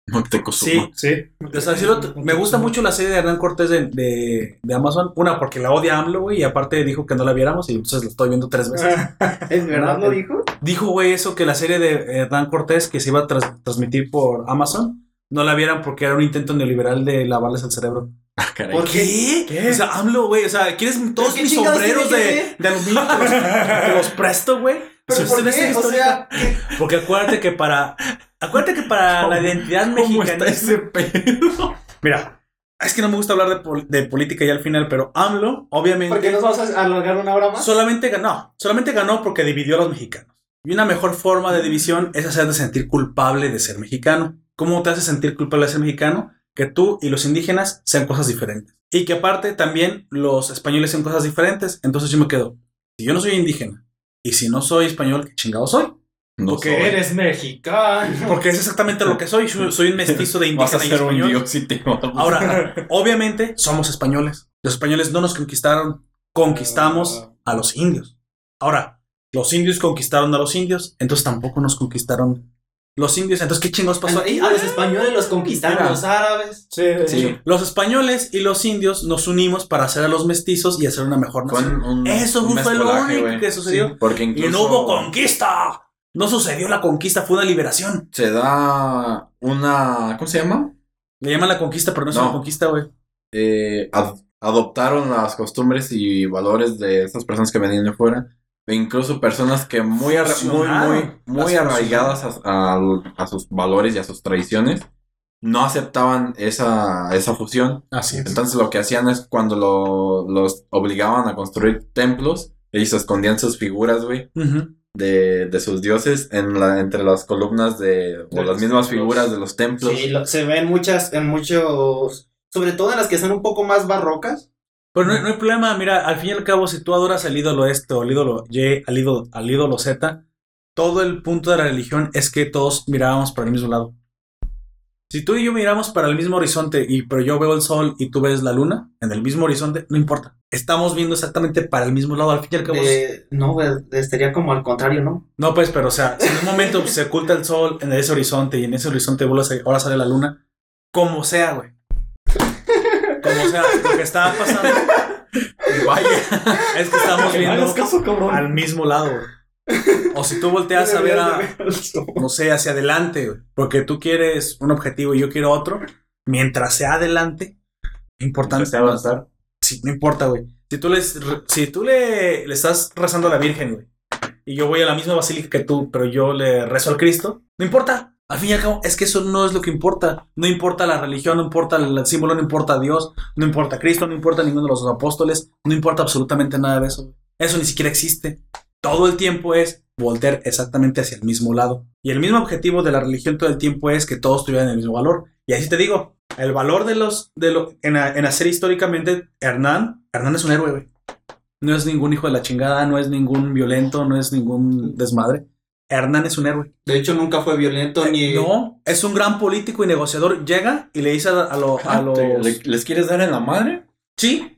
[0.07, 0.89] Moctezuma.
[0.93, 1.25] Sí.
[1.53, 4.73] O sea, sí lo- me gusta mucho la serie de Hernán Cortés de, de, de
[4.73, 5.11] Amazon.
[5.15, 8.03] Una, porque la odia AMLO, güey, y aparte dijo que no la viéramos y entonces
[8.03, 8.95] la estoy viendo tres veces.
[9.49, 10.43] ¿Es verdad lo dijo?
[10.61, 14.11] Dijo, güey, eso que la serie de Hernán Cortés que se iba a tras- transmitir
[14.11, 15.01] por Amazon
[15.31, 18.09] no la vieran porque era un intento neoliberal de lavarles el cerebro.
[18.37, 18.75] Ah, caray.
[18.75, 19.45] ¿Por qué?
[19.47, 19.69] ¿Qué?
[19.69, 23.01] O sea, AMLO, güey, o sea, ¿quieres todos qué mis sombreros de, de aluminio?
[23.07, 24.75] Te los, te los presto, güey.
[25.05, 25.73] ¿Pero Si por qué?
[25.75, 26.27] O sea.
[26.79, 27.95] Porque acuérdate que para...
[28.39, 30.51] Acuérdate que para la identidad ¿Cómo está mexicana...
[30.51, 31.75] ese pedo?
[32.01, 32.41] Mira,
[32.79, 35.67] es que no me gusta hablar de, pol- de política ya al final, pero AMLO,
[35.71, 36.13] obviamente...
[36.15, 37.63] ¿Por qué nos vamos a alargar una hora más?
[37.65, 38.53] Solamente ganó.
[38.57, 40.35] Solamente ganó porque dividió a los mexicanos.
[40.63, 44.37] Y una mejor forma de división es hacerte sentir culpable de ser mexicano.
[44.55, 46.31] ¿Cómo te hace sentir culpable de ser mexicano?
[46.55, 48.75] Que tú y los indígenas sean cosas diferentes.
[48.91, 51.79] Y que aparte también los españoles sean cosas diferentes.
[51.83, 52.57] Entonces yo me quedo.
[52.97, 53.85] Si yo no soy indígena
[54.25, 55.93] y si no soy español, ¿qué chingado soy?
[56.37, 56.81] No Porque soy.
[56.87, 58.27] eres mexicano.
[58.27, 59.47] Porque es exactamente lo que soy.
[59.47, 61.29] Soy soy un mestizo de Vas a indígena y un español.
[61.29, 62.11] dios y te vamos.
[62.17, 64.49] Ahora, obviamente somos españoles.
[64.63, 68.17] Los españoles no nos conquistaron, conquistamos a los indios.
[68.59, 68.99] Ahora,
[69.31, 72.51] los indios conquistaron a los indios, entonces tampoco nos conquistaron
[72.97, 73.41] los indios.
[73.41, 74.39] Entonces, ¿qué chingos pasó aquí?
[74.39, 75.89] A los españoles los conquistaron Mira.
[75.89, 76.67] los árabes.
[76.71, 77.37] Sí, Sí.
[77.43, 81.17] Los españoles y los indios nos unimos para hacer a los mestizos y hacer una
[81.17, 81.83] mejor nación.
[81.83, 83.89] un- Eso un fue lo único que sucedió.
[83.89, 85.81] Sí, porque Y incluso no hubo conquista.
[86.13, 88.07] No sucedió la conquista, fue una liberación.
[88.13, 90.15] se da una.
[90.17, 90.71] ¿Cómo se llama?
[91.19, 92.83] Le llaman la conquista, pero no es una conquista, güey.
[93.33, 98.27] Eh, ad- adoptaron las costumbres y valores de estas personas que venían de fuera.
[98.67, 100.15] E incluso personas que muy,
[100.45, 104.81] muy, muy, arraigadas a, a- a sus valores y a sus tradiciones,
[105.41, 107.85] no aceptaban esa, esa fusión.
[107.91, 108.25] Así es.
[108.25, 113.59] Entonces lo que hacían es cuando lo- los obligaban a construir templos, ellos escondían sus
[113.59, 114.31] figuras, güey,
[114.95, 118.89] de, de sus dioses en la, entre las columnas de, o De las mismas templos.
[118.89, 119.93] figuras de los templos.
[119.95, 123.63] Sí, lo- se ven muchas, en muchos, sobre todo en las que son un poco
[123.63, 124.49] más barrocas.
[124.95, 127.25] Pero no, hay- no hay problema, mira, al fin y al cabo, si tú adoras
[127.25, 130.23] al ídolo este o al ídolo Y, al ídolo, al ídolo Z,
[130.73, 133.93] todo el punto de la religión es que todos mirábamos para el mismo lado.
[135.11, 137.95] Si tú y yo miramos para el mismo horizonte, y pero yo veo el sol
[137.99, 140.35] y tú ves la luna en el mismo horizonte, no importa.
[140.49, 142.79] Estamos viendo exactamente para el mismo lado, al fin y al cabo.
[143.31, 143.55] No,
[143.91, 145.29] estaría como al contrario, ¿no?
[145.37, 148.13] No, pues, pero o sea, si en un momento se oculta el sol en ese
[148.13, 150.47] horizonte y en ese horizonte ahora sale la luna,
[150.91, 151.69] como sea, güey.
[153.25, 154.69] Como sea, lo que está pasando
[155.85, 156.09] Vaya.
[156.77, 159.11] es que estamos viendo caso, al mismo lado.
[160.15, 161.39] O si tú volteas a ver a,
[162.15, 165.81] no sé, hacia adelante, porque tú quieres un objetivo y yo quiero otro,
[166.25, 167.59] mientras sea adelante,
[168.19, 168.77] importante.
[168.77, 169.27] Avanzar.
[169.61, 170.45] Sí, no importa, güey.
[170.69, 173.87] Si tú, les, si tú le, le estás rezando a la Virgen, güey,
[174.45, 177.43] y yo voy a la misma basílica que tú, pero yo le rezo al Cristo,
[177.57, 178.14] no importa.
[178.27, 180.27] Al fin y al cabo, es que eso no es lo que importa.
[180.35, 184.15] No importa la religión, no importa el símbolo, no importa Dios, no importa Cristo, no
[184.15, 187.13] importa ninguno de los apóstoles, no importa absolutamente nada de eso.
[187.37, 188.41] Eso ni siquiera existe.
[188.81, 191.85] Todo el tiempo es voltear exactamente hacia el mismo lado.
[192.01, 194.77] Y el mismo objetivo de la religión todo el tiempo es que todos tuvieran el
[194.77, 195.25] mismo valor.
[195.45, 200.07] Y así te digo, el valor de los, de lo, en, en hacer históricamente, Hernán,
[200.11, 200.89] Hernán es un héroe, güey.
[201.61, 205.45] No es ningún hijo de la chingada, no es ningún violento, no es ningún desmadre.
[205.89, 206.73] Hernán es un héroe.
[206.85, 208.25] De hecho, nunca fue violento ni.
[208.25, 210.43] Eh, No, es un gran político y negociador.
[210.45, 212.17] Llega y le dice a, a lo- a los...
[212.17, 213.85] ¿Le- ¿Les quieres dar en la madre?
[214.17, 214.51] Sí.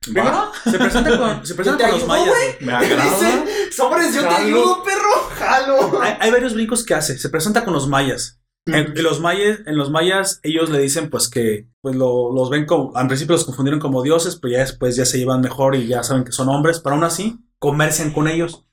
[0.00, 2.34] Primero, se presenta con, se presenta con los mayas.
[2.60, 3.44] Me agrada.
[3.70, 5.28] Sobres, yo te ayudo, perro.
[5.38, 6.00] Jalo.
[6.02, 7.18] Hay, hay varios brincos que hace.
[7.18, 8.40] Se presenta con los mayas.
[8.66, 12.50] En, y los mayas, en los mayas, ellos le dicen pues que pues lo- los
[12.50, 15.74] ven como, al principio los confundieron como dioses, pero ya después ya se llevan mejor
[15.74, 18.66] y ya saben que son hombres, pero aún así comercian con ellos.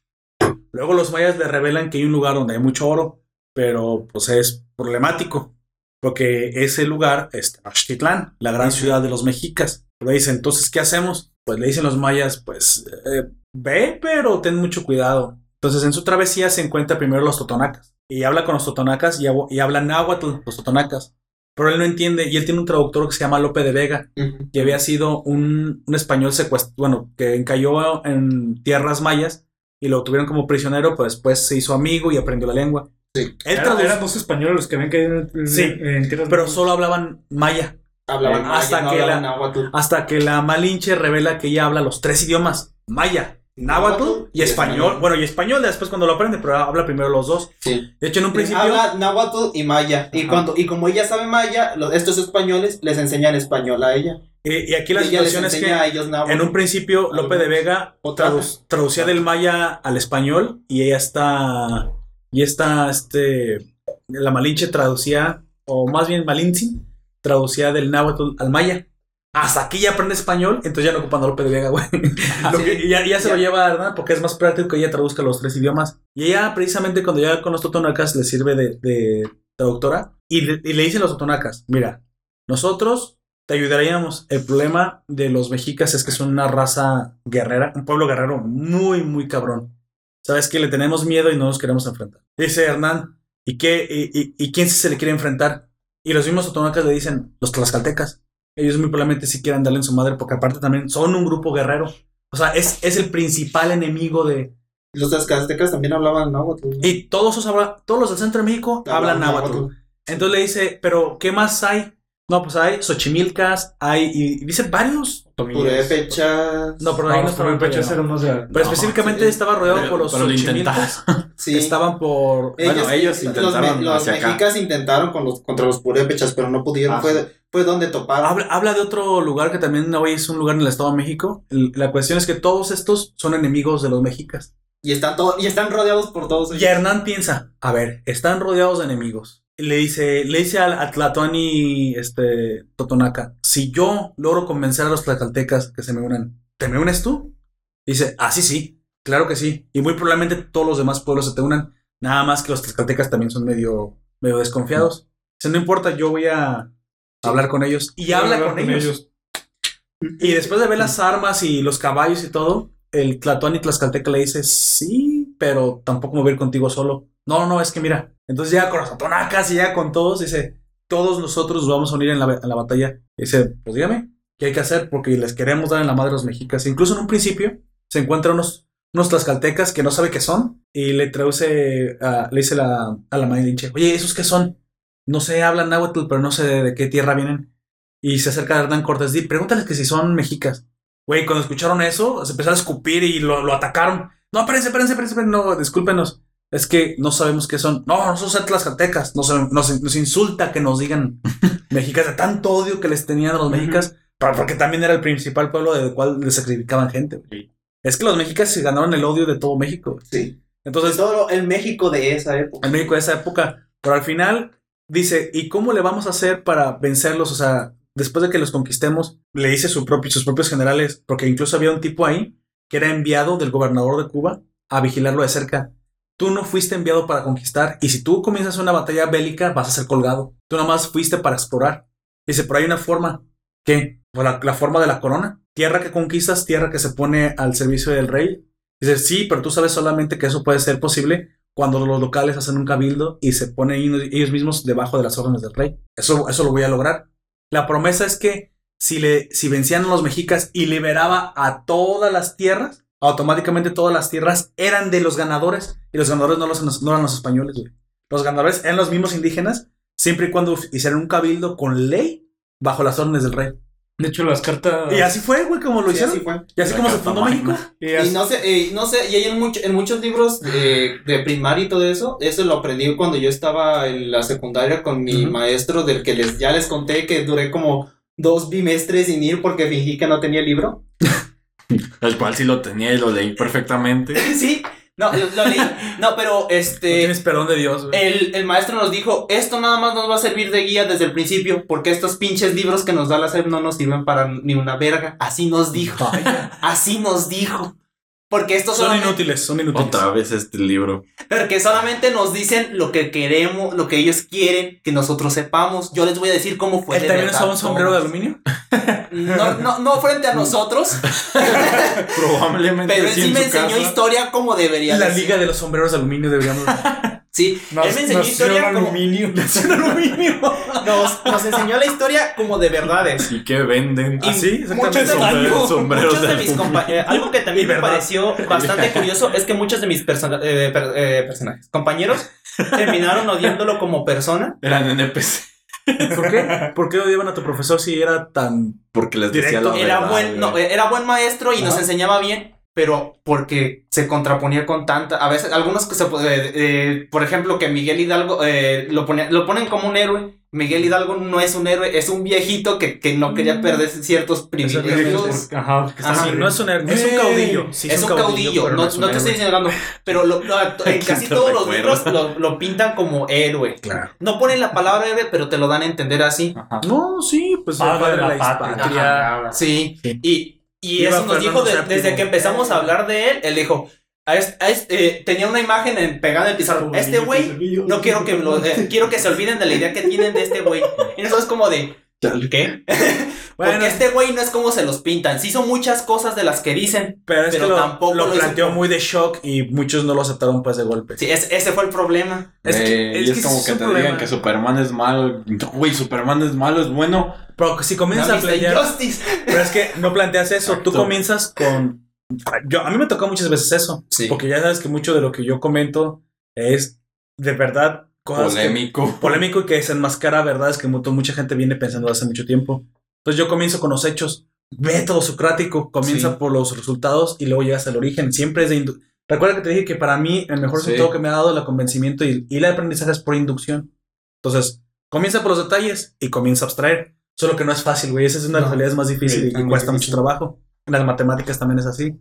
[0.71, 3.21] Luego los mayas le revelan que hay un lugar donde hay mucho oro,
[3.53, 5.55] pero pues es problemático,
[6.01, 9.85] porque ese lugar es Tenochtitlán, la gran ciudad de los mexicas.
[9.97, 11.33] Pero dicen, entonces, ¿qué hacemos?
[11.45, 15.39] Pues le dicen los mayas, pues eh, ve, pero ten mucho cuidado.
[15.61, 19.25] Entonces en su travesía se encuentra primero los totonacas y habla con los totonacas y,
[19.49, 21.15] y habla náhuatl, los totonacas.
[21.55, 24.11] Pero él no entiende y él tiene un traductor que se llama Lope de Vega,
[24.51, 29.47] que había sido un, un español secuestrado, bueno, que encalló en tierras mayas
[29.81, 32.89] y lo tuvieron como prisionero, pues después se hizo amigo y aprendió la lengua.
[33.13, 36.43] Él Era- traduce- eran dos españoles los que ven que en, Sí, en tierras pero
[36.43, 36.53] mayas.
[36.53, 37.77] solo hablaban maya.
[38.07, 39.59] Hablaban Eh, maya, hasta no que hablaban la- náhuatl.
[39.73, 44.97] Hasta que la Malinche revela que ella habla los tres idiomas: maya, náhuatl y español.
[44.99, 47.51] Bueno, y español después cuando lo aprende, pero habla primero los dos.
[47.61, 47.95] Sí.
[47.99, 48.61] De hecho, en un principio.
[48.61, 50.09] Habla náhuatl y maya.
[50.13, 54.17] Y, cuando, y como ella sabe maya, los- estos españoles les enseñan español a ella.
[54.45, 58.65] Eh, y aquí la situación es que ellos en un principio Lope de Vega tradu-
[58.67, 61.91] traducía del maya al español y ella está.
[62.31, 63.59] Y esta, este.
[64.07, 66.67] La Malinche traducía, o más bien Malinche,
[67.21, 68.87] traducía del náhuatl al maya.
[69.33, 71.85] Hasta aquí ya aprende español, entonces ya no ocupan a Lope de Vega, güey.
[72.53, 75.23] Lo que- ya, ya se lo lleva Hernán porque es más práctico que ella traduzca
[75.23, 75.99] los tres idiomas.
[76.15, 80.61] Y ella, precisamente, cuando llega con los totonacas, le sirve de, de traductora y le,
[80.63, 82.01] y le dicen a los totonacas: Mira,
[82.47, 83.17] nosotros
[83.47, 84.25] te ayudaríamos.
[84.29, 89.03] El problema de los mexicas es que son una raza guerrera, un pueblo guerrero muy,
[89.03, 89.75] muy cabrón.
[90.25, 92.21] Sabes que le tenemos miedo y no nos queremos enfrentar.
[92.37, 95.69] Dice Hernán: ¿y, qué, y, y- y quién se le quiere enfrentar?
[96.03, 98.21] Y los mismos totonacas le dicen: Los tlaxcaltecas
[98.57, 101.51] ellos muy probablemente sí quieran darle en su madre porque aparte también son un grupo
[101.51, 101.93] guerrero.
[102.31, 104.55] O sea, es, es el principal enemigo de...
[104.93, 106.69] Los aztecas también hablaban náhuatl.
[106.69, 106.77] ¿no?
[106.81, 109.75] Y todos, habla- todos los del centro de México hablan náhuatl.
[110.07, 111.93] Entonces le dice, pero ¿qué más hay?
[112.27, 114.05] No, pues hay Xochimilcas, hay...
[114.13, 115.27] Y, y dice varios.
[115.35, 116.81] Purépechas.
[116.81, 117.91] No, pero ahí no No, peleados.
[117.91, 118.33] eran más de...
[118.51, 119.29] Pero específicamente sí.
[119.29, 121.03] estaba rodeado Pero- por los pero lo Xochimilcas.
[121.37, 121.57] Sí.
[121.57, 122.55] Estaban por...
[122.55, 124.27] Bueno, ellos los intentaron me- Los, hacia acá.
[124.27, 126.95] mexicas intentaron con los, contra los purépechas, pero no pudieron.
[126.95, 128.25] Ah, fue, fue donde toparon.
[128.31, 130.97] Habla, habla de otro lugar que también hoy es un lugar en el Estado de
[130.97, 131.43] México.
[131.49, 134.55] La cuestión es que todos estos son enemigos de los mexicas.
[134.81, 136.69] Y están, todo, y están rodeados por todos Y ellos.
[136.69, 139.43] Hernán piensa, a ver, están rodeados de enemigos.
[139.57, 144.89] Y Le dice, le dice al a Tlatoani, este, Totonaca, si yo logro convencer a
[144.89, 147.33] los tlaxcaltecas que se me unan, ¿te me unes tú?
[147.85, 149.69] Dice, ah, sí, sí, claro que sí.
[149.71, 151.73] Y muy probablemente todos los demás pueblos se te unan.
[152.01, 155.07] Nada más que los tlaxcaltecas también son medio, medio desconfiados.
[155.39, 156.71] Dice, no importa, yo voy a
[157.23, 157.93] hablar con ellos.
[157.95, 159.09] Y habla con, ellos.
[160.01, 164.19] Y después de ver las armas y los caballos y todo, el Tlatoani Tlaxcalteca le
[164.19, 165.04] dice, sí,
[165.37, 167.09] pero tampoco me voy a ir contigo solo.
[167.25, 168.13] No, no, es que mira.
[168.27, 171.95] Entonces ya con los totonacas y ya con todos, dice, todos nosotros nos vamos a
[171.95, 172.99] unir en la, en la batalla.
[173.17, 174.89] dice, pues dígame, ¿qué hay que hacer?
[174.89, 176.65] Porque les queremos dar en la madre a los mexicas.
[176.65, 177.59] Incluso en un principio
[177.89, 182.55] se encuentran unos, unos tlaxcaltecas que no sabe qué son y le traduce, le dice
[182.55, 184.57] la, a la Malinche, oye, ¿esos qué son?
[185.07, 187.53] No sé, hablan náhuatl, pero no sé de, qué tierra vienen.
[188.01, 190.67] Y se acerca a Hernán Cortés, di, pregúntales que si son mexicas.
[191.07, 194.09] Güey, cuando escucharon eso, se empezaron a escupir y lo atacaron.
[194.35, 196.21] No, espérense, espérense, espérense, no, discúlpenos.
[196.51, 197.85] Es que no sabemos qué son.
[197.87, 199.15] No, nosotros somos tlaxcaltecas.
[199.15, 201.21] Nos, nos, nos insulta que nos digan
[201.71, 204.99] mexicas de tanto odio que les tenían a los mexicas, pero porque también era el
[204.99, 207.21] principal pueblo del cual les sacrificaban gente.
[207.81, 209.99] Es que los mexicas se ganaron el odio de todo México.
[210.11, 210.43] Sí.
[210.65, 212.67] Entonces, todo el México de esa época.
[212.67, 213.69] en México de esa época.
[213.81, 214.51] Pero al final
[214.89, 217.31] dice, ¿y cómo le vamos a hacer para vencerlos?
[217.31, 221.25] O sea, después de que los conquistemos, le dice su propio, sus propios generales, porque
[221.25, 222.37] incluso había un tipo ahí
[222.69, 225.71] que era enviado del gobernador de Cuba a vigilarlo de cerca.
[226.17, 229.71] Tú no fuiste enviado para conquistar y si tú comienzas una batalla bélica vas a
[229.71, 230.33] ser colgado.
[230.47, 231.87] Tú nada más fuiste para explorar.
[232.25, 233.23] Dice, pero hay una forma.
[233.65, 234.01] ¿Qué?
[234.11, 235.41] Pues la, la forma de la corona.
[235.53, 238.45] Tierra que conquistas, tierra que se pone al servicio del rey.
[238.81, 242.57] Dice, sí, pero tú sabes solamente que eso puede ser posible cuando los locales hacen
[242.57, 243.81] un cabildo y se ponen
[244.11, 245.79] ellos mismos debajo de las órdenes del rey.
[245.95, 247.09] Eso, eso lo voy a lograr.
[247.51, 248.53] La promesa es que
[248.85, 253.93] si, le, si vencían a los mexicas y liberaba a todas las tierras, automáticamente todas
[253.93, 257.55] las tierras eran de los ganadores y los ganadores no, los, no eran los españoles.
[257.55, 257.71] güey.
[258.09, 259.67] Los ganadores eran los mismos indígenas
[259.97, 262.27] siempre y cuando hicieran un cabildo con ley
[262.59, 263.53] bajo las órdenes del rey.
[263.97, 264.91] De hecho, las cartas.
[264.91, 266.15] Y así fue, güey, como lo Sí, hicieron.
[266.15, 266.41] así fue.
[266.57, 267.73] Y así La como se fundó magna.
[267.79, 268.03] México.
[268.03, 270.97] y Y no sé, eh, no sé, y hay en, mucho- en muchos libros de,
[271.05, 275.01] de primaria y todo eso, eso lo aprendí cuando yo estaba en la secundaria con
[275.01, 279.41] mi maestro del que les, ya les conté que duré como dos bimestres sin ir
[279.41, 280.83] porque fingí que no tenía el libro.
[282.01, 284.15] El cual sí lo tenía y lo leí perfectamente.
[284.35, 284.61] sí,
[284.97, 285.59] no, lo, lo leí.
[285.99, 286.99] No, pero No este...
[286.99, 287.99] tienes perdón de Dios, güey.
[288.01, 291.05] El, el maestro nos dijo, esto nada más nos va a servir de guía desde
[291.05, 294.27] el principio, porque estos pinches libros que nos da la SEP no nos sirven para
[294.27, 295.17] ni una verga.
[295.19, 296.09] Así nos dijo.
[296.61, 297.75] Así nos dijo.
[298.35, 299.87] Porque estos Son inútiles, son inútiles.
[299.87, 301.05] Otra vez este libro.
[301.29, 305.93] porque solamente nos dicen lo que queremos, lo que ellos quieren que nosotros sepamos.
[305.93, 306.97] Yo les voy a decir cómo fue.
[306.97, 308.41] ¿Él de también usaba un sombrero de aluminio?
[309.11, 310.97] No, no, no frente a nosotros,
[312.17, 313.79] Probablemente pero él sí me enseñó casa.
[313.79, 316.65] historia como debería La liga de los sombreros de aluminio deberíamos...
[317.35, 318.87] Sí, Nas- él me enseñó historia en como...
[318.87, 319.33] aluminio.
[320.85, 323.29] Nos, nos enseñó la historia como de verdades.
[323.31, 324.19] ¿Y qué venden?
[324.23, 326.79] Y Ah, sí, muchos de, Sombreros- muchos sombreros de de mis aluminio.
[326.81, 327.89] compa- eh, algo que también me verdad.
[327.89, 332.29] pareció bastante curioso es que muchos de mis eh, per- eh, personajes, compañeros,
[332.71, 334.55] terminaron odiándolo como persona.
[334.61, 335.43] Eran NPC.
[336.15, 336.71] ¿Por qué?
[336.73, 338.73] ¿Por qué odiaban a tu profesor si era tan...
[338.91, 339.75] Porque les decía Directo.
[339.75, 340.65] la Era verdad, buen, no, güey.
[340.71, 345.51] era buen maestro y nos enseñaba bien, pero porque se contraponía con tanta, a veces
[345.53, 346.07] algunos que se, eh,
[346.53, 350.35] eh, por ejemplo, que Miguel Hidalgo eh, lo, pone- lo ponen como un héroe.
[350.51, 354.43] Miguel Hidalgo no es un héroe, es un viejito que, que no quería perder ciertos
[354.47, 355.49] privilegios.
[355.53, 355.93] Ajá,
[356.37, 357.67] no es un, héroe, es un caudillo.
[357.71, 359.69] Sí, es un caudillo, no, es un no te estoy señalando,
[360.05, 363.75] pero lo- lo- en ¿Quién casi todos los libros lo, lo pintan como héroe.
[363.81, 364.11] Claro.
[364.19, 366.53] No ponen la palabra héroe, pero te lo dan a entender así.
[366.57, 366.79] Ajá.
[366.87, 368.77] No, sí, pues Padre padre de de la la patria.
[368.77, 369.49] patria.
[369.53, 370.19] Sí, Sí.
[370.23, 370.54] y,
[370.87, 373.39] y Iba eso nos dijo de- desde que empezamos a hablar de él.
[373.43, 373.89] Él dijo,
[374.27, 376.91] a es- a es- eh, tenía una imagen en, pegada en el pizarro.
[376.93, 377.51] Este güey,
[377.87, 380.43] no quiero que lo, eh, quiero que se olviden de la idea que tienen de
[380.43, 380.81] este güey.
[381.17, 381.95] Y eso es como de,
[382.49, 382.83] ¿qué?
[383.57, 385.39] Bueno, Porque este güey no es como se los pintan.
[385.39, 387.21] Sí son muchas cosas de las que dicen.
[387.25, 390.23] pero es pero que lo, tampoco lo planteó muy de shock y muchos no lo
[390.23, 391.17] aceptaron pues de golpe.
[391.17, 392.53] Sí, es- ese fue el problema.
[392.65, 395.41] Es que- es y que es como que te digan que Superman es malo.
[395.45, 397.33] No, Güey, Superman es malo, es bueno.
[397.55, 398.75] Pero si comienzas ¿No a plantear...
[398.75, 399.23] Justice?
[399.45, 402.09] Pero es que no planteas eso, tú comienzas con...
[402.67, 404.25] Yo, a mí me tocó muchas veces eso, Sí.
[404.27, 406.21] porque ya sabes que mucho de lo que yo comento
[406.57, 406.99] es
[407.37, 409.17] de verdad que- Polémico.
[409.21, 412.83] polémico y que desenmascara verdades que mu- mucha gente viene pensando hace mucho tiempo.
[413.19, 414.47] Entonces yo comienzo con los hechos,
[414.77, 416.35] método socrático, comienza Sí.
[416.39, 418.33] por los resultados y luego llegas al origen.
[418.33, 418.83] Siempre es de...
[418.85, 420.87] indu- Recuerda que te dije que para mí el mejor Sí.
[420.91, 423.91] resultado que me ha dado el convencimiento y, y el aprendizaje es por inducción.
[424.43, 427.15] Entonces, comienza por los detalles y comienza a abstraer.
[427.37, 428.25] Solo que no es fácil, güey.
[428.25, 428.73] Esa es una de las No.
[428.73, 430.59] habilidades más difíciles y muy cuesta mucho trabajo.
[430.85, 432.15] En las matemáticas también es así.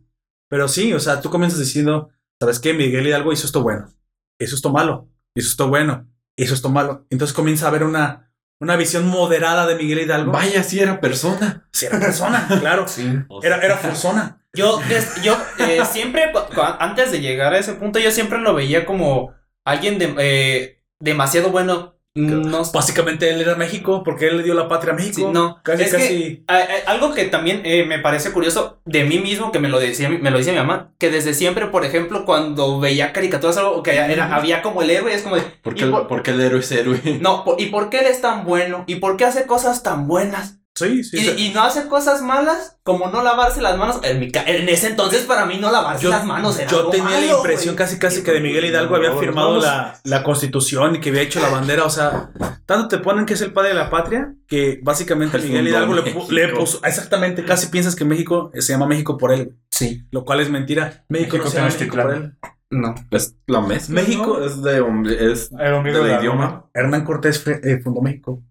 [0.48, 2.08] Pero sí, o sea, tú comienzas diciendo,
[2.40, 2.72] ¿sabes qué?
[2.72, 3.92] Miguel Hidalgo hizo esto bueno,
[4.40, 7.06] hizo esto malo, hizo esto bueno, hizo esto malo.
[7.10, 10.32] Entonces comienza a haber una, una visión moderada de Miguel Hidalgo.
[10.32, 11.68] Vaya, sí era persona.
[11.72, 12.86] Si era persona, claro.
[13.42, 14.40] Era, era persona.
[14.52, 16.32] Yo, des- yo eh, siempre,
[16.78, 19.34] antes de llegar a ese punto, yo siempre lo veía como
[19.64, 21.93] alguien de, eh, demasiado bueno.
[22.16, 25.16] No, Básicamente él era México porque él le dio la patria a México.
[25.16, 26.44] Sí, no, casi, es que- casi.
[26.46, 29.80] a- a- algo que también eh, me parece curioso de mí mismo, que me lo
[29.80, 33.60] decía, me lo dice mi mamá, que desde siempre, por ejemplo, cuando veía caricaturas o
[33.60, 36.22] algo que era, había como el héroe, es como de, ¿Por ¿y qué, por- por
[36.22, 37.00] qué el héroe es héroe?
[37.20, 38.84] no, por- ¿y por qué él es tan bueno?
[38.86, 40.60] ¿Y por qué hace cosas tan buenas?
[40.76, 41.16] Sí, sí.
[41.18, 41.34] Y, sí.
[41.36, 44.00] y no hace cosas malas, como no lavarse las manos.
[44.02, 46.78] En, mi ca- en ese entonces, para mí, no lavarse Yo, las manos era yo
[46.78, 50.96] algo tenía la impresión casi casi que de Miguel Hidalgo había firmado la, la constitución
[50.96, 51.84] y que había hecho la bandera.
[51.84, 52.30] O sea,
[52.66, 55.94] tanto te ponen que es el padre de la patria que básicamente El Miguel Hidalgo
[55.94, 56.84] le, puso.
[56.84, 59.56] Exactamente, casi piensas que México eh, se llama México por él.
[59.70, 61.04] Sí, Lo cual es mentira.
[61.08, 62.34] México, no México se llama tiene México por él.
[62.70, 62.94] no.
[63.12, 63.94] Es la mezcla.
[63.94, 64.44] México- ¿no?
[64.44, 66.64] es de hombre- es El de idioma.
[66.74, 68.42] Hernán Cortés eh, fundó México.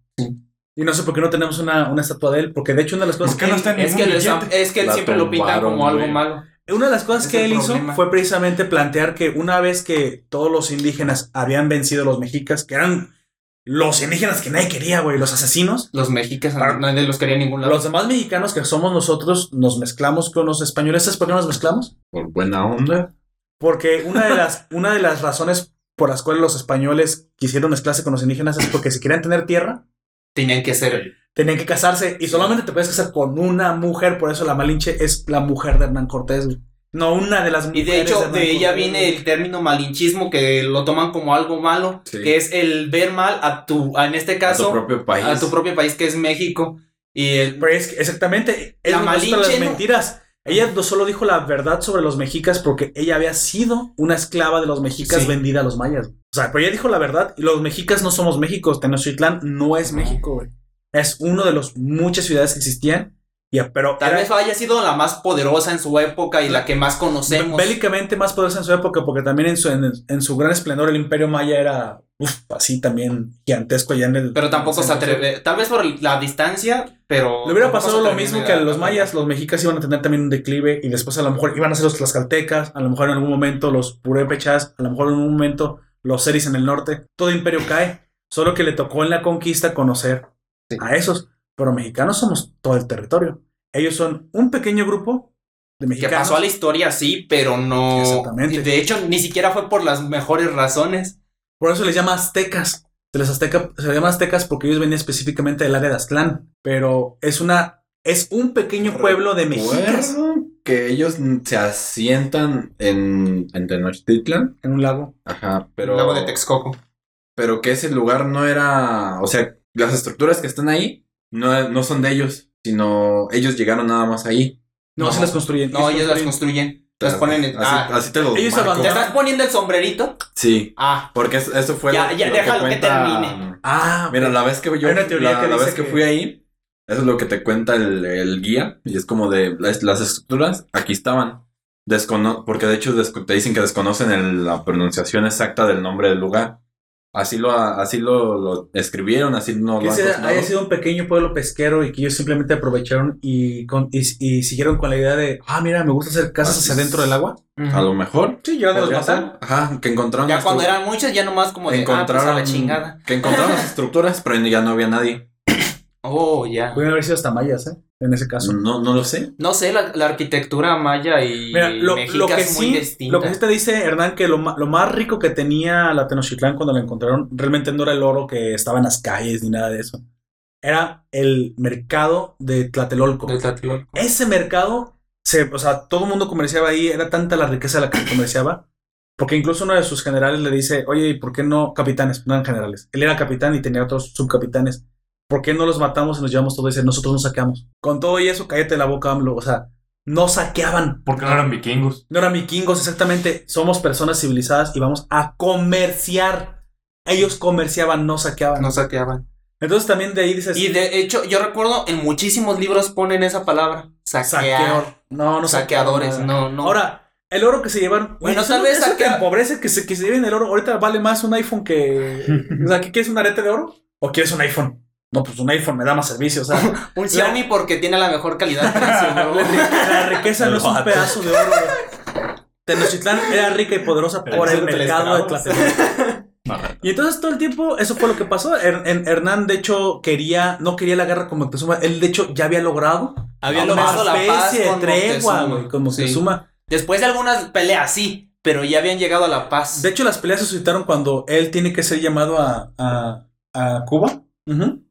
[0.76, 2.96] Y no sé por qué no tenemos una, una estatua de él, porque de hecho
[2.96, 4.62] una de las cosas ¿Por qué que no él- Es que, billete?
[4.62, 6.12] es que él La siempre lo pintan tumbaron, como algo güey.
[6.12, 6.44] malo.
[6.70, 10.26] Una de las cosas Es que él hizo fue precisamente plantear que una vez que
[10.30, 13.14] todos los indígenas habían vencido a los mexicas, que eran
[13.66, 17.42] los indígenas que nadie quería, güey, los asesinos, Los mexicas, Para- nadie los quería en
[17.42, 17.72] ningún lado.
[17.74, 21.04] los demás mexicanos que somos nosotros nos mezclamos con los españoles.
[21.04, 21.98] ¿Sabes por qué nos mezclamos?
[22.10, 23.14] Por buena onda.
[23.60, 28.04] Porque una de las, una de las razones por las cuales los españoles quisieron mezclarse
[28.04, 29.86] con los indígenas es porque si querían tener tierra,
[30.34, 31.14] Tenían que ser.
[31.36, 35.04] tenían que casarse y solamente te puedes casar con una mujer, por eso la Malinche
[35.04, 36.48] es la mujer de Hernán Cortés.
[36.92, 37.88] No, una de las Y mujeres.
[37.88, 42.22] de hecho, de ella viene el término malinchismo que lo toman como algo malo, Sí.
[42.22, 45.26] que es el ver mal a tu, en este A caso, tu propio país.
[45.26, 46.78] a tu propio país que es México.
[47.16, 49.58] Y el, Pero es que exactamente, es La las Malinche.
[50.46, 54.60] Ella no solo dijo la verdad sobre los mexicas porque ella había sido una esclava
[54.60, 55.28] de los mexicas Sí.
[55.28, 56.08] vendida a los mayas.
[56.08, 58.78] O sea, pero ella dijo la verdad y los mexicas no somos México.
[58.80, 60.50] Tenochtitlán no es México, güey.
[60.92, 63.18] Es uno de los muchas ciudades que existían.
[63.54, 66.66] Ya, pero tal era vez haya sido la más poderosa en su época y la
[66.66, 67.56] que más conocemos.
[67.56, 70.90] bélicamente más poderosa en su época porque también en su, en, en su gran esplendor
[70.90, 74.34] el imperio maya era uf, así también gigantesco allá en el...
[74.34, 77.46] pero tampoco se atreve, tal vez por la distancia, pero...
[77.48, 80.02] Le hubiera pasado lo mismo a- que a los mayas, los mexicas iban a tener
[80.02, 82.90] también un declive y después a lo mejor iban a ser los tlaxcaltecas, a lo
[82.90, 86.56] mejor en algún momento los purépechas, a lo mejor en un momento los seris en
[86.56, 87.06] el norte.
[87.18, 90.28] Todo imperio cae, solo que le tocó en la conquista conocer
[90.70, 90.78] Sí.
[90.80, 93.42] a esos, pero mexicanos somos todo el territorio.
[93.74, 95.34] Ellos son un pequeño grupo
[95.80, 96.20] de Que mexicanos.
[96.20, 98.02] pasó a la historia, sí, pero no...
[98.02, 98.62] Exactamente.
[98.62, 101.20] De hecho, ni siquiera fue por las mejores razones.
[101.64, 102.88] Por eso les llama aztecas.
[103.14, 106.54] Se les, azteca, se les llama aztecas porque ellos venían específicamente del área de Aztlán,
[106.62, 110.14] pero es una es un pequeño pueblo de mexicas
[110.66, 111.16] que ellos
[111.46, 114.58] se asientan en, en Tenochtitlan.
[114.62, 115.16] en un lago.
[115.24, 115.96] Ajá, pero.
[115.96, 116.76] Lago de Texcoco.
[117.34, 119.22] Pero que ese lugar no era.
[119.22, 123.88] O sea, las estructuras que están ahí no, no son de ellos, sino ellos llegaron
[123.88, 124.62] nada más ahí.
[124.98, 125.12] No, No.
[125.14, 125.72] se las construyen.
[125.72, 126.83] No, ellos las construyen.
[127.04, 127.44] Las ponen.
[127.46, 128.64] Así, ah, así te lo Ellos marco.
[128.64, 128.98] ¿Te abandonaron.
[129.02, 130.18] estás poniendo el sombrerito?
[130.36, 131.94] Sí, Ah, porque eso, eso fue.
[131.94, 133.60] Ya, lo- ya, lo déjalo que cuenta- termine.
[133.64, 134.88] Ah, Mira, la vez que yo.
[134.88, 136.46] Hay una teoría la, que la dice vez que, que- fui ahí,
[136.88, 138.80] eso es lo que te cuenta el, el guía.
[138.86, 141.44] Y es como de las, las estructuras, aquí estaban.
[141.86, 142.94] Descono porque de hecho
[143.26, 146.60] te dicen que desconocen el- la pronunciación exacta del nombre del lugar.
[147.16, 150.28] Así lo, así lo, lo escribieron, así no que lo han cocinado.
[150.28, 154.42] haya sido un pequeño pueblo pesquero y que ellos simplemente aprovecharon y, con, y, y
[154.42, 157.14] siguieron con la idea de, ah, mira, me gusta hacer casas Así hacia dentro del
[157.14, 157.36] agua.
[157.72, 158.40] A lo mejor.
[158.44, 159.24] Sí, ya los podría mataron.
[159.30, 159.38] ser.
[159.42, 160.28] Ajá, que encontraron.
[160.28, 161.84] ya cuando eran muchas, ya nomás como de...
[161.84, 163.00] Ah, pues a encontraron, la chingada.
[163.06, 165.30] Que encontraron las estructuras, pero ya no había nadie.
[166.06, 166.74] Oh, ya.
[166.74, 167.78] Pueden haber sido hasta mayas, ¿eh?
[168.00, 168.52] En ese caso.
[168.52, 169.34] No, no lo sé.
[169.38, 173.14] No sé, la, la arquitectura maya y Mira, lo, que es muy sí, distinta.
[173.14, 176.56] lo que sí te dice Hernán, que lo, lo más rico que tenía la Tenochtitlán
[176.58, 179.70] cuando la encontraron, realmente no era el oro que estaba en las calles ni nada
[179.70, 180.02] de eso.
[180.62, 183.28] Era el mercado de Tlatelolco.
[183.28, 183.90] De Tlatelolco.
[183.94, 187.90] Ese mercado, se, o sea, todo el mundo comerciaba ahí, era tanta la riqueza la
[187.90, 188.68] que se comerciaba,
[189.18, 192.28] porque incluso uno de sus generales le dice, oye, ¿y por qué no capitanes?
[192.28, 192.90] No eran generales.
[192.92, 194.86] Él era capitán y tenía otros subcapitanes.
[195.34, 196.68] ¿Por qué no los matamos y nos llevamos todo?
[196.68, 197.68] Y dice, nosotros nos saqueamos.
[197.82, 199.36] Con todo y eso, cállate la boca, AMLO.
[199.36, 199.70] O sea,
[200.06, 201.02] no saqueaban.
[201.04, 202.06] Porque no eran vikingos.
[202.12, 203.44] No eran vikingos, exactamente.
[203.48, 206.64] Somos personas civilizadas y vamos a comerciar.
[207.08, 208.62] Ellos comerciaban, no saqueaban.
[208.62, 209.28] No saqueaban.
[209.60, 213.44] Entonces también de ahí dices, Y de hecho, yo recuerdo en muchísimos libros ponen esa
[213.44, 213.90] palabra.
[214.04, 214.30] Saquear.
[214.60, 214.86] saqueador.
[215.10, 216.64] No, no Saqueadores, no, no.
[216.64, 218.20] Ahora, el oro que se llevan.
[218.20, 220.46] Bueno, eso- tal vez eso saquea- empobrece que se, que se lleven el oro.
[220.46, 222.24] Ahorita vale más un iPhone que.
[222.66, 223.74] o sea, ¿qué quieres un arete de oro?
[224.00, 224.83] ¿O quieres un iPhone?
[225.14, 226.42] No, pues un iPhone me da más servicio.
[226.42, 226.60] O sea,
[226.96, 228.74] Un Xiaomi porque tiene la mejor calidad
[229.90, 231.52] la riqueza no es un pedazo de oro.
[232.66, 235.24] Tenochtitlán era rica y poderosa por el mercado de.
[235.24, 236.24] Tlatelolco.
[236.82, 238.56] Y entonces todo el tiempo eso fue lo que pasó.
[238.58, 241.76] Her- en- Hernán, de hecho, quería, no quería la guerra con Moctezuma.
[241.82, 245.70] Él, de hecho, ya había logrado Había logrado la paz especie de con tregua, Moctezuma.
[245.70, 246.02] con Sí.
[246.02, 246.50] Moctezuma.
[246.68, 249.82] Después de algunas peleas, sí, pero ya habían llegado a la paz.
[249.82, 253.86] De hecho, las peleas se suscitaron cuando él tiene que ser llamado a, a, a
[253.86, 254.22] Cuba.
[254.46, 254.84] Ujú.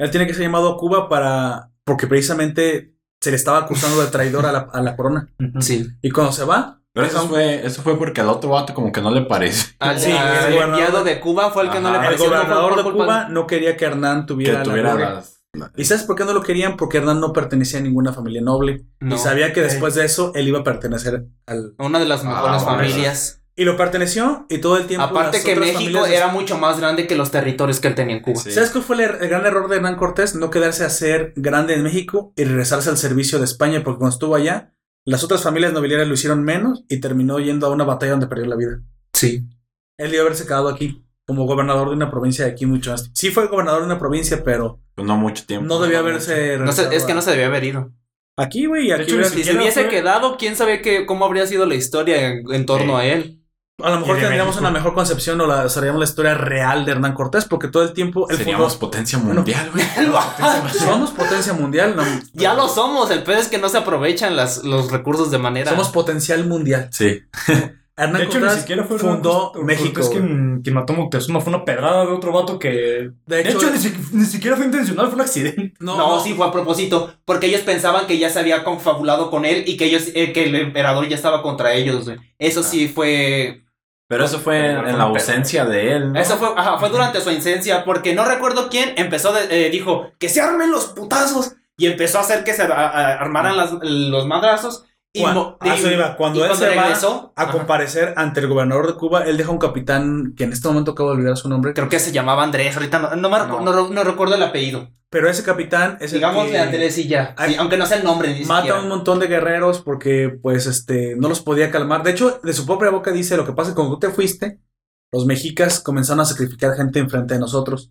[0.00, 1.70] Él tiene que ser llamado a Cuba para.
[1.84, 5.28] porque precisamente se le estaba acusando de traidor a la, a la corona.
[5.60, 5.86] sí.
[6.02, 9.00] Y cuando se va, Pero eso fue, eso fue porque al otro vato como que
[9.02, 9.74] no le parece.
[9.78, 12.26] Al, Sí, al el gobernador- enviado de Cuba fue el que no le el pareció.
[12.26, 15.42] fue gobernador de Cuba no quería que Hernán Que tuviera la las...
[15.52, 16.76] la- ¿Y sabes por qué no lo querían?
[16.76, 18.86] Porque Hernán no pertenecía a ninguna familia noble.
[19.00, 19.14] No.
[19.16, 21.74] Y sabía que después de eso él iba a pertenecer al.
[21.78, 22.78] Una de las mejores bueno.
[22.78, 23.39] familias.
[23.60, 25.04] Y lo perteneció y todo el tiempo.
[25.04, 28.22] Aparte que México de- era mucho más grande que los territorios que él tenía en
[28.22, 28.40] Cuba.
[28.40, 28.52] Sí.
[28.52, 30.34] ¿Sabes cuál fue el, er- el gran error de Hernán Cortés?
[30.34, 34.14] No quedarse a ser grande en México y regresarse al servicio de España, porque cuando
[34.14, 34.72] estuvo allá,
[35.04, 38.46] las otras familias nobiliarias lo hicieron menos y terminó yendo a una batalla donde perdió
[38.46, 38.80] la vida.
[39.12, 39.44] Sí.
[39.98, 43.10] Él iba a haberse quedado aquí como gobernador de una provincia de aquí mucho más.
[43.14, 45.66] Sí fue gobernador de una provincia, pero Pues no mucho tiempo.
[45.66, 47.92] no debía haberse No se- es que a- no se debía haber ido.
[48.38, 51.66] Aquí, güey, aquí hecho, Si se hubiese fue- quedado, quién sabe qué, cómo habría sido
[51.66, 53.39] la historia en, en torno a él.
[53.84, 54.60] A lo mejor tendríamos México.
[54.60, 57.92] una mejor concepción o la, sabríamos la historia real de Hernán Cortés, porque todo el
[57.92, 59.84] tiempo él Seríamos fundó- potencia mundial, güey.
[60.78, 62.02] Somos potencia mundial, no,
[62.32, 65.70] Ya lo somos, el peor es que no se aprovechan las, los recursos de manera.
[65.70, 66.88] somos potencial mundial.
[66.92, 67.20] Sí.
[67.96, 70.00] Hernán De hecho, ni Cortés siquiera fue fundó Cortés- México.
[70.00, 70.10] Güey.
[70.12, 71.42] quien, quien mató a Moctezuma.
[71.42, 73.10] Fue una pedrada de otro vato que.
[73.26, 75.74] De De hecho, ni, si- ni siquiera fue intencional, fue un accidente.
[75.80, 79.64] No, sí fue a propósito, porque ellos pensaban que ya se había confabulado con él
[79.66, 82.06] y que ellos, eh, que el emperador ya estaba contra ellos.
[82.06, 82.16] güey.
[82.38, 83.64] Eso sí fue,
[84.10, 86.12] Pero eso fue en, en la ausencia de él.
[86.12, 86.18] ¿no?
[86.20, 90.10] eso fue, ajá, fue durante su ausencia, porque no recuerdo quién empezó, de- eh, dijo
[90.18, 93.70] que se armen los putazos y empezó a hacer que se a- a- armaran las-
[93.80, 94.82] los madrazos
[95.12, 96.16] y, Cuan- mo- a eso y- iba.
[96.16, 99.50] Cuando él se va regresó, a ajá, comparecer ante el gobernador de Cuba, él deja
[99.50, 101.74] un capitán que en este momento acabo de olvidar su nombre.
[101.74, 104.90] creo que se llamaba Andrés, ahorita no, no, no no recuerdo el apellido.
[105.12, 108.04] Pero ese capitán es el Digámosle que Andrés y ya, sí, aunque no sea el
[108.04, 112.04] nombre ni mata a un montón de guerreros porque, pues, este, no los podía calmar.
[112.04, 114.10] De hecho, de su propia boca dice, lo que pasa es que cuando tú te
[114.14, 114.60] fuiste,
[115.12, 117.90] los mexicas comenzaron a sacrificar gente enfrente de nosotros.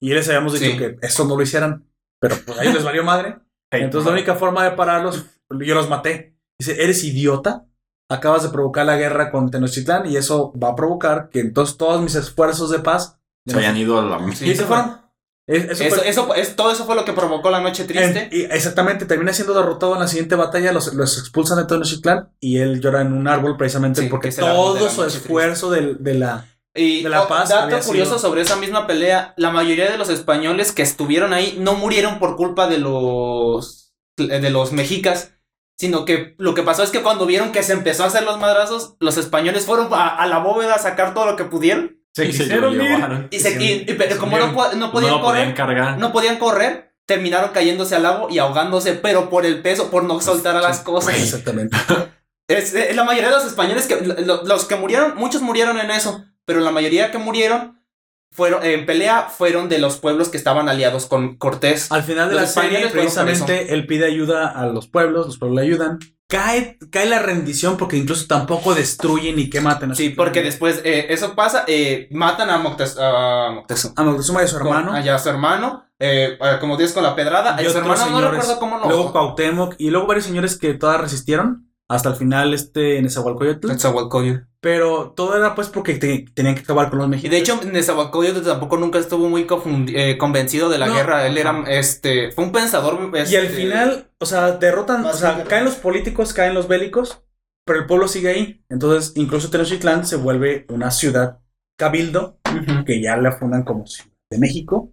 [0.00, 0.78] Y les habíamos dicho Sí.
[0.78, 1.86] que eso no lo hicieran.
[2.20, 3.38] Pero pues a ellos les valió madre.
[3.72, 6.29] Entonces la única forma de pararlos, yo los maté.
[6.60, 7.64] Dice, ¿eres idiota?
[8.08, 12.00] Acabas de provocar la guerra con Tenochtitlán y eso va a provocar que entonces todos
[12.02, 13.16] mis esfuerzos de paz...
[13.46, 14.32] Se hayan ido a la...
[14.34, 14.50] Sí.
[14.50, 15.00] y se fueron.
[15.46, 18.24] Es- Eso, Eso, fue- eso, es- todo eso fue lo que provocó la noche triste.
[18.24, 22.30] en- y exactamente, termina siendo derrotado en la siguiente batalla, los, los expulsan de Tenochtitlán
[22.40, 26.14] y él llora en un árbol precisamente Sí, porque todo de su esfuerzo del- de,
[26.14, 26.46] la...
[26.74, 29.90] Y de La oh, Paz dato había curioso sido- sobre esa misma pelea, la mayoría
[29.90, 35.32] de los españoles que estuvieron ahí no murieron por culpa de los de los mexicas,
[35.80, 38.38] sino que lo que pasó es que cuando vieron que se empezó a hacer los
[38.38, 42.26] madrazos, los españoles fueron a, a la bóveda a sacar todo lo que pudieron Se
[42.26, 43.28] Y se quisieron ir.
[43.30, 45.98] y, se, y- y- pero como no, no No podían lo podían correr, cargar.
[45.98, 50.20] no podían correr, terminaron cayéndose al lago y ahogándose, pero por el peso, por no
[50.20, 51.14] soltar a las cosas.
[51.16, 51.76] Exactamente.
[52.46, 55.90] Es, es la mayoría de los españoles que lo- los que murieron, muchos murieron en
[55.92, 57.79] eso, pero la mayoría que murieron
[58.32, 61.90] fueron en pelea fueron de los pueblos que estaban aliados con Cortés.
[61.90, 65.60] Al final de Los la serie, precisamente, él pide ayuda a los pueblos, los pueblos
[65.60, 65.98] le ayudan.
[66.28, 71.06] Cae, cae la rendición porque incluso tampoco destruyen ni queman a Sí, porque después eh,
[71.10, 73.94] eso pasa, eh, matan a Moctez- a Moctezuma.
[73.96, 74.92] A Moctezuma y a su Con- hermano.
[74.92, 77.98] allá a su hermano, eh, como dices con la pedrada, y a su otros hermano
[77.98, 78.30] no señores.
[78.30, 79.10] recuerdo cómo Luego.
[79.12, 83.66] Cuauhtémoc y luego varios señores que todas resistieron hasta el final este Nezahualcóyotl.
[83.66, 84.44] Netzahualcóyotl.
[84.62, 87.32] Pero todo era pues porque te- tenían que acabar con los Y mexicanos.
[87.32, 89.46] de hecho, Nezahualcóyotl tampoco nunca estuvo muy
[89.94, 90.94] eh, convencido de la No.
[90.94, 91.26] guerra.
[91.26, 93.10] Él era, este, fue un pensador.
[93.14, 96.68] y este, al final, o sea, derrotan, o sea, que- caen los políticos, caen los
[96.68, 97.22] bélicos,
[97.64, 98.62] pero el pueblo sigue ahí.
[98.68, 101.38] Entonces, incluso Tenochtitlán se vuelve una ciudad
[101.78, 102.38] cabildo
[102.84, 104.92] que ya la fundan como ciudad de México.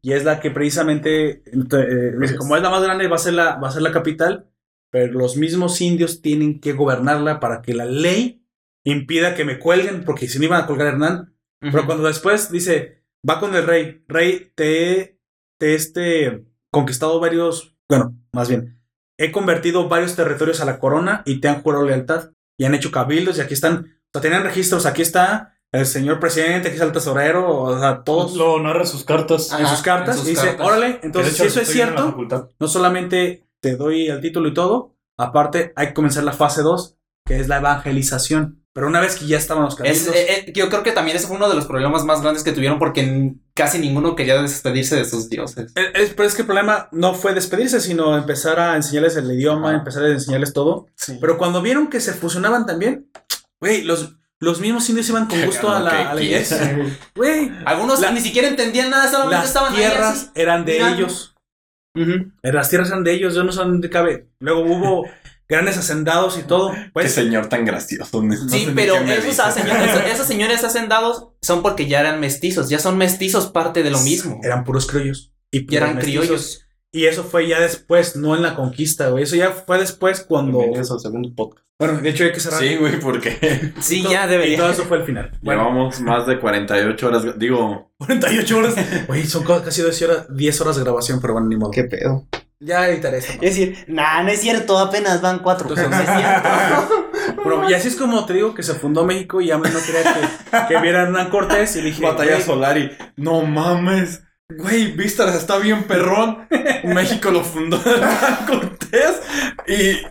[0.00, 3.34] Y es la que precisamente, eh, dice, como es la más grande, va a ser
[3.34, 4.46] la, va a ser la capital,
[4.90, 8.41] pero los mismos indios tienen que gobernarla para que la ley
[8.84, 11.34] impida que me cuelguen, porque si no iban a colgar a Hernán.
[11.60, 11.86] Pero Ujú.
[11.86, 15.18] cuando después dice, va con el rey, rey, te, he-
[15.60, 18.80] te este, conquistado varios, bueno, más bien,
[19.18, 22.90] he convertido varios territorios a la corona y te han jurado lealtad y han hecho
[22.90, 26.84] cabildos y aquí están, o sea, tenían registros, aquí está el señor presidente, aquí está
[26.86, 29.52] el tesorero, o sea, todos Lo narra sus cartas.
[29.52, 30.66] Ajá, en sus cartas en sus y dice, cartas.
[30.66, 32.16] órale, entonces si eso es cierto,
[32.58, 36.98] no solamente te doy el título y todo, aparte hay que comenzar la fase 2,
[37.24, 38.61] que es la evangelización.
[38.74, 39.84] Pero una vez que ya estaban los eh,
[40.46, 42.78] eh, yo creo que también ese fue uno de los problemas más grandes que tuvieron
[42.78, 45.72] porque casi ninguno quería despedirse de sus dioses.
[45.76, 49.30] Eh, es- pero es que el problema no fue despedirse, sino empezar a enseñarles el
[49.30, 50.86] idioma, empezar a enseñarles todo.
[51.20, 53.10] Pero cuando vieron que se fusionaban también,
[53.60, 56.78] güey, los, los mismos indios iban con gusto a la, a la iglesia.
[57.14, 60.30] Güey, Algunos La- ni siquiera entendían nada, solamente las estaban ahí tierras así.
[60.34, 60.96] eran de mirando.
[60.96, 61.34] ellos.
[61.94, 64.28] Eh, Las tierras eran de ellos, yo no sé dónde cabe.
[64.40, 65.06] Luego hubo
[65.52, 66.72] grandes hacendados y todo.
[66.72, 68.22] Qué Pues, señor tan gracioso.
[68.22, 72.78] no Sí, pero qué esos, esos, esos señores hacendados son porque ya eran mestizos, ya
[72.78, 74.40] son mestizos parte de lo mismo.
[74.42, 75.32] eran puros criollos.
[75.50, 76.22] Y Ya eran mestizos.
[76.24, 76.66] criollos.
[76.94, 79.24] Y eso fue ya después, no en la conquista, güey.
[79.24, 80.58] Eso ya fue después cuando.
[80.58, 81.66] Bienvenidos al segundo podcast.
[81.78, 82.60] Bueno, de hecho hay que cerrar.
[82.60, 84.58] Sí, güey, porque Sí, Y ya Y debería.
[84.58, 85.30] todo eso fue el final.
[85.42, 87.38] Bueno, llevamos más de 48 horas.
[87.38, 88.74] Digo, 48 horas.
[89.06, 91.70] Güey, son casi 10 horas, 10 horas de grabación, pero bueno, ni modo.
[91.72, 92.26] pedo?
[92.64, 93.32] Ya editaré esto.
[93.34, 95.68] Es decir, nah, no es cierto, apenas van cuatro.
[95.68, 96.48] Entonces, no es cierto.
[97.44, 100.02] Bueno, y así es como te digo que se fundó México y AMLO no quería
[100.14, 102.92] que, que vieran Hernán Cortés y le dije, batalla Solari.
[103.16, 104.22] No mames.
[104.48, 106.46] Güey, Vistas está bien perrón.
[106.84, 109.20] México lo fundó Hernán Cortés.
[109.66, 110.02] Y.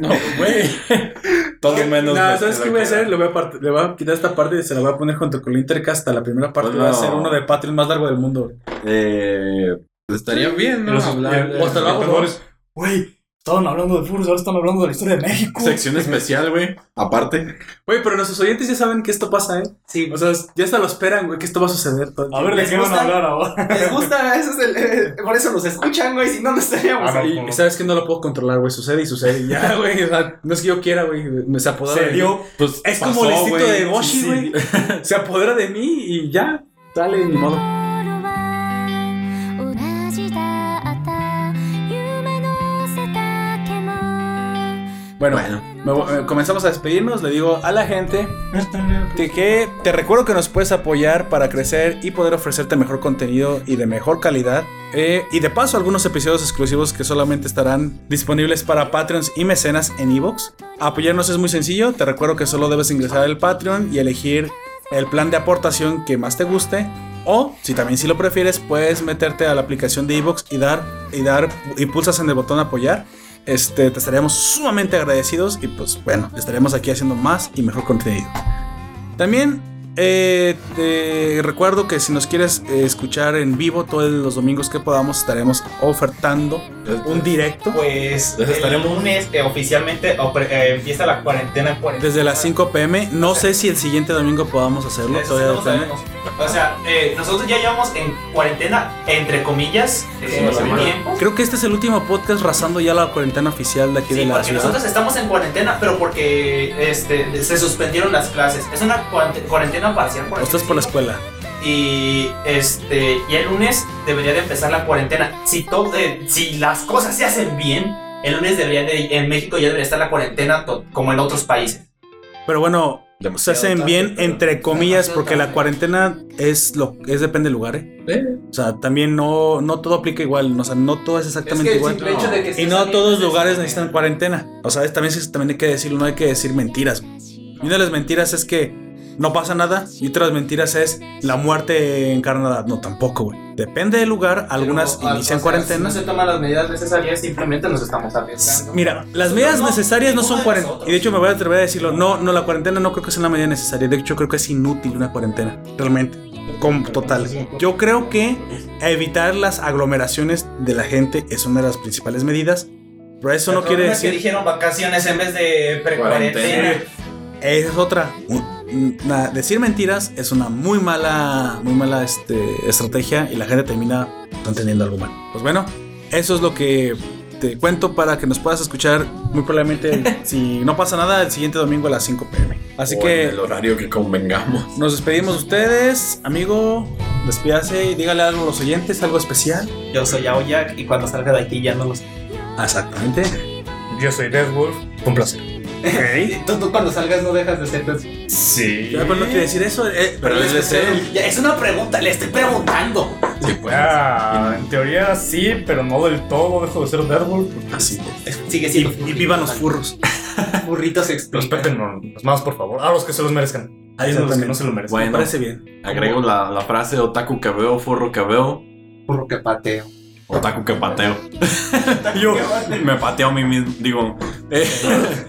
[0.00, 0.08] No,
[0.38, 0.70] güey.
[1.60, 2.16] Todo menos.
[2.16, 3.08] No, ¿sabes qué voy a hacer?
[3.08, 4.96] Le voy a, part- le voy a quitar esta parte y se la voy a
[4.96, 6.08] poner junto con el Intercast.
[6.08, 8.52] La primera parte Pues va a ser uno de Patreon más largo del mundo.
[8.84, 9.68] Eh,
[10.08, 10.94] estaría bien, ¿no?
[10.94, 11.80] Los- Hablar eh, de- o hasta
[12.74, 13.14] Güey,
[13.46, 15.60] Estaban hablando de furros, ahora están hablando de la historia de México.
[15.60, 16.74] Sección especial, güey.
[16.96, 17.56] Aparte.
[17.86, 19.64] Güey, pero nuestros oyentes ya saben que esto pasa, ¿eh?
[19.86, 22.14] Sí, O sea, ya hasta lo esperan, güey, que esto va a suceder.
[22.14, 23.02] todo A ver, ¿de ¿Les qué van a gusta?
[23.04, 23.68] hablar ahora?
[23.78, 27.10] les gusta, eso es el, eh, por eso nos escuchan, güey, si no, no estaríamos
[27.10, 27.38] Ah, no, ahí.
[27.46, 28.70] Y sabes que no lo puedo controlar, güey.
[28.70, 29.40] Sucede y sucede.
[29.40, 30.02] Y ya, güey.
[30.04, 31.24] O sea, no es que yo quiera, güey.
[31.24, 32.16] Me se apodera Se de mí.
[32.16, 32.40] dio.
[32.56, 34.52] Pues Es pasó, como el instinto de Boshi, Sí, güey.
[35.02, 36.64] Se apodera de mí y ya.
[36.94, 37.58] Dale, ni modo.
[45.30, 45.62] Bueno, Bueno.
[45.86, 47.22] me vo- eh, comenzamos a despedirnos.
[47.22, 48.28] Le digo a la gente
[49.16, 53.62] que, que te recuerdo que nos puedes apoyar para crecer y poder ofrecerte mejor contenido
[53.64, 54.64] y de mejor calidad.
[54.92, 59.92] Eh, y de paso, algunos episodios exclusivos que solamente estarán disponibles para Patreons y mecenas
[59.98, 60.52] en Evox.
[60.78, 61.94] Apoyarnos es muy sencillo.
[61.94, 64.50] Te recuerdo que solo debes ingresar al Patreon y elegir
[64.90, 66.86] el plan de aportación que más te guste.
[67.24, 70.82] O, si también si lo prefieres, puedes meterte a la aplicación de Evox y dar,
[71.12, 71.48] y dar,
[71.78, 73.06] y pulsas en el botón apoyar.
[73.46, 78.26] Este, te estaríamos sumamente agradecidos y pues bueno, estaremos aquí haciendo más y mejor contenido.
[79.16, 84.68] También eh, te recuerdo que si nos quieres eh, escuchar en vivo todos los domingos
[84.68, 86.60] que podamos, estaremos ofertando
[87.06, 91.78] un directo Pues Entonces el estaremos- lunes eh, oficialmente opre- eh, empieza la cuarentena.
[91.80, 92.08] cuarentena.
[92.12, 93.08] desde las 5 pm.
[93.12, 96.14] No sé si el siguiente domingo podamos hacerlo, todavía no.
[96.44, 100.50] O sea, eh, nosotros ya llevamos en cuarentena, entre comillas, eh,
[100.82, 101.14] tiempo.
[101.18, 104.20] Creo que este es el último podcast rasando ya la cuarentena oficial de aquí Sí,
[104.20, 104.62] de la porque ciudad.
[104.62, 108.64] nosotros estamos en cuarentena, pero porque este, se suspendieron las clases.
[108.74, 110.26] Es una cuarent- cuarentena parcial.
[110.26, 111.18] por estás por la escuela.
[111.64, 115.32] Y este y el lunes debería de empezar la cuarentena.
[115.44, 119.56] Si todo, eh, si las cosas se hacen bien, el lunes debería de, en México
[119.58, 121.88] ya debería estar la cuarentena como en otros países.
[122.46, 123.02] Pero bueno,
[123.36, 127.54] se hacen tarde, bien entre comillas Demasiado porque la cuarentena es lo es depende del
[127.54, 128.02] lugar, ¿eh?
[128.50, 131.96] O sea, también no, no todo aplica igual, o sea, no todo es exactamente igual.
[132.58, 134.46] Y no todos los lugares necesitan cuarentena.
[134.62, 137.02] O sea, es- también, también hay que decirlo, no hay que decir mentiras.
[137.02, 138.83] Y una de las mentiras es que
[139.18, 139.86] no pasa nada.
[140.00, 142.64] Y otra de las mentiras es la muerte encarnada.
[142.66, 143.38] No, tampoco, güey.
[143.56, 144.48] Depende del lugar.
[144.50, 145.90] Algunas Pero, inician o sea, cuarentena.
[145.90, 148.74] Si no se toman las medidas necesarias, simplemente nos estamos arriesgando.
[148.74, 150.78] Mira, las medidas necesarias no son cuarentena.
[150.86, 151.92] Y de hecho me voy a atrever a decirlo.
[151.92, 153.86] No, no, la cuarentena no creo que sea una medida necesaria.
[153.88, 155.62] De hecho, creo que es inútil una cuarentena.
[155.78, 156.18] Realmente.
[156.60, 157.28] Con total.
[157.58, 158.36] Yo creo que
[158.80, 162.68] evitar las aglomeraciones de la gente es una de las principales medidas.
[163.20, 164.22] Pero eso no quiere es que decir.
[164.22, 166.82] dijeron vacaciones en vez de pre-cuarentena.
[167.44, 168.10] Esa es otra.
[168.28, 172.36] Una- decir mentiras es una muy mala, muy mala este,
[172.68, 174.08] estrategia y la gente termina
[174.42, 175.10] no entendiendo algo mal.
[175.32, 175.64] Pues bueno,
[176.10, 176.94] eso es lo que
[177.40, 181.58] te cuento para que nos puedas escuchar muy probablemente, si no pasa nada, el siguiente
[181.58, 182.58] domingo a las 5 pm.
[182.76, 184.76] Así O que en el horario que convengamos.
[184.78, 186.88] nos despedimos de ustedes, amigo.
[187.26, 189.68] Despídase y dígale algo a los oyentes, algo especial.
[189.94, 192.02] Yo soy Aoyak y cuando salga de aquí ya no los.
[192.62, 193.22] Exactamente.
[194.00, 194.74] Yo soy Deathwolf.
[195.06, 195.40] Un placer.
[196.46, 197.84] Tú, tú cuando salgas no dejas de ser.
[198.28, 198.90] Sí.
[198.92, 199.88] Ya, pero no quiere decir eso.
[199.88, 201.10] eh, Pero es él es él.
[201.12, 203.16] Ya, es una pregunta, le estoy preguntando.
[203.40, 203.74] Sí, pues.
[203.76, 206.64] Ah, en teoría sí, pero no del todo.
[206.64, 207.48] Dejo de ser Deathwolf.
[207.74, 208.40] Así es.
[208.48, 209.08] Sigue Y, siendo.
[209.08, 209.98] y vivan los furros.
[210.66, 211.50] burritos explican.
[211.50, 212.80] Respeten más, por favor.
[212.80, 213.70] A los que se los merezcan.
[213.98, 214.96] Ahí es a los que no se lo merecen.
[214.96, 215.64] Me Bueno, parece bien.
[215.84, 218.62] agrego la, la frase otaku que veo, furro que veo,
[219.06, 219.84] Burro que pateo.
[220.26, 221.16] Otaku que pateo.
[222.20, 222.34] Yo
[222.84, 224.16] me pateo a mí mismo, digo,
[224.50, 224.68] eh,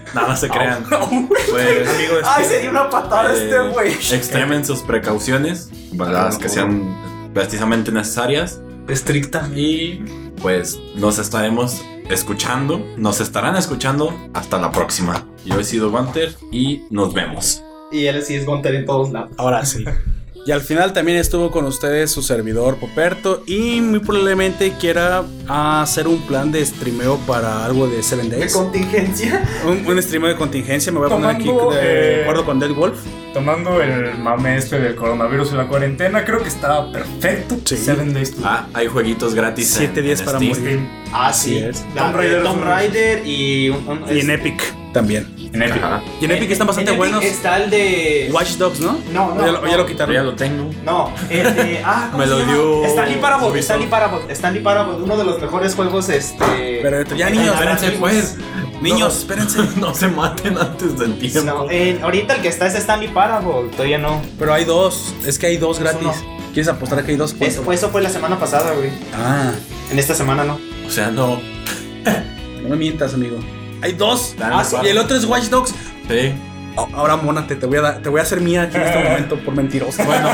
[0.14, 0.84] nada se crean.
[1.50, 2.48] Pues, Amigo, Ay, despide.
[2.48, 3.92] sería una patada Eh, este güey.
[3.92, 8.60] extremen sus precauciones, las que sean precisamente necesarias.
[8.88, 9.48] Estricta.
[9.54, 10.02] Y
[10.42, 15.24] pues nos estaremos escuchando, nos estarán escuchando hasta la próxima.
[15.44, 17.62] Yo he sido Gunter y nos vemos.
[17.90, 19.30] Y él sí es Gunter en todos lados.
[19.38, 19.84] Ahora sí.
[20.46, 26.06] Y al final también estuvo con ustedes su servidor Poperto y muy probablemente quiera hacer
[26.06, 28.52] un plan de streameo para algo de Seven De Days.
[28.52, 29.42] contingencia.
[29.66, 32.70] Un, un streameo de contingencia, me voy a poner aquí de eh, acuerdo con Dead
[32.70, 32.96] Wolf.
[33.34, 37.56] Tomando el mame este del coronavirus y la cuarentena, creo que está perfecto.
[37.64, 37.76] Sí.
[37.76, 39.68] Seven Days to Ah, hay jueguitos gratis.
[39.68, 40.58] Siete en- días en para Steam.
[40.60, 40.80] morir.
[41.12, 41.82] Ah, Así sí.
[41.96, 43.88] Tomb Raider Tomb Raider y un.
[43.88, 44.62] un- Y en Epic
[44.96, 45.26] también.
[45.52, 45.82] En Epic.
[45.82, 46.02] Ajá.
[46.20, 47.24] Y en Epic están bastante en Epic buenos.
[47.24, 48.30] Está el de.
[48.32, 48.98] Watch Dogs, ¿no?
[49.12, 49.44] No, no.
[49.44, 49.68] ya, lo- no.
[49.70, 50.14] ya lo quitaron.
[50.14, 50.70] ya lo tengo.
[50.84, 51.82] No, el de.
[51.84, 52.52] Ah, ¿cómo Me se lo llama?
[52.54, 53.46] dio Stanley Parable.
[53.48, 53.62] Ubisoft.
[53.64, 54.32] Stanley Parable.
[54.32, 54.94] Stanley Parable.
[55.04, 56.80] Uno de los mejores juegos, este.
[56.82, 58.36] Pero ya niños, Espérense, pues.
[58.80, 59.58] Niños, espérense.
[59.76, 61.40] No se maten antes del tiempo.
[61.42, 63.70] No, eh, ahorita el que está es Stanley Parable.
[63.72, 64.20] Todavía no.
[64.38, 65.14] Pero hay dos.
[65.26, 66.08] Es que hay dos gratis.
[66.52, 67.34] ¿Quieres apostar a que hay dos?
[67.38, 68.88] Eso fue, eso fue la semana pasada, güey.
[69.14, 69.52] Ah,
[69.90, 70.58] En esta semana no.
[70.86, 71.38] O sea, no.
[72.62, 73.36] no me mientas, amigo.
[73.82, 74.34] Hay dos.
[74.40, 74.76] Ah, sí.
[74.84, 75.74] Y el otro es Watch Dogs.
[76.08, 76.32] Sí.
[76.76, 79.02] Oh, Ahora, mónate, te voy a dar, te voy a hacer mía aquí en este
[79.08, 80.04] momento por mentiroso.
[80.04, 80.28] Bueno,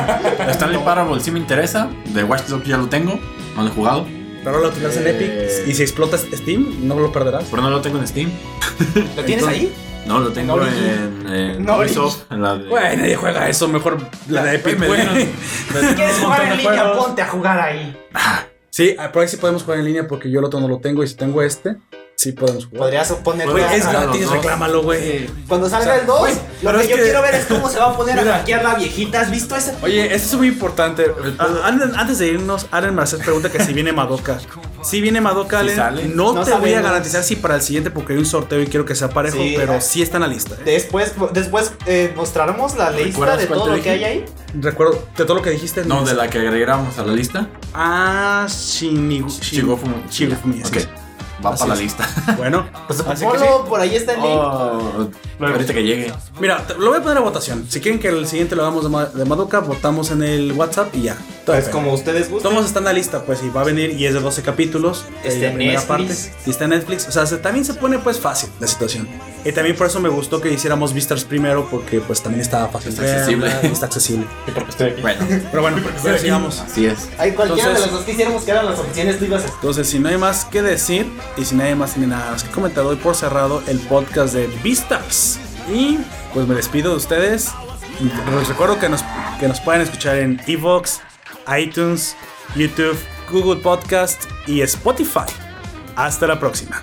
[0.48, 1.88] Stanley Parable sí me interesa.
[2.06, 3.18] De Watch Dogs ya lo tengo.
[3.56, 4.06] No lo he jugado.
[4.42, 5.10] Pero ahora lo tendrás en Eh.
[5.10, 7.44] Epic y si explotas Steam, no lo perderás.
[7.50, 8.30] Pero no lo tengo en Steam.
[9.16, 9.72] ¿Lo tienes ahí?
[10.04, 12.22] No, lo tengo No, en, en no, Ubisoft.
[12.32, 12.68] En la de...
[12.68, 13.98] Güey, nadie juega eso, mejor
[14.28, 15.14] la de Epic, dieron
[15.94, 16.72] ¿Quieres jugar en línea?
[16.86, 17.06] juegos.
[17.06, 17.96] Ponte a jugar ahí.
[18.70, 20.78] Sí, ah, por ahí sí podemos jugar en línea porque yo el otro no lo
[20.78, 21.76] tengo y si tengo este,
[22.16, 22.80] sí podemos jugar.
[22.80, 23.48] Podrías poner.
[23.50, 25.26] Güey, es gratis, reclámalo, güey.
[25.48, 27.68] Cuando salga O sea, el 2, güey, lo que es yo quiero ver es cómo
[27.68, 28.36] se va a poner Mira.
[28.36, 29.20] a hackear la viejita.
[29.20, 29.74] ¿Has visto ese?
[29.82, 31.06] Oye, esto es muy importante.
[31.38, 34.38] Ah, Antes, antes de irnos, Allen Marcel pregunta que si viene Madoka.
[34.82, 36.16] Si viene Madoka, Allen.
[36.16, 38.66] No, No te voy a garantizar si para el siguiente porque hay un sorteo y
[38.66, 40.54] quiero que sea parejo, Sí, pero sí está en la lista.
[40.54, 40.62] eh.
[40.64, 44.24] Después, después eh, mostraremos la lista ¿Recuerdas de todo lo que hay ahí.
[44.54, 45.84] Recuerdo de todo lo que dijiste.
[45.84, 47.48] No, de la que agregamos a la lista.
[47.74, 49.28] Ah, Shinigu.
[49.28, 51.01] Así Ok.
[51.44, 52.08] Va Así para la lista.
[52.36, 53.44] Bueno, Pues así que sí.
[53.68, 54.30] por ahí está el link.
[54.32, 55.08] Oh,
[55.40, 56.12] ahorita que llegue.
[56.40, 57.66] Mira, te- lo voy a poner a votación.
[57.68, 60.94] Si quieren que el siguiente lo hagamos de, Ma- de Madoka, votamos en el WhatsApp
[60.94, 61.16] y ya.
[61.46, 62.50] Pues como ustedes gusten.
[62.52, 65.04] Todos están en la lista, pues, y va a venir y es de 12 capítulos.
[65.24, 65.88] Está eh, la en primera Netflix.
[66.28, 66.42] parte.
[66.46, 67.08] Y está en Netflix.
[67.08, 69.08] O sea, se- también se pone, pues, fácil la situación.
[69.44, 72.90] Y también por eso me gustó que hiciéramos Vistas primero, porque, pues, también estaba fácil.
[72.90, 73.52] Está accesible.
[73.62, 74.26] y Está accesible.
[75.02, 76.60] Bueno, Pero bueno, ya sigamos.
[76.60, 77.08] así es.
[77.18, 79.48] Hay cualquiera Entonces- de los dos que hiciéramos que eran las opciones, tú ibas a
[79.48, 82.50] Entonces, si no hay más que decir y si nadie más tiene nada más que
[82.50, 85.38] comentar, doy por cerrado el podcast de Beastars.
[85.72, 85.98] Y
[86.34, 87.50] pues me despido de ustedes.
[88.38, 89.02] Les recuerdo que nos,
[89.40, 91.00] que nos pueden escuchar en Evox,
[91.58, 92.16] iTunes,
[92.56, 92.98] YouTube,
[93.30, 95.20] Google Podcast y Spotify.
[95.96, 96.82] Hasta la próxima.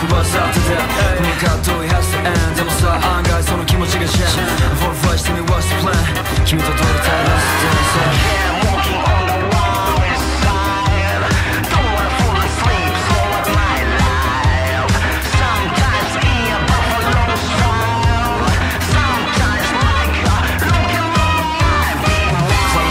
[0.00, 0.76] く噂立てて
[1.16, 1.72] この葛藤
[5.36, 5.92] to what's the plan
[6.46, 6.86] 君と撮りたい
[7.28, 10.24] Let's dance Yeah walking on the wall is
[11.68, 14.88] Don't wanna fall asleep so what my life
[15.36, 18.40] Sometimes in a buffalo style
[18.96, 20.28] Sometimes like a
[20.64, 22.00] rock and roll life
[22.72, 22.88] From.